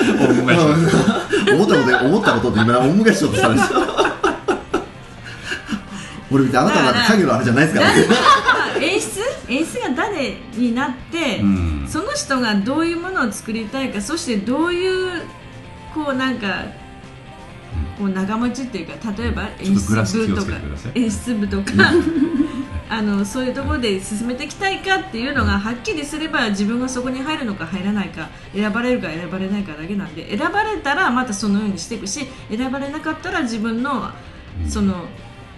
[0.01, 0.57] 大昔
[1.53, 3.79] 思ったこと思ったことって今オウム返ししようとしたんですよ
[6.31, 8.05] 俺見てあなたなんか影のあれじゃないですからね
[8.81, 15.23] 演出演出が誰になって、うんその人がどういうものを作りたいかそしてどういう
[15.93, 16.63] こうなんか
[17.99, 20.57] こう長持ちっていうか例えば演出部とか
[20.95, 21.73] 演出部とか
[22.93, 34.09] あのそういうところで進めていきたいかっていうのがはっきりすれば自分がそこに入るのか入らないか選ばれるか選ばれないかだけなんで選ばれたらまたそのようにしていくし選ばれなかったら自分の
[34.67, 35.05] その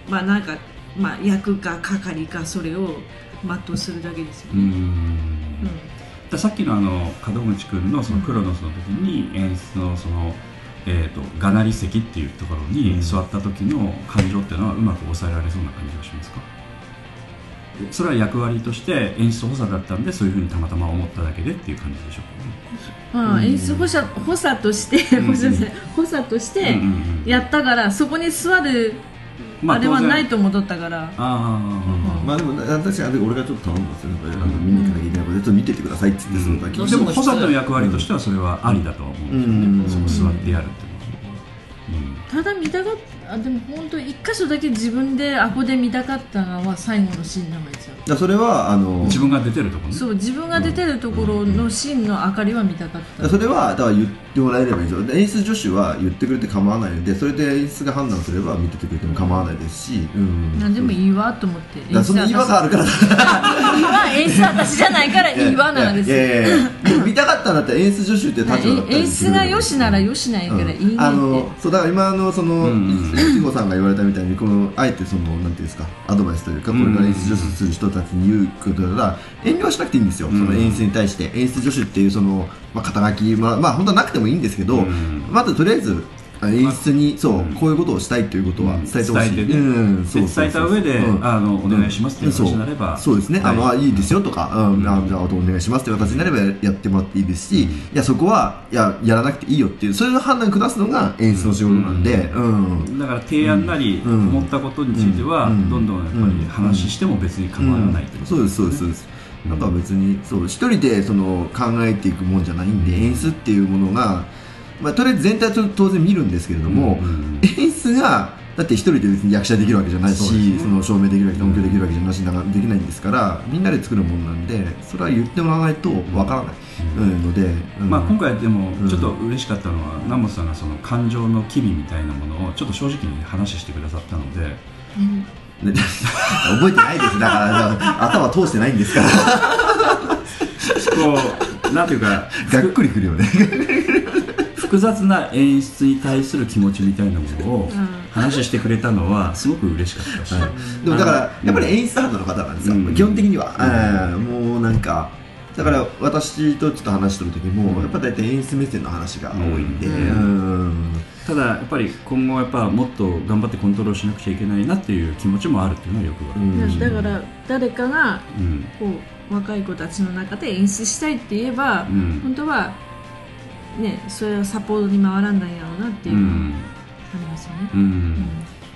[0.08, 0.56] まあなんか
[0.96, 2.98] まあ役か係かそれを
[3.44, 4.62] 全うするだけですようね。
[4.62, 4.66] ん。
[4.66, 5.20] うん。
[6.30, 10.32] ださっきのあの門口君のそのクロノスの時に演出のその、
[10.86, 16.53] えー、とがなり席っていうところに座った時の感情っていうのはうまく抑えられそうな感じがしますか？
[17.90, 22.54] それは役割として演出補佐だったんでそういうふうにたまたま思っただけでっていう感じでしょうかね。
[23.12, 25.26] まあ、演出補佐補佐として、ん。
[25.94, 26.84] 補佐としてうんうん
[27.22, 28.94] うんやったから、そこに座る
[29.66, 31.58] あれはないと思っとったから、ああ、
[32.26, 36.80] まあでも私は俺がちょっと頼んだんですよ、あの見に行かなきゃいけないのでちょっと見ててくださいって言ってその時。
[36.80, 36.90] うん。
[36.90, 40.08] でも補佐の役割としてはそれはありだとは思うんですよね、うん。
[40.08, 40.92] そこ座ってやるっていう
[42.02, 48.16] のは、ただ見たかったあでも本当一箇所だけ自分でアポで見たかったのは最後のシーンなんですよ。
[48.16, 49.94] それはあのうん、自分が出てるところね。
[49.94, 61.94] そう自分が出てるところのシーンの明かりは見たかった、それはだから言ってもらえればいいんですよで演出助手は言ってくれて構わないのでそれで演出が判断すれば見ててくれても構わないですし、うん、なんでもいいわと思って。
[61.94, 62.84] だその違和があるから。
[62.84, 67.00] いいわ演出私じゃないからいいわなんですよ。
[67.06, 73.30] 見たかったんだったら演出助手って立場だったら演出がよしならよしないからいいねって、あのそうだから今のそのうんうん。
[73.30, 80.38] いちごさんが言われたみたいにこのあえてそのなんていうんですかアドバイスというかこれから演出助手する人たちに言うことなら遠慮はしなくていいんですよ、うん。
[80.38, 85.24] その演出に対して演出助手っていうその、まあ、肩書きまあ、まあ本当はなくてもいいんですけど、うん。
[85.30, 87.54] まずとりあえずあ演出にそう、うん。
[87.54, 90.04] こういうことをしたいということは伝えてほしい、うん。
[90.04, 91.26] 伝えた上で、うん。
[91.26, 93.78] あのお願いしますっていう話になれば、そうですね、あのはい。
[93.78, 94.82] あいいですよとか、うん。
[94.82, 94.88] うん。
[94.88, 102.98] あじゃあお願いしますっていう形になればやってもらっていいですし、いやそこはいややらなくていいよっていうそういう判断を下すのが演出の仕事なんで、うん。
[102.98, 104.28] だから提案なり、うん。
[104.28, 105.70] 思ったことについては、うん。
[105.70, 109.08] どんどんやっぱり話しても別に構わないというそうですそうですそうです。
[109.48, 109.58] なん。
[109.58, 114.24] か別にそう一人でその考えていくもんじゃないんで、演出っていうものが、
[114.80, 126.54] まあ、とりあえず全体と当然見るんですけれども、うん演出がだって一人で別に役者できるわけじゃないしそ,、の照明できるわけ音響できるわけじゃなしなできないんですからみんなで作るものなんでそれは言ってもらわないとわからない、
[126.96, 127.22] うん。
[127.22, 127.42] ので、
[127.80, 127.90] うん。
[127.90, 134.56] まあ、今回でもうんちょっと嬉しかったのは、南本さんがその感情の機微みたいなものをちょっと正直に話してくださったので。
[135.62, 135.72] ね
[136.60, 137.18] 覚えてないです。
[137.18, 137.34] だか
[137.78, 139.08] ら頭通してないんですから。
[140.94, 141.18] こ
[141.70, 143.28] うなんていうか がっくりくるよね
[144.64, 148.04] 複雑な演出に対する気持ちみたいなものをうん。
[148.14, 150.24] 話してくれたのはすごく嬉しかった。
[150.24, 150.34] し、
[150.84, 152.94] でもだからやっぱり演出ハンドの方なんですよ、うん。
[152.94, 153.56] 基本的には、
[154.14, 154.24] うん。
[154.52, 155.10] もうなんか
[155.56, 157.82] だから私とちょっと話してる時も、うん。
[157.82, 159.94] やっぱ大体演出目線の話が多いんで、うん。
[159.94, 160.92] うん。
[161.26, 166.78] ただやっぱり今後やっぱもっと頑張ってコントロールしなくちゃいけないなっていう気持ちもあるっていうのはよくわかる、うん。
[166.78, 168.64] だから誰かがうん。
[168.78, 168.86] こ
[169.30, 172.20] う若い子たちの中で演出したいって言えば、うん。
[172.22, 172.72] 本当は
[173.78, 176.52] ねそれはサポートに回らんだんやろうなっていううのはん。
[177.14, 177.70] ありますよね。
[177.74, 178.26] うん。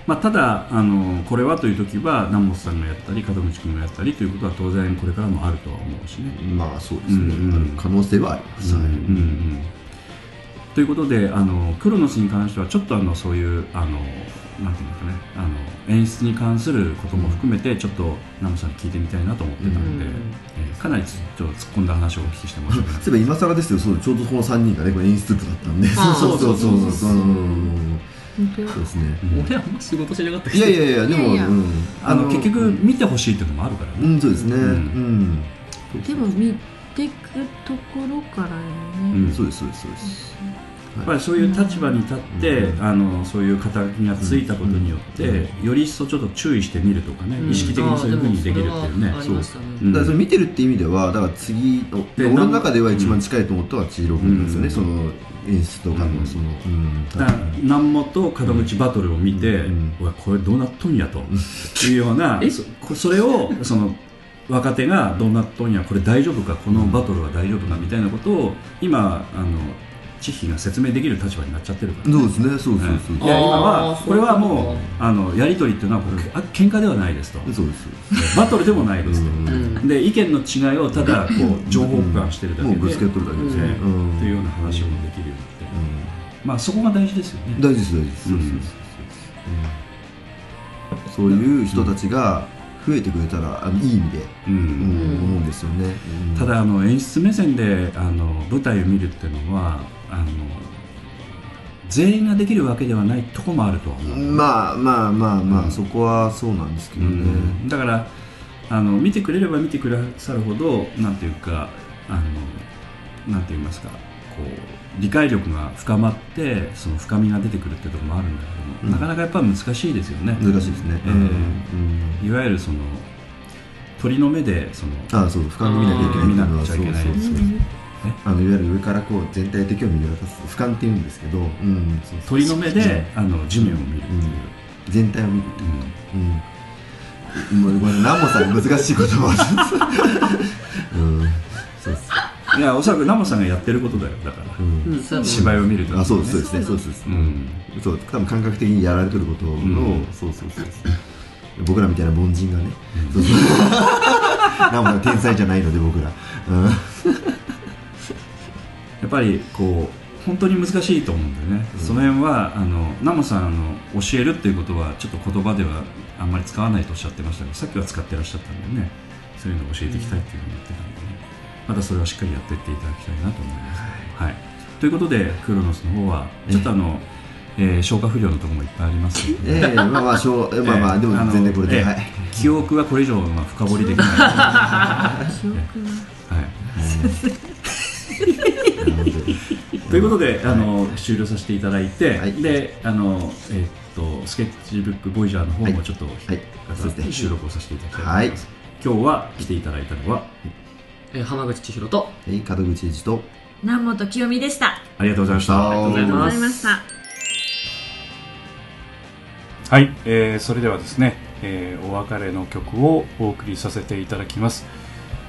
[0.07, 6.31] まあ、ただあのこれはという時は南本さんがやったり門口君がやったりということは当然これからもあるとは思うしね。
[6.55, 7.55] まあそうですね、うんうん。
[7.55, 9.63] ある可能性はあります、はいうんうん。
[10.75, 13.99] ということであのクロノスに関してはちょっとあのそういうあの
[14.63, 28.01] なんていうんですかねあの演出に関することも含めてちょっと南本さんに聞いてみたいなと思ってたので、うんえーかなりちょっと突っ込んだ話をお聞きして申し訳ないそういえば今更ですよそうちょうどこの3人がねこれ演出部だったんでそうそうそうそうそううん
[28.37, 31.35] 本当よそうですねうん俺あんま仕事しなかったけいどやいやいやでも
[32.05, 33.99] あの結局見てほしいっていうのもあるからね。
[34.03, 34.73] うんそうですねううん
[35.33, 35.43] ん、
[36.07, 36.55] でも見
[36.95, 37.31] てく
[37.67, 38.55] ところからよ
[39.13, 40.35] ね、うんそうですそうですそうです
[40.99, 42.83] やっぱりそういう立場に立って、うん。
[42.83, 47.51] あのそういう肩書きがついたことによって、より一層ちょっと注意してみるとかね、うん。
[47.51, 49.63] 意識的にそういうふうにできるっていうねそう。
[49.63, 49.93] ん。
[49.93, 51.85] だからそれ見てるっていう意味ではだから次
[52.19, 54.71] 俺の中では一番近いと思ったのは千尋君ですよね、うん。
[54.71, 55.13] その
[55.47, 59.93] 演出とかうんのその、うんだから南本門口バトルを見て、うん。
[60.01, 61.21] うわこれどうなっとんやと。
[61.87, 63.95] いうような そこそれをその
[64.49, 69.47] 若手がどうなっとんやこれ大丈夫かこのバトルは大丈夫かみたいなことを今あの
[70.21, 72.79] 知識が説明できる立場になっちゃってるから、そうですねそうそう
[73.19, 73.29] そう、い。
[73.29, 77.39] や今はこれはもそううあのやり取りっていうのはこれあ喧嘩ではないですと。
[77.53, 79.49] そうですバトルでもないですと、うん。
[79.49, 79.51] う
[79.81, 84.17] んで意見の違いをただこう情報交換してるだけで、もうぶつけとるだけですね、ねうん。
[84.17, 85.65] っていうような話もできるようになって、
[86.45, 87.57] まあそこが大事ですよね。
[87.61, 88.61] 大事です大事です、うんそうそうそう。
[91.15, 92.47] そうそういう人たちが
[92.87, 94.55] 増えてくれたらあのいい意味で、うん。
[94.55, 94.61] うん。
[94.63, 95.95] 思うんですよね、
[96.31, 96.37] うん。
[96.37, 100.25] ただあの演出目線であの舞台を見るっていうのはあの
[101.89, 105.71] 全員ができるわけではないとこもあるとは思う、まあまあまあまあ、うん。
[105.71, 107.69] そこはそうなんですけうどね、ん。
[107.69, 108.07] だから
[108.71, 111.71] あの見てくれれば見てくださるほどなんていうか
[112.09, 112.21] あ
[113.27, 113.95] のなんて言いますかこ
[114.43, 118.91] う理解力が深まってその深みが出てくるっていうところもあるんだけども、うん。
[118.91, 120.37] なかなかやっぱ難しいですよね。
[120.43, 121.13] 難しいですね、えー
[122.23, 122.29] うん。
[122.29, 122.79] いわゆるその
[124.01, 127.03] 鳥の目でそのああそう俯瞰で見なきゃいけない見なくちゃいけない。
[127.03, 127.39] そうそうそうう。
[127.39, 127.61] ん
[128.25, 134.23] あのいわゆる上からこう全体的を見渡す俯瞰って言うんですけど、うん、そうそう鳥の目であの地面を見るっていう、
[134.89, 135.47] 全体を見る
[136.15, 136.17] う。
[136.17, 136.43] ん。
[137.53, 139.27] うん、もうごめん南本さんに難しい言葉。
[139.27, 139.29] を
[140.99, 141.29] うん。
[141.83, 142.11] そうです、
[142.59, 145.25] いやおそらくナモさんがやってることだよだから、うん。
[145.25, 147.13] 芝居を見るとあそうですそうですねそうですそう
[147.83, 150.07] そう多分感覚的にやられてることの、うん。
[150.13, 150.67] そうそうそう
[151.65, 152.71] 僕らみたいな凡人がね、
[153.13, 153.33] そうそう。
[154.59, 156.11] さん天才じゃないので僕ら、
[156.49, 156.65] うん。
[156.65, 156.71] や
[159.09, 165.83] っぱりこう本当に難しいと思うんだよね、その辺はあのナモさんあの教えるっていうことはちょっと言葉では
[166.19, 169.09] あんまり使わないとおっしゃってましたけどさっきは使ってらっしゃったんでね。
[169.39, 171.07] そういうのを教えていきたいっていうふうに言ってたんでね。
[171.69, 173.81] またそれはしっかりやっていっていただきたいなと思います、
[174.23, 174.35] はい。
[174.81, 177.01] ということでクロノスの方はちょっとあの、
[177.57, 179.27] えー消化不良のところもいっぱいあります。
[179.27, 182.07] けど、ええまあまあしょうまあまあ、でも全然これで、えーはい。
[182.33, 184.07] 記憶はこれ以上まあ深掘りできない。
[184.07, 185.59] は 記憶が
[187.37, 187.48] い
[189.91, 192.33] ということであの終了させていただいて、はい。
[192.33, 196.07] であの、えーっとスケッチブックボイジャーの方もちょっと、
[197.11, 198.49] 収録をさせていただきたいと思います、
[198.85, 200.23] 今日は来ていただいたのは
[201.15, 203.23] えー浜口千尋とはい門口英二と
[203.63, 206.83] 南本清美でしたありがとうございましたありがとうございました
[209.71, 214.65] はい、えーそれではですね、えーお別れの曲をお送りさせていただきます、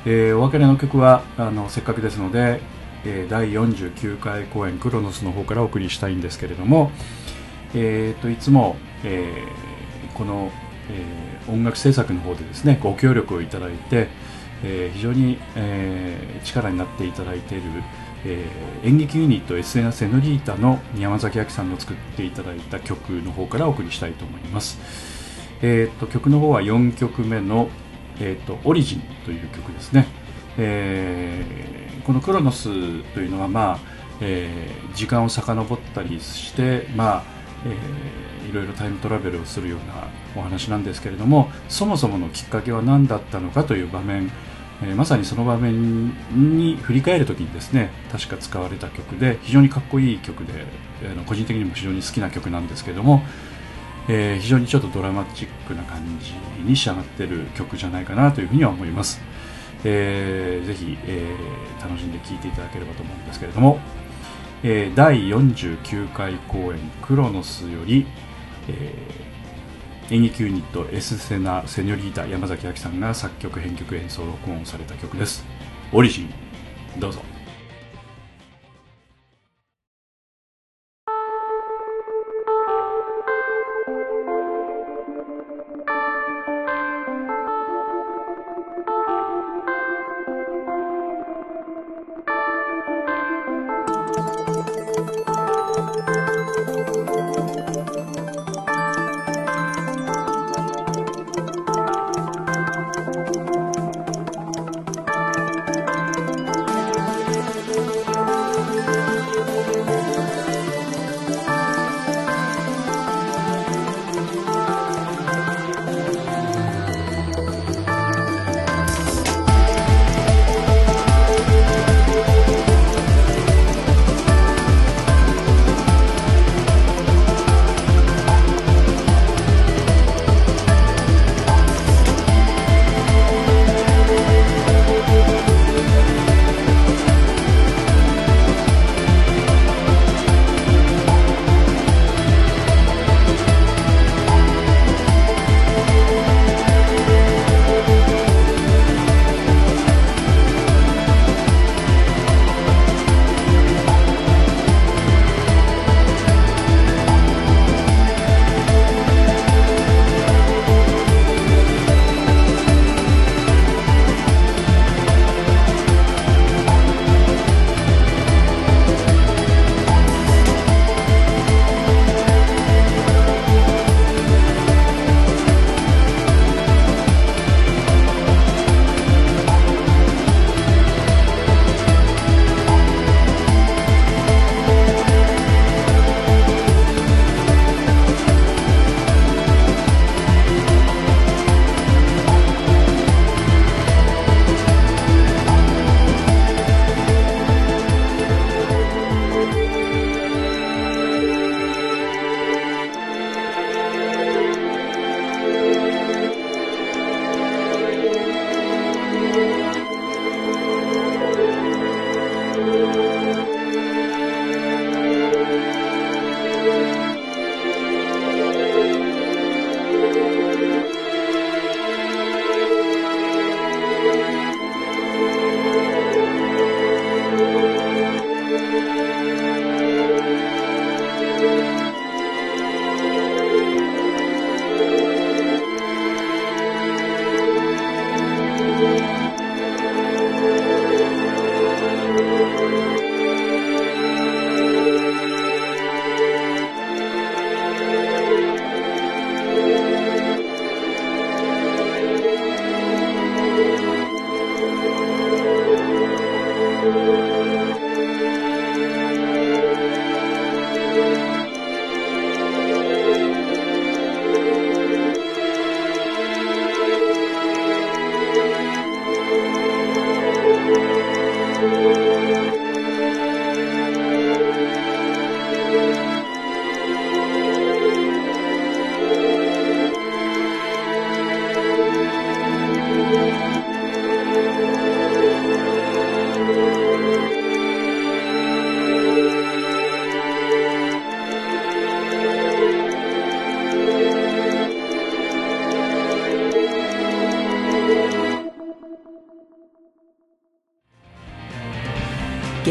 [0.05, 2.61] えーお別れの曲はあのせっかくですので、
[3.05, 6.91] えー第49回公演クロノスの方からお送りしたいんですけれども、
[7.73, 10.51] えーといつも、えーこの、
[10.89, 14.07] えー音楽制作の方でですねご協力をいただいて、
[14.63, 17.63] えー非常に、えー力になっていただいている、
[18.25, 24.77] えー演劇ユニットエスエ・ノリータの山崎亜紀さんの作っていただいた曲の方からお送りしたいと思います。
[25.61, 27.69] えー、と曲の方は4曲目の
[28.21, 30.07] 「えー、とオリジン」という曲ですね。
[30.57, 32.63] えーこの「クロノス」
[33.13, 33.79] というのは、まあ
[34.19, 37.23] えー時間を遡ったりして、まあ
[37.67, 44.31] えーいろいろタイムトラベルをするようなお話なんですけれどもそもそものきっかけは何だったのかという場面
[44.81, 50.65] えーまさにその場面に振り返るときにですね確か使われた曲で非常にかっこいい曲で、
[51.03, 53.21] えー個人的にも非常に好きな曲なんですけれども、
[54.07, 56.33] えー非常にちょっとドラマチックな感じ
[56.67, 59.21] に仕上がってる曲じゃないかなというふうには思います、
[59.83, 63.79] えーぜひ、えー楽しんで聴いていただければと思うんですけれども、
[64.63, 68.05] えー第49回公演「クロノス」より、
[68.67, 69.29] えー
[70.11, 75.45] 演劇ユニットエスセナ・セニョリータ山崎亜紀さんが作曲編曲演奏録音された曲です。
[75.93, 76.33] オリジン
[76.99, 77.21] どうぞ。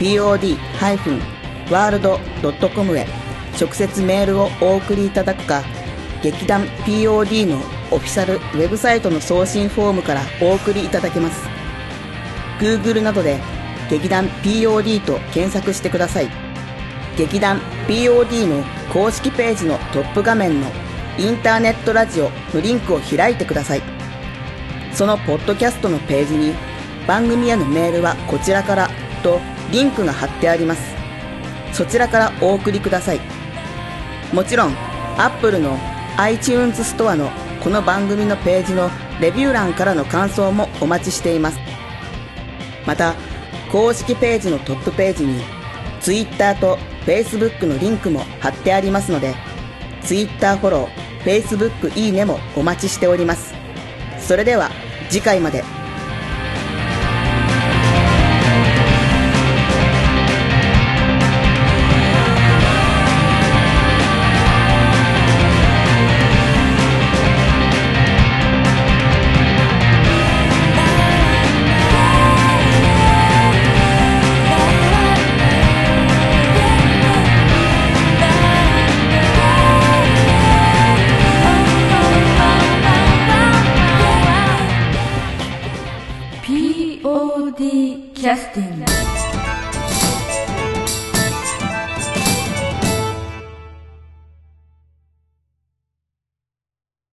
[0.00, 3.06] pod-world.com へ
[3.60, 5.62] 直接メールをお送りいただくか
[6.22, 7.58] 劇団 POD の
[7.90, 11.48] オフィシャルウェブサイトの送信フォームからお送りいただけます。
[12.58, 13.38] Google などで
[13.90, 16.30] 劇団 POD と検索してください。
[17.16, 20.70] 劇団 POD の公式ページのトップ画面の
[21.18, 23.82] インターネットラジオのリンクを開いてください。
[24.92, 26.54] そのポッドキャストのページに
[27.06, 28.90] 番組へのメールはこちらから
[29.22, 29.40] と
[29.72, 30.82] リンクが貼ってあります。
[31.72, 33.20] そちらからお送りください。
[34.32, 34.74] もちろん
[35.18, 35.78] Apple の
[36.16, 37.30] iTunes ストアの
[37.62, 38.90] この番組のページの
[39.20, 41.58] レビュー欄からの感想もお待ちしています。
[42.86, 43.14] また
[43.70, 45.42] 公式ページのトップページに
[46.00, 49.34] Twitter と Facebook のリンクも貼ってありますので
[50.02, 53.54] Twitter フォロー Facebook いいねもお待ちしております。
[54.18, 54.70] それでは
[55.08, 55.79] 次回まで。